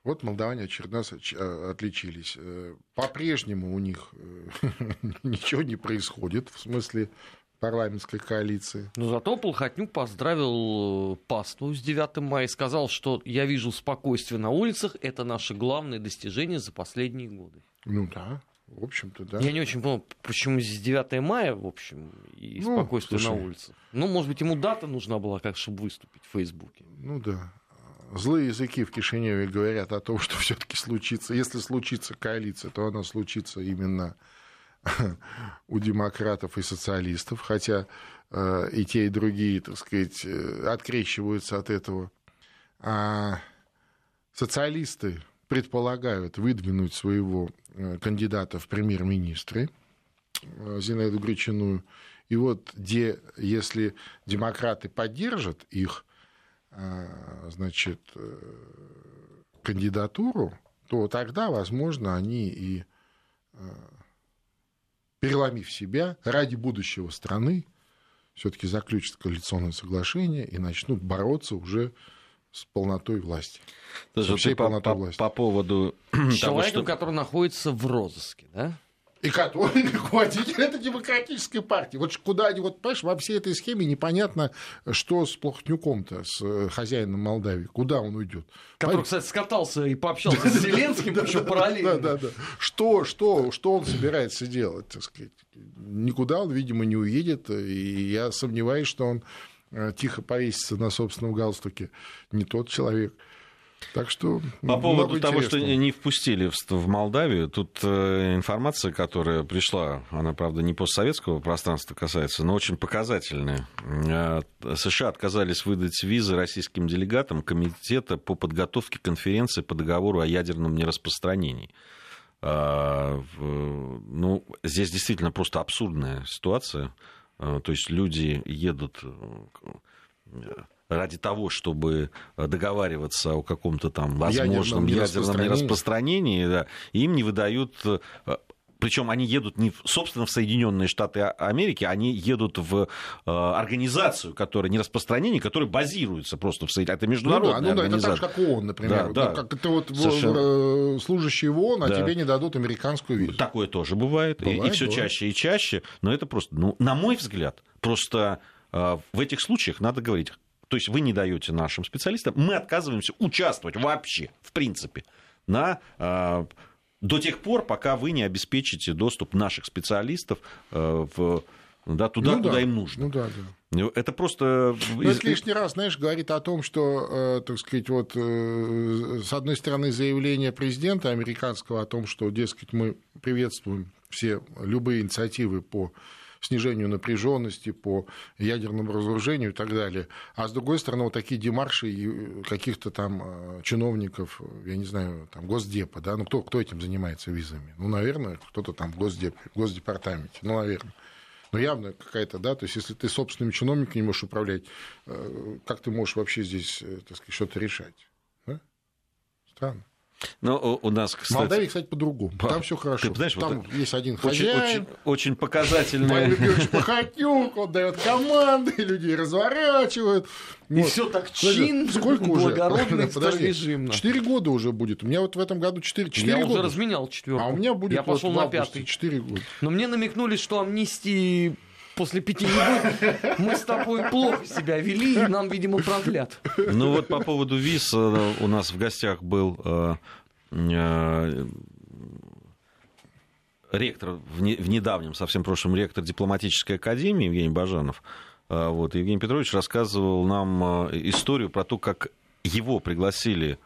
Вот 0.05 0.23
молдаване 0.23 0.65
очередной 0.65 1.03
э, 1.03 1.71
отличились. 1.71 2.35
Э, 2.39 2.77
По-прежнему 2.95 3.75
у 3.75 3.79
них 3.79 4.13
э, 4.13 4.49
ничего 5.23 5.63
не 5.63 5.77
происходит 5.77 6.49
в 6.49 6.59
смысле 6.59 7.11
парламентской 7.65 8.19
коалиции. 8.19 8.91
Но 8.97 9.09
зато 9.09 9.37
Полхотнюк 9.39 9.91
поздравил 9.91 11.15
э, 11.15 11.17
пасту 11.27 11.73
с 11.75 11.81
9 11.81 12.19
мая 12.19 12.45
и 12.45 12.49
сказал, 12.49 12.89
что 12.89 13.23
я 13.25 13.47
вижу 13.47 13.73
спокойствие 13.73 14.39
на 14.39 14.51
улицах, 14.51 14.97
это 15.01 15.25
наше 15.25 15.55
главное 15.55 15.99
достижение 15.99 16.59
за 16.59 16.73
последние 16.73 17.29
годы. 17.29 17.63
Ну 17.87 18.07
да, 18.15 18.43
в 18.67 18.85
общем-то, 18.85 19.25
да. 19.25 19.39
Я 19.41 19.53
не 19.53 19.61
очень 19.63 19.81
понял, 19.81 20.05
почему 20.23 20.61
здесь 20.61 20.81
9 20.81 21.21
мая, 21.23 21.55
в 21.55 21.67
общем, 21.67 22.11
и 22.37 22.61
Ну, 22.63 22.77
спокойствие 22.77 23.19
на 23.19 23.25
слушай. 23.29 23.45
улице. 23.47 23.75
Ну, 23.93 24.09
может 24.09 24.29
быть, 24.29 24.41
ему 24.43 24.57
дата 24.57 24.87
нужна 24.87 25.19
была, 25.19 25.39
как 25.39 25.57
чтобы 25.57 25.85
выступить 25.85 26.23
в 26.25 26.33
Фейсбуке. 26.33 26.85
Ну 26.99 27.19
да. 27.19 27.51
Злые 28.15 28.49
языки 28.49 28.85
в 28.85 28.91
Кишиневе 28.91 29.47
говорят 29.47 29.91
о 29.93 30.01
том, 30.01 30.19
что 30.25 30.37
все-таки 30.37 30.77
случится. 30.77 31.33
Если 31.33 31.61
случится 31.61 32.15
коалиция, 32.15 32.71
то 32.71 32.87
она 32.87 33.03
случится 33.05 33.63
именно 33.63 34.17
у 35.69 35.79
демократов 35.79 36.59
и 36.59 36.63
социалистов, 36.63 37.41
хотя 37.41 37.87
э, 38.31 38.69
и 38.73 38.85
те, 38.85 39.07
и 39.07 39.11
другие, 39.11 39.61
так 39.61 39.79
сказать, 39.79 40.25
э, 40.25 40.67
открещиваются 40.69 41.59
от 41.59 41.71
этого. 41.71 42.11
А 42.81 43.41
социалисты 44.33 45.21
предполагают 45.49 46.39
выдвинуть 46.39 46.95
своего 46.95 47.51
э, 47.75 47.99
кандидата 47.99 48.59
в 48.59 48.69
премьер-министры 48.69 49.71
Зинаиду 50.79 51.19
Гречаную. 51.19 51.85
И 52.29 52.37
вот 52.37 52.73
где, 52.75 53.21
если 53.37 53.95
демократы 54.27 54.89
поддержат 54.89 55.65
их, 55.71 56.05
значит, 57.49 58.01
кандидатуру, 59.63 60.53
то 60.89 61.07
тогда, 61.07 61.51
возможно, 61.51 62.17
они 62.17 62.49
и 62.49 62.85
переломив 65.29 65.71
себя 65.71 66.17
ради 66.25 66.55
будущего 66.57 67.11
страны, 67.11 67.67
все-таки 68.35 68.67
заключат 68.67 69.17
коалиционное 69.17 69.73
соглашение 69.73 70.47
и 70.47 70.59
начнут 70.59 71.03
бороться 71.03 71.57
уже 71.57 71.93
с 72.53 72.65
полнотой 72.67 73.21
власти. 73.21 73.61
Даже 74.15 74.29
Со 74.33 74.37
всей 74.37 74.51
ты 74.51 74.57
по, 74.57 74.65
полнотой 74.65 74.93
по- 74.93 74.99
власти. 74.99 75.19
по 75.19 75.31
поводу 75.31 75.95
того, 76.11 76.31
человеком, 76.33 76.83
что... 76.83 76.83
который 76.85 77.15
находится 77.15 77.73
в 77.73 77.87
розыске, 77.87 78.47
да? 78.55 78.79
И 79.25 79.31
который 79.31 79.83
руководитель 79.91 80.63
этой 80.63 80.79
демократической 80.79 81.61
партии. 81.61 81.97
Вот 81.97 82.15
куда 82.19 82.49
они, 82.49 82.61
вот, 82.61 82.83
понимаешь, 82.83 83.03
во 83.03 83.17
всей 83.17 83.39
этой 83.39 83.55
схеме 83.55 83.87
непонятно, 83.87 84.51
что 84.91 85.25
с 85.25 85.35
Плохотнюком-то, 85.35 86.25
с 86.25 86.43
э, 86.43 86.69
хозяином 86.69 87.21
Молдавии, 87.21 87.65
куда 87.65 88.03
он 88.03 88.15
уйдет. 88.17 88.45
Который, 88.77 89.03
кстати, 89.03 89.25
скатался 89.25 89.87
и 89.87 89.95
пообщался 89.95 90.47
с 90.51 90.61
Зеленским, 90.61 91.15
причем 91.15 91.47
параллельно. 91.47 91.99
Да, 91.99 92.17
да, 92.17 92.19
да. 92.19 92.29
Что, 92.59 93.05
что, 93.05 93.51
что 93.51 93.79
он 93.79 93.87
собирается 93.87 94.47
делать, 94.47 94.89
так 94.89 95.03
сказать? 95.03 95.33
Никуда 95.55 96.41
он, 96.41 96.53
видимо, 96.53 96.85
не 96.85 96.97
уедет, 96.97 97.49
и 97.49 98.11
я 98.11 98.31
сомневаюсь, 98.31 98.89
что 98.89 99.07
он 99.07 99.23
э, 99.71 99.95
тихо 99.97 100.21
повесится 100.21 100.77
на 100.77 100.91
собственном 100.91 101.33
галстуке. 101.33 101.91
Не 102.31 102.45
тот 102.45 102.69
человек. 102.69 103.15
Так 103.93 104.11
что 104.11 104.41
По 104.63 104.77
поводу 104.81 105.21
того, 105.21 105.41
что 105.43 105.59
не 105.61 105.91
впустили 105.93 106.51
в, 106.69 106.89
Молдавию, 106.89 107.49
тут 107.49 107.79
э, 107.83 108.35
информация, 108.35 108.93
которая 108.93 109.43
пришла, 109.45 110.03
она, 110.11 110.33
правда, 110.33 110.63
не 110.63 110.75
постсоветского 110.75 111.41
пространства 111.41 111.95
касается, 111.95 112.45
но 112.45 112.55
очень 112.55 112.77
показательная. 112.77 113.69
Э, 113.85 114.41
США 114.77 115.09
отказались 115.09 115.67
выдать 115.67 116.03
визы 116.03 116.37
российским 116.37 116.87
делегатам 116.87 117.43
Комитета 117.43 118.17
по 118.17 118.35
подготовке 118.35 118.99
конференции 119.01 119.63
по 119.63 119.75
договору 119.75 120.21
о 120.21 120.27
ядерном 120.27 120.75
нераспространении. 120.75 121.71
В- 122.41 124.01
Ну, 124.07 124.45
здесь 124.63 124.91
действительно 124.91 125.31
просто 125.33 125.61
абсурдная 125.61 126.25
ситуация. 126.27 126.93
То 127.39 127.63
есть 127.69 127.91
люди 127.91 128.43
едут 128.45 129.01
э, 129.03 130.53
ради 130.89 131.17
того, 131.17 131.49
чтобы 131.51 132.11
договариваться 132.37 133.35
о 133.35 133.43
каком-то 133.43 133.91
там 133.91 134.17
возможном 134.17 134.87
Ядерном 134.87 134.87
ядерном 134.87 135.41
нераспространении. 135.41 136.47
да, 136.47 136.67
им 136.93 137.15
не 137.15 137.23
выдают 137.23 137.75
э, 137.85 137.99
причем 138.81 139.09
они 139.09 139.25
едут 139.25 139.57
не, 139.57 139.71
в- 139.71 139.81
собственно, 139.87 140.27
в 140.27 140.31
Соединенные 140.31 140.89
Штаты 140.89 141.21
А- 141.21 141.31
Америки, 141.39 141.85
они 141.85 142.13
едут 142.13 142.59
в 142.59 142.83
э, 142.83 143.31
организацию, 143.31 144.35
которая 144.35 144.71
не 144.71 144.79
распространение, 144.79 145.41
которая 145.41 145.69
базируется 145.71 146.37
просто 146.37 146.67
в 146.67 146.73
Соединенных 146.73 146.99
Это 146.99 147.07
Ну 147.07 147.13
международная 147.13 147.61
да, 147.63 147.69
ну 147.71 147.77
да, 147.77 147.87
это 147.97 148.01
так 148.03 148.17
же, 148.17 148.21
как 148.21 148.39
ООН, 148.39 148.67
например. 148.67 149.13
Да, 149.15 149.31
ну, 149.31 149.37
Как 149.37 149.55
это 149.55 149.69
вот 149.71 149.89
Совершенно. 149.89 150.97
э, 150.97 150.99
служащий 151.01 151.49
в 151.49 151.59
ООН, 151.59 151.85
а 151.85 151.89
Да. 151.89 152.03
тебе 152.03 152.15
не 152.15 152.25
дадут 152.25 152.57
американскую 152.57 153.19
визу. 153.21 153.33
Такое 153.39 153.69
тоже 153.69 153.97
бывает, 153.97 154.43
и- 154.43 154.51
и, 154.51 154.55
Бывает, 154.57 154.75
все 154.75 154.85
бывает. 154.87 155.03
чаще 155.11 155.29
и 155.31 155.35
чаще. 155.35 155.83
Но 156.03 156.13
это 156.13 156.27
просто, 156.27 156.55
ну, 156.55 156.77
на 156.79 156.95
мой 156.95 157.17
взгляд, 157.17 157.63
просто 157.81 158.41
э, 158.73 158.99
в 159.15 159.21
этих 159.21 159.41
случаях 159.41 159.79
надо 159.81 160.03
говорить. 160.03 160.33
То 160.75 160.77
есть 160.77 160.89
вы 160.89 161.03
не 161.03 161.13
даете 161.13 161.53
нашим 161.53 161.85
специалистам, 161.85 162.35
мы 162.37 162.57
отказываемся 162.57 163.13
участвовать 163.21 163.77
вообще, 163.77 164.31
в 164.43 164.51
принципе, 164.51 165.05
на 165.47 165.79
э, 165.99 166.47
до 167.01 167.19
тех 167.21 167.39
пор, 167.39 167.65
пока 167.65 167.95
вы 167.97 168.11
не 168.11 168.25
обеспечите 168.25 168.93
доступ 168.93 169.35
наших 169.35 169.67
специалистов 169.67 170.41
э, 170.73 171.07
в, 171.17 171.45
да, 171.87 172.09
туда, 172.09 172.33
Ну 172.33 172.39
куда 172.39 172.55
да, 172.55 172.61
им 172.61 172.75
нужно. 172.75 173.05
Ну 173.05 173.13
да, 173.13 173.27
да. 173.27 173.79
Ну, 173.79 173.93
Это 173.95 174.11
просто... 174.11 174.77
Ну, 174.97 175.03
из- 175.03 175.19
это 175.19 175.29
лишний 175.29 175.53
раз, 175.53 175.75
знаешь, 175.75 175.97
говорит 175.97 176.33
о 176.33 176.41
том, 176.41 176.65
что, 176.65 177.07
э, 177.09 177.41
так 177.47 177.57
сказать, 177.61 177.89
вот 177.89 178.17
э, 178.17 179.21
с 179.25 179.33
одной 179.33 179.57
стороны 179.57 179.93
заявление 179.93 180.51
президента 180.51 181.11
американского 181.11 181.83
о 181.83 181.87
том, 181.87 182.09
что, 182.09 182.31
дескать, 182.31 182.73
мы 182.73 182.97
приветствуем 183.23 183.93
все 184.11 184.41
любые 184.61 185.03
инициативы 185.03 185.63
по 185.63 185.93
снижению 186.45 186.89
напряженности, 186.89 187.73
по 187.73 188.07
ядерному 188.39 188.93
разоружению 188.93 189.51
и 189.51 189.53
так 189.53 189.71
далее. 189.71 190.09
А 190.35 190.47
с 190.49 190.53
другой 190.53 190.79
стороны, 190.79 191.05
вот 191.05 191.13
такие 191.13 191.41
демарши 191.41 191.91
и 191.91 192.43
каких-то 192.43 192.91
там 192.91 193.23
э, 193.25 193.63
чиновников, 193.63 194.41
я 194.65 194.77
не 194.77 194.85
знаю, 194.85 195.29
там, 195.33 195.47
Госдепа, 195.47 196.01
да, 196.01 196.17
ну 196.17 196.25
кто, 196.25 196.43
кто 196.43 196.61
этим 196.61 196.81
занимается 196.81 197.31
визами? 197.31 197.75
Ну, 197.79 197.89
наверное, 197.89 198.39
кто-то 198.49 198.73
там 198.73 198.93
в 198.93 198.99
Госдеп, 198.99 199.35
в 199.55 199.59
Госдепартаменте, 199.59 200.39
ну, 200.43 200.59
наверное. 200.59 200.93
Ну, 201.53 201.61
явно 201.61 201.93
какая-то, 201.93 202.39
да, 202.39 202.57
то 202.57 202.65
есть 202.65 202.75
если 202.75 202.95
ты 202.95 203.09
собственным 203.09 203.53
чиновником 203.53 203.95
не 203.95 204.03
можешь 204.03 204.25
управлять, 204.25 204.65
э, 205.07 205.59
как 205.65 205.81
ты 205.81 205.91
можешь 205.91 206.17
вообще 206.17 206.43
здесь, 206.43 206.83
э, 206.83 206.99
так 207.07 207.17
сказать, 207.17 207.35
что-то 207.35 207.61
решать? 207.61 208.09
Да? 208.47 208.61
Странно. 209.51 209.85
Ну, 210.41 210.79
у 210.83 210.91
нас, 210.91 211.15
В 211.15 211.19
кстати, 211.19 211.39
Молдавии, 211.39 211.67
кстати, 211.67 211.87
по-другому. 211.87 212.33
Там 212.39 212.63
все 212.63 212.77
хорошо. 212.77 213.09
ты 213.09 213.15
знаешь, 213.15 213.37
вот 213.37 213.49
Там 213.49 213.65
есть 213.73 213.95
один 213.95 214.15
очень, 214.15 214.23
хозяин, 214.47 214.83
очень, 214.83 214.87
очень 215.05 215.37
показательная... 215.37 216.27
Георгиевич 216.29 216.69
Пахатюк, 216.71 217.57
он 217.57 217.73
дает 217.73 217.97
команды, 217.97 218.73
людей 218.79 219.15
разворачивают. 219.17 220.27
И 220.71 220.75
Вот. 220.75 220.87
все 220.89 221.09
так 221.11 221.31
чинно, 221.33 221.93
сколько 221.93 222.23
уже? 222.25 222.47
благородно 222.49 223.07
старорежимно. 223.11 223.93
Четыре 223.93 224.21
года 224.21 224.51
уже 224.51 224.73
будет. 224.73 225.03
У 225.03 225.07
меня 225.07 225.21
вот 225.21 225.37
в 225.37 225.39
этом 225.39 225.61
году 225.61 225.81
четыре, 225.81 226.11
четыре 226.11 226.33
Я 226.33 226.39
уже 226.39 226.49
года. 226.49 226.63
разменял 226.63 227.07
четверку. 227.09 227.43
А 227.45 227.49
у 227.49 227.57
меня 227.57 227.75
будет 227.75 227.93
Я 227.97 228.03
вот 228.03 228.15
пошел 228.15 228.31
в 228.33 228.35
на 228.37 228.47
пятый. 228.47 228.85
четыре 228.85 229.21
года. 229.21 229.43
Но 229.61 229.71
мне 229.71 229.87
намекнули, 229.87 230.37
что 230.37 230.61
амнистии 230.61 231.57
после 231.95 232.21
пяти 232.21 232.47
не. 232.47 233.35
Мы 233.39 233.57
с 233.57 233.63
тобой 233.63 234.09
плохо 234.11 234.45
себя 234.47 234.79
вели, 234.79 235.15
и 235.15 235.27
нам, 235.27 235.49
видимо, 235.49 235.79
продлят. 235.79 236.41
Ну 236.57 236.93
вот 236.93 237.09
по 237.09 237.21
поводу 237.21 237.57
виз 237.57 237.93
э, 237.95 238.33
у 238.41 238.47
нас 238.47 238.73
в 238.73 238.79
гостях 238.79 239.23
был 239.23 239.59
э, 239.65 239.95
э, 240.51 241.47
ректор, 243.73 244.11
в, 244.11 244.43
не- 244.43 244.57
в 244.57 244.69
недавнем, 244.69 245.15
совсем 245.15 245.43
прошлом, 245.45 245.75
ректор 245.77 246.05
дипломатической 246.05 246.77
академии 246.77 247.27
Евгений 247.27 247.49
Бажанов. 247.51 248.03
Вот, 248.49 248.95
Евгений 248.95 249.19
Петрович 249.19 249.53
рассказывал 249.55 250.25
нам 250.27 250.89
историю 251.09 251.49
про 251.49 251.65
то, 251.65 251.79
как 251.79 252.09
его 252.45 252.79
пригласили, 252.79 253.59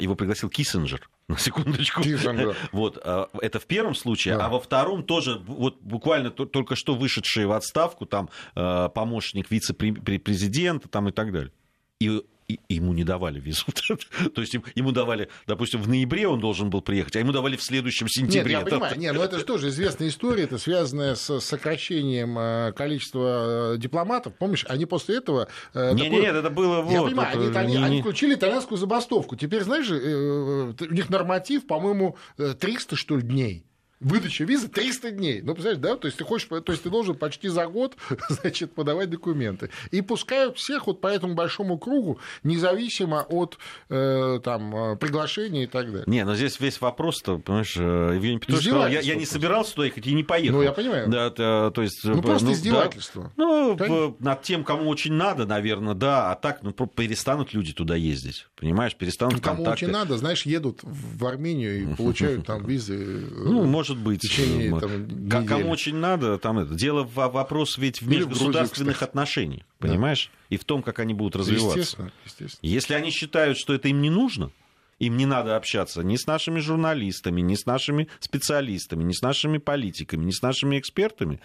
его 0.00 0.14
пригласил 0.14 0.48
Киссинджер, 0.48 1.08
на 1.28 1.36
секундочку. 1.38 2.02
Киссинджер. 2.02 2.56
Вот, 2.72 2.98
э, 3.02 3.26
это 3.42 3.58
в 3.60 3.66
первом 3.66 3.94
случае, 3.94 4.36
Да. 4.36 4.46
а 4.46 4.48
во 4.48 4.60
втором 4.60 5.02
тоже 5.02 5.40
вот 5.46 5.80
буквально 5.82 6.30
то- 6.30 6.46
только 6.46 6.74
что 6.76 6.94
вышедший 6.94 7.46
в 7.46 7.52
отставку 7.52 8.06
там 8.06 8.28
э, 8.56 8.88
помощник 8.94 9.50
вице-президента 9.50 10.88
там 10.88 11.08
и 11.08 11.12
так 11.12 11.32
далее. 11.32 11.52
И 12.00 12.22
и 12.48 12.58
ему 12.68 12.92
не 12.92 13.04
давали 13.04 13.40
визу. 13.40 13.64
То 14.34 14.40
есть 14.40 14.54
ему 14.74 14.92
давали, 14.92 15.28
допустим, 15.46 15.80
в 15.82 15.88
ноябре 15.88 16.28
он 16.28 16.40
должен 16.40 16.70
был 16.70 16.82
приехать, 16.82 17.16
а 17.16 17.18
ему 17.20 17.32
давали 17.32 17.56
в 17.56 17.62
следующем 17.62 18.06
Нет, 18.06 18.12
сентябре. 18.12 18.52
я 18.52 18.60
понимаю. 18.60 18.98
Нет, 18.98 19.14
но 19.14 19.24
это 19.24 19.38
же 19.38 19.44
тоже 19.44 19.68
известная 19.68 20.08
история, 20.08 20.44
это 20.44 20.58
связанная 20.58 21.14
с 21.14 21.40
сокращением 21.40 22.38
э, 22.38 22.72
количества 22.72 23.74
э, 23.74 23.78
дипломатов. 23.78 24.34
Помнишь, 24.38 24.64
они 24.68 24.84
после 24.86 25.16
этого... 25.16 25.48
э, 25.72 25.92
Не, 25.94 26.02
такой- 26.04 26.10
не, 26.16 26.20
нет, 26.22 26.34
это 26.36 26.50
было 26.50 26.80
вот. 26.82 26.92
Я 26.92 27.02
понимаю, 27.02 27.28
это 27.28 27.60
они, 27.60 27.74
итали- 27.74 27.78
не- 27.78 27.84
они 27.84 28.00
включили 28.02 28.34
итальянскую 28.34 28.78
забастовку. 28.78 29.36
Теперь, 29.36 29.62
знаешь, 29.62 29.88
у 29.90 30.92
них 30.92 31.08
норматив, 31.10 31.66
по-моему, 31.66 32.16
э, 32.38 32.54
300, 32.58 32.96
что 32.96 33.16
ли, 33.16 33.22
дней. 33.22 33.64
Выдача 34.04 34.44
визы 34.44 34.68
300 34.68 35.10
дней. 35.12 35.40
Ну, 35.42 35.54
представляешь, 35.54 35.80
да? 35.82 35.96
То 35.96 36.06
есть 36.06 36.18
ты 36.18 36.24
хочешь, 36.24 36.46
то 36.48 36.62
есть 36.72 36.82
ты 36.82 36.90
должен 36.90 37.14
почти 37.16 37.48
за 37.48 37.66
год, 37.66 37.96
значит, 38.28 38.72
подавать 38.74 39.10
документы. 39.10 39.70
И 39.90 40.02
пускают 40.02 40.56
всех 40.58 40.86
вот 40.86 41.00
по 41.00 41.06
этому 41.08 41.34
большому 41.34 41.78
кругу, 41.78 42.18
независимо 42.42 43.22
от 43.28 43.58
э, 43.88 44.40
там, 44.44 44.76
э, 44.92 44.96
приглашения 44.96 45.64
и 45.64 45.66
так 45.66 45.86
далее. 45.86 46.04
Не, 46.06 46.24
но 46.24 46.34
здесь 46.34 46.60
весь 46.60 46.80
вопрос-то, 46.80 47.38
понимаешь, 47.38 47.74
э, 47.76 48.12
Евгений 48.14 48.38
Петрович 48.38 48.64
сказал, 48.66 48.88
я, 48.88 49.00
я 49.00 49.14
не 49.14 49.26
собирался 49.26 49.74
туда 49.74 49.86
ехать 49.86 50.06
и 50.06 50.12
не 50.14 50.22
поехал. 50.22 50.58
Ну, 50.58 50.62
я 50.62 50.72
понимаю. 50.72 51.08
Да, 51.08 51.26
это, 51.26 51.72
то 51.74 51.82
есть, 51.82 52.04
Ну, 52.04 52.18
э, 52.18 52.22
просто 52.22 52.46
да. 52.48 52.52
издевательство. 52.52 53.32
Ну, 53.36 53.76
Конечно. 53.76 54.14
над 54.20 54.42
тем, 54.42 54.64
кому 54.64 54.88
очень 54.90 55.14
надо, 55.14 55.46
наверное, 55.46 55.94
да, 55.94 56.30
а 56.30 56.34
так, 56.34 56.62
ну, 56.62 56.72
перестанут 56.72 57.54
люди 57.54 57.72
туда 57.72 57.96
ездить, 57.96 58.46
понимаешь, 58.56 58.94
перестанут 58.94 59.34
Ну, 59.36 59.40
Кому 59.40 59.56
контакты. 59.64 59.86
очень 59.86 59.92
надо, 59.92 60.18
знаешь, 60.18 60.44
едут 60.46 60.80
в 60.82 61.26
Армению 61.26 61.82
и 61.82 61.94
получают 61.96 62.46
там 62.46 62.64
визы. 62.66 62.94
э, 62.96 63.42
Ну, 63.44 63.64
может 63.64 63.93
быть. 63.98 64.20
в 64.20 64.28
течение, 64.28 64.78
там. 64.80 65.46
Кому 65.46 65.70
очень 65.70 65.96
надо, 65.96 66.38
там 66.38 66.58
это. 66.58 66.74
Дело 66.74 67.02
в 67.02 67.14
вопрос 67.14 67.78
ведь 67.78 68.00
в 68.00 68.08
межгосударственных 68.08 68.96
Грузию, 68.96 69.08
отношениях, 69.08 69.64
понимаешь? 69.78 70.30
И 70.50 70.56
в 70.56 70.64
том, 70.64 70.82
как 70.82 70.98
они 70.98 71.14
будут 71.14 71.36
развиваться. 71.36 71.78
Естественно, 71.78 72.12
естественно. 72.24 72.70
Если 72.70 72.94
они 72.94 73.10
считают, 73.10 73.58
что 73.58 73.74
это 73.74 73.88
им 73.88 74.00
не 74.00 74.10
нужно, 74.10 74.50
им 74.98 75.16
не 75.16 75.26
надо 75.26 75.56
общаться 75.56 76.02
ни 76.02 76.16
с 76.16 76.26
нашими 76.26 76.60
журналистами, 76.60 77.40
ни 77.40 77.54
с 77.54 77.66
нашими 77.66 78.08
специалистами, 78.20 79.04
ни 79.04 79.12
с 79.12 79.22
нашими 79.22 79.58
политиками, 79.58 80.24
ни 80.24 80.30
с 80.30 80.42
нашими 80.42 80.78
экспертами, 80.78 81.40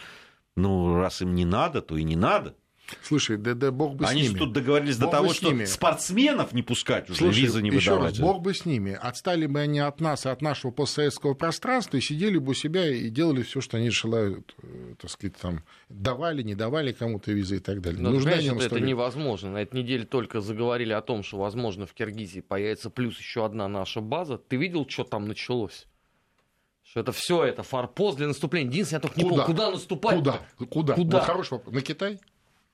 ну, 0.56 0.95
раз 0.95 1.22
им 1.22 1.36
не 1.36 1.45
надо, 1.45 1.82
то 1.82 1.97
и 1.97 2.04
не 2.04 2.16
надо. 2.16 2.56
Слушай, 3.04 3.38
да, 3.38 3.54
да 3.54 3.72
бог 3.72 3.96
бы 3.96 4.06
Они 4.06 4.22
с 4.22 4.26
же 4.26 4.30
ними. 4.32 4.40
тут 4.40 4.54
договорились 4.54 4.98
до 4.98 5.06
Бог 5.06 5.12
того, 5.12 5.28
бы 5.30 5.34
с 5.34 5.38
что 5.38 5.48
ними. 5.52 5.66
спортсменов 5.66 6.54
не 6.54 6.62
пускать 6.62 7.10
уже, 7.10 7.20
Слушай, 7.20 7.42
визы 7.42 7.62
не 7.62 7.70
еще 7.70 7.92
выдавать. 7.92 8.12
раз, 8.14 8.20
бог 8.20 8.42
бы 8.42 8.54
с 8.54 8.66
ними. 8.66 8.98
Отстали 9.02 9.46
бы 9.46 9.60
они 9.60 9.80
от 9.80 10.00
нас 10.00 10.26
и 10.26 10.30
от 10.30 10.42
нашего 10.42 10.72
постсоветского 10.72 11.34
пространства 11.34 11.98
и 11.98 12.02
сидели 12.02 12.38
бы 12.38 12.52
у 12.52 12.54
себя 12.54 12.88
и 12.88 13.10
делали 13.10 13.42
все, 13.44 13.62
что 13.62 13.78
они 13.78 13.90
желают, 13.90 14.56
э, 14.62 14.96
так 15.00 15.10
сказать, 15.10 15.36
там, 15.38 15.64
давали, 15.90 16.42
не 16.44 16.56
давали 16.56 16.92
кому-то 16.92 17.32
визы 17.32 17.58
и 17.58 17.60
так 17.60 17.82
далее. 17.82 18.02
Но, 18.02 18.10
они 18.10 18.48
нам 18.48 18.58
это, 18.58 18.76
это 18.76 18.80
невозможно. 18.80 19.52
На 19.52 19.58
этой 19.62 19.82
неделе 19.82 20.06
только 20.06 20.42
заговорили 20.42 20.94
о 20.94 21.02
том, 21.02 21.24
что, 21.24 21.38
возможно, 21.38 21.86
в 21.86 21.94
Киргизии 21.94 22.42
появится 22.42 22.90
плюс 22.90 23.18
еще 23.18 23.46
одна 23.46 23.68
наша 23.68 24.02
база. 24.02 24.38
Ты 24.38 24.56
видел, 24.58 24.86
что 24.88 25.04
там 25.04 25.28
началось? 25.28 25.86
Что 26.84 27.02
это 27.02 27.12
все 27.12 27.44
это 27.44 27.62
форпост 27.62 28.18
для 28.18 28.28
наступления. 28.28 28.70
Единственное, 28.72 28.98
я 28.98 29.02
только 29.02 29.20
не 29.20 29.24
Куда? 29.30 29.44
помню, 29.44 29.56
куда 29.56 29.72
наступать. 29.72 30.16
Куда? 30.18 30.42
Куда? 30.58 30.94
Куда? 30.96 31.18
Вот 31.20 31.26
хороший 31.26 31.52
вопрос. 31.54 31.76
На 31.76 31.82
Китай? 31.82 32.20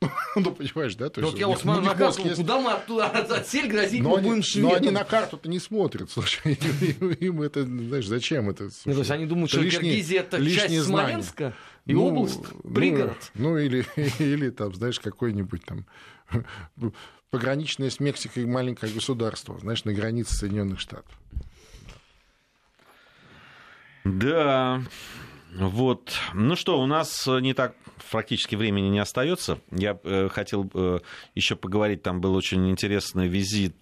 Ну, 0.36 0.52
понимаешь, 0.52 0.96
да? 0.96 1.10
То 1.10 1.22
Вот 1.22 1.28
есть 1.30 1.40
я 1.40 1.48
у 1.48 1.52
вот 1.52 1.56
них- 1.56 1.62
смотрю 1.64 1.84
у 1.84 1.86
на 1.86 1.96
карту, 1.96 2.22
есть. 2.24 2.36
куда 2.36 2.60
мы 2.60 2.72
оттуда 2.72 3.06
отсель 3.10 3.68
грозить 3.68 4.02
Но 4.04 4.10
мы 4.12 4.18
они, 4.18 4.28
будем 4.28 4.38
но 4.40 4.44
шведам. 4.44 4.76
они 4.76 4.90
на 4.92 5.04
карту-то 5.06 5.50
не 5.50 5.60
смотрят, 5.60 6.12
слушай, 6.12 6.54
им, 7.20 7.42
это, 7.42 7.64
знаешь, 7.66 8.06
зачем 8.08 8.50
это? 8.50 8.64
Ну, 8.66 8.70
то 8.70 8.76
слушай? 8.84 8.98
есть 9.00 9.12
они 9.12 9.26
думают, 9.26 9.50
что 9.52 9.62
лишние- 9.62 9.92
Киргизия 9.94 10.20
это 10.22 10.46
часть. 10.50 10.84
Смоленска 10.86 11.54
и 11.86 11.94
Ну, 11.94 12.06
область, 12.08 12.40
ну, 12.64 12.72
пригород. 12.74 13.32
Ну, 13.36 13.58
или, 13.58 13.86
или 14.20 14.50
там, 14.50 14.74
знаешь, 14.76 15.00
какой-нибудь 15.00 15.64
там 15.66 15.86
пограничное 17.32 17.90
с 17.90 18.00
Мексикой 18.00 18.46
маленькое 18.46 18.92
государство, 18.94 19.58
знаешь, 19.60 19.84
на 19.86 19.94
границе 19.94 20.36
Соединенных 20.36 20.80
Штатов. 20.80 21.12
Да, 24.04 24.82
вот. 25.58 26.14
Ну 26.34 26.56
что, 26.56 26.80
у 26.82 26.86
нас 26.86 27.28
э, 27.28 27.40
не 27.40 27.54
так 27.54 27.76
практически 28.12 28.56
времени 28.56 28.90
не 28.90 29.00
остается. 29.00 29.60
Я 29.72 29.98
э, 30.04 30.28
хотел 30.30 30.70
э, 30.74 31.00
еще 31.34 31.56
поговорить, 31.56 32.04
там 32.04 32.20
был 32.20 32.36
очень 32.36 32.70
интересный 32.70 33.28
визит 33.28 33.76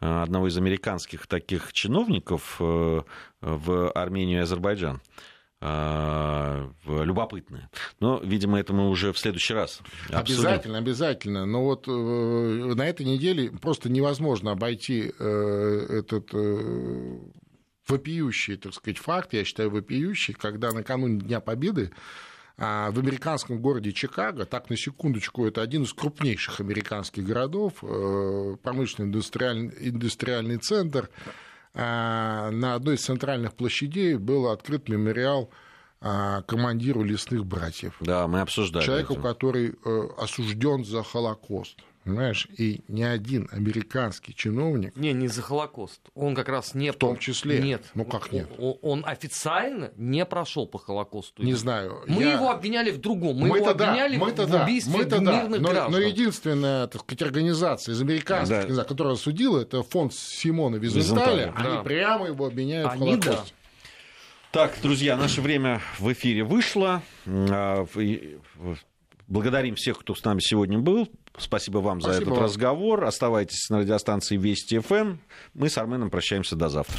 одного 0.00 0.48
из 0.48 0.56
американских 0.56 1.26
таких 1.26 1.72
чиновников 1.72 2.56
в 2.58 3.90
Армению 3.92 4.38
и 4.38 4.42
Азербайджан. 4.42 5.00
Любопытное. 6.86 7.68
Но, 8.00 8.18
видимо, 8.24 8.58
это 8.58 8.72
мы 8.72 8.88
уже 8.88 9.12
в 9.12 9.18
следующий 9.18 9.52
раз 9.52 9.82
обсудим. 10.08 10.40
Обязательно, 10.40 10.78
обязательно. 10.78 11.44
Но 11.44 11.64
вот 11.64 11.86
э, 11.86 11.90
на 11.90 12.86
этой 12.86 13.04
неделе 13.04 13.50
просто 13.50 13.90
невозможно 13.90 14.52
обойти 14.52 15.12
э, 15.18 15.86
этот 15.90 16.30
э, 16.32 17.18
вопиющий, 17.90 18.56
так 18.56 18.74
сказать, 18.74 18.98
факт, 18.98 19.32
я 19.32 19.44
считаю, 19.44 19.70
вопиющий, 19.70 20.34
когда 20.34 20.72
накануне 20.72 21.20
Дня 21.20 21.40
Победы 21.40 21.90
А 22.56 22.90
в 22.90 22.98
американском 22.98 23.60
городе 23.60 23.92
Чикаго, 23.92 24.44
так 24.44 24.70
на 24.70 24.76
секундочку, 24.76 25.46
это 25.46 25.62
один 25.62 25.82
из 25.82 25.92
крупнейших 25.92 26.60
американских 26.60 27.24
городов, 27.24 27.74
э, 27.82 28.56
промышленный 28.62 29.08
индустриальный, 29.08 29.72
индустриальный 29.80 30.58
центр, 30.58 31.08
а, 31.72 32.50
на 32.50 32.74
одной 32.74 32.96
из 32.96 33.04
центральных 33.04 33.54
площадей 33.54 34.16
был 34.16 34.48
открыт 34.48 34.88
мемориал 34.88 35.50
а, 36.00 36.42
командиру 36.42 37.02
лесных 37.02 37.44
братьев. 37.44 37.96
Да, 38.00 38.26
мы 38.26 38.40
обсуждали. 38.40 38.84
Человеку, 38.84 39.14
это. 39.14 39.22
который 39.22 39.74
э, 39.84 40.08
осужден 40.18 40.84
за 40.84 41.02
Холокост. 41.02 41.78
Понимаешь, 42.04 42.48
и 42.56 42.80
ни 42.88 43.02
один 43.02 43.46
американский 43.52 44.34
чиновник, 44.34 44.96
Не, 44.96 45.12
не 45.12 45.28
за 45.28 45.42
Холокост. 45.42 46.00
Он 46.14 46.34
как 46.34 46.48
раз 46.48 46.74
не... 46.74 46.92
в 46.92 46.96
том 46.96 47.18
числе, 47.18 47.60
Нет. 47.60 47.84
ну 47.94 48.06
как 48.06 48.32
нет, 48.32 48.48
Он, 48.58 48.76
он 48.80 49.04
официально 49.06 49.90
не 49.96 50.24
прошел 50.24 50.66
по 50.66 50.78
Холокосту. 50.78 51.42
не 51.42 51.52
знаю. 51.52 52.02
Мы 52.06 52.22
я- 52.22 52.32
его 52.32 52.50
обвиняли 52.50 52.90
в 52.90 52.98
другом. 52.98 53.36
Мы, 53.36 53.48
его 53.48 53.56
Мы-то 53.58 53.74
да, 53.74 53.90
обвиняли 53.90 54.16
мы-то 54.16 54.46
в 54.46 54.50
да, 54.50 54.64
убийстве 54.64 54.96
мы-то 54.96 55.20
да. 55.20 55.42
мирных 55.42 55.60
но, 55.60 55.68
граждан. 55.68 55.92
но 55.92 55.98
единственная, 55.98 56.86
так 56.86 57.02
сказать, 57.02 57.22
организация 57.22 57.92
из 57.92 58.00
американских, 58.00 58.48
Да. 58.48 58.58
организаций, 58.60 58.88
которая 58.88 59.14
судила, 59.16 59.60
это 59.60 59.82
фонд 59.82 60.14
Симона 60.14 60.76
Визенталя. 60.76 61.52
Они 61.54 61.68
да. 61.76 61.82
прямо 61.82 62.26
его 62.28 62.46
обвиняют 62.46 62.92
Они 62.92 63.16
в 63.16 63.22
Холокосте. 63.22 63.54
Так, 64.52 64.72
друзья, 64.82 65.16
наше 65.16 65.42
время 65.42 65.80
в 65.98 66.10
эфире 66.12 66.44
вышло. 66.44 67.02
Благодарим 69.30 69.76
всех, 69.76 70.00
кто 70.00 70.16
с 70.16 70.24
нами 70.24 70.40
сегодня 70.40 70.80
был. 70.80 71.08
Спасибо 71.38 71.78
вам 71.78 72.00
за 72.00 72.08
Спасибо 72.08 72.22
этот 72.24 72.34
вам. 72.34 72.44
разговор. 72.44 73.04
Оставайтесь 73.04 73.70
на 73.70 73.78
радиостанции 73.78 74.36
Вести 74.36 74.80
ФМ. 74.80 75.18
Мы 75.54 75.70
с 75.70 75.78
Арменом 75.78 76.10
прощаемся 76.10 76.56
до 76.56 76.68
завтра. 76.68 76.96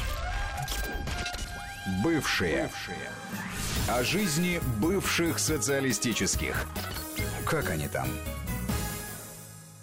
Бывшие. 2.02 2.70
О 3.86 4.02
жизни 4.02 4.60
бывших 4.80 5.38
социалистических. 5.38 6.66
Как 7.44 7.68
они 7.68 7.86
там? 7.88 8.08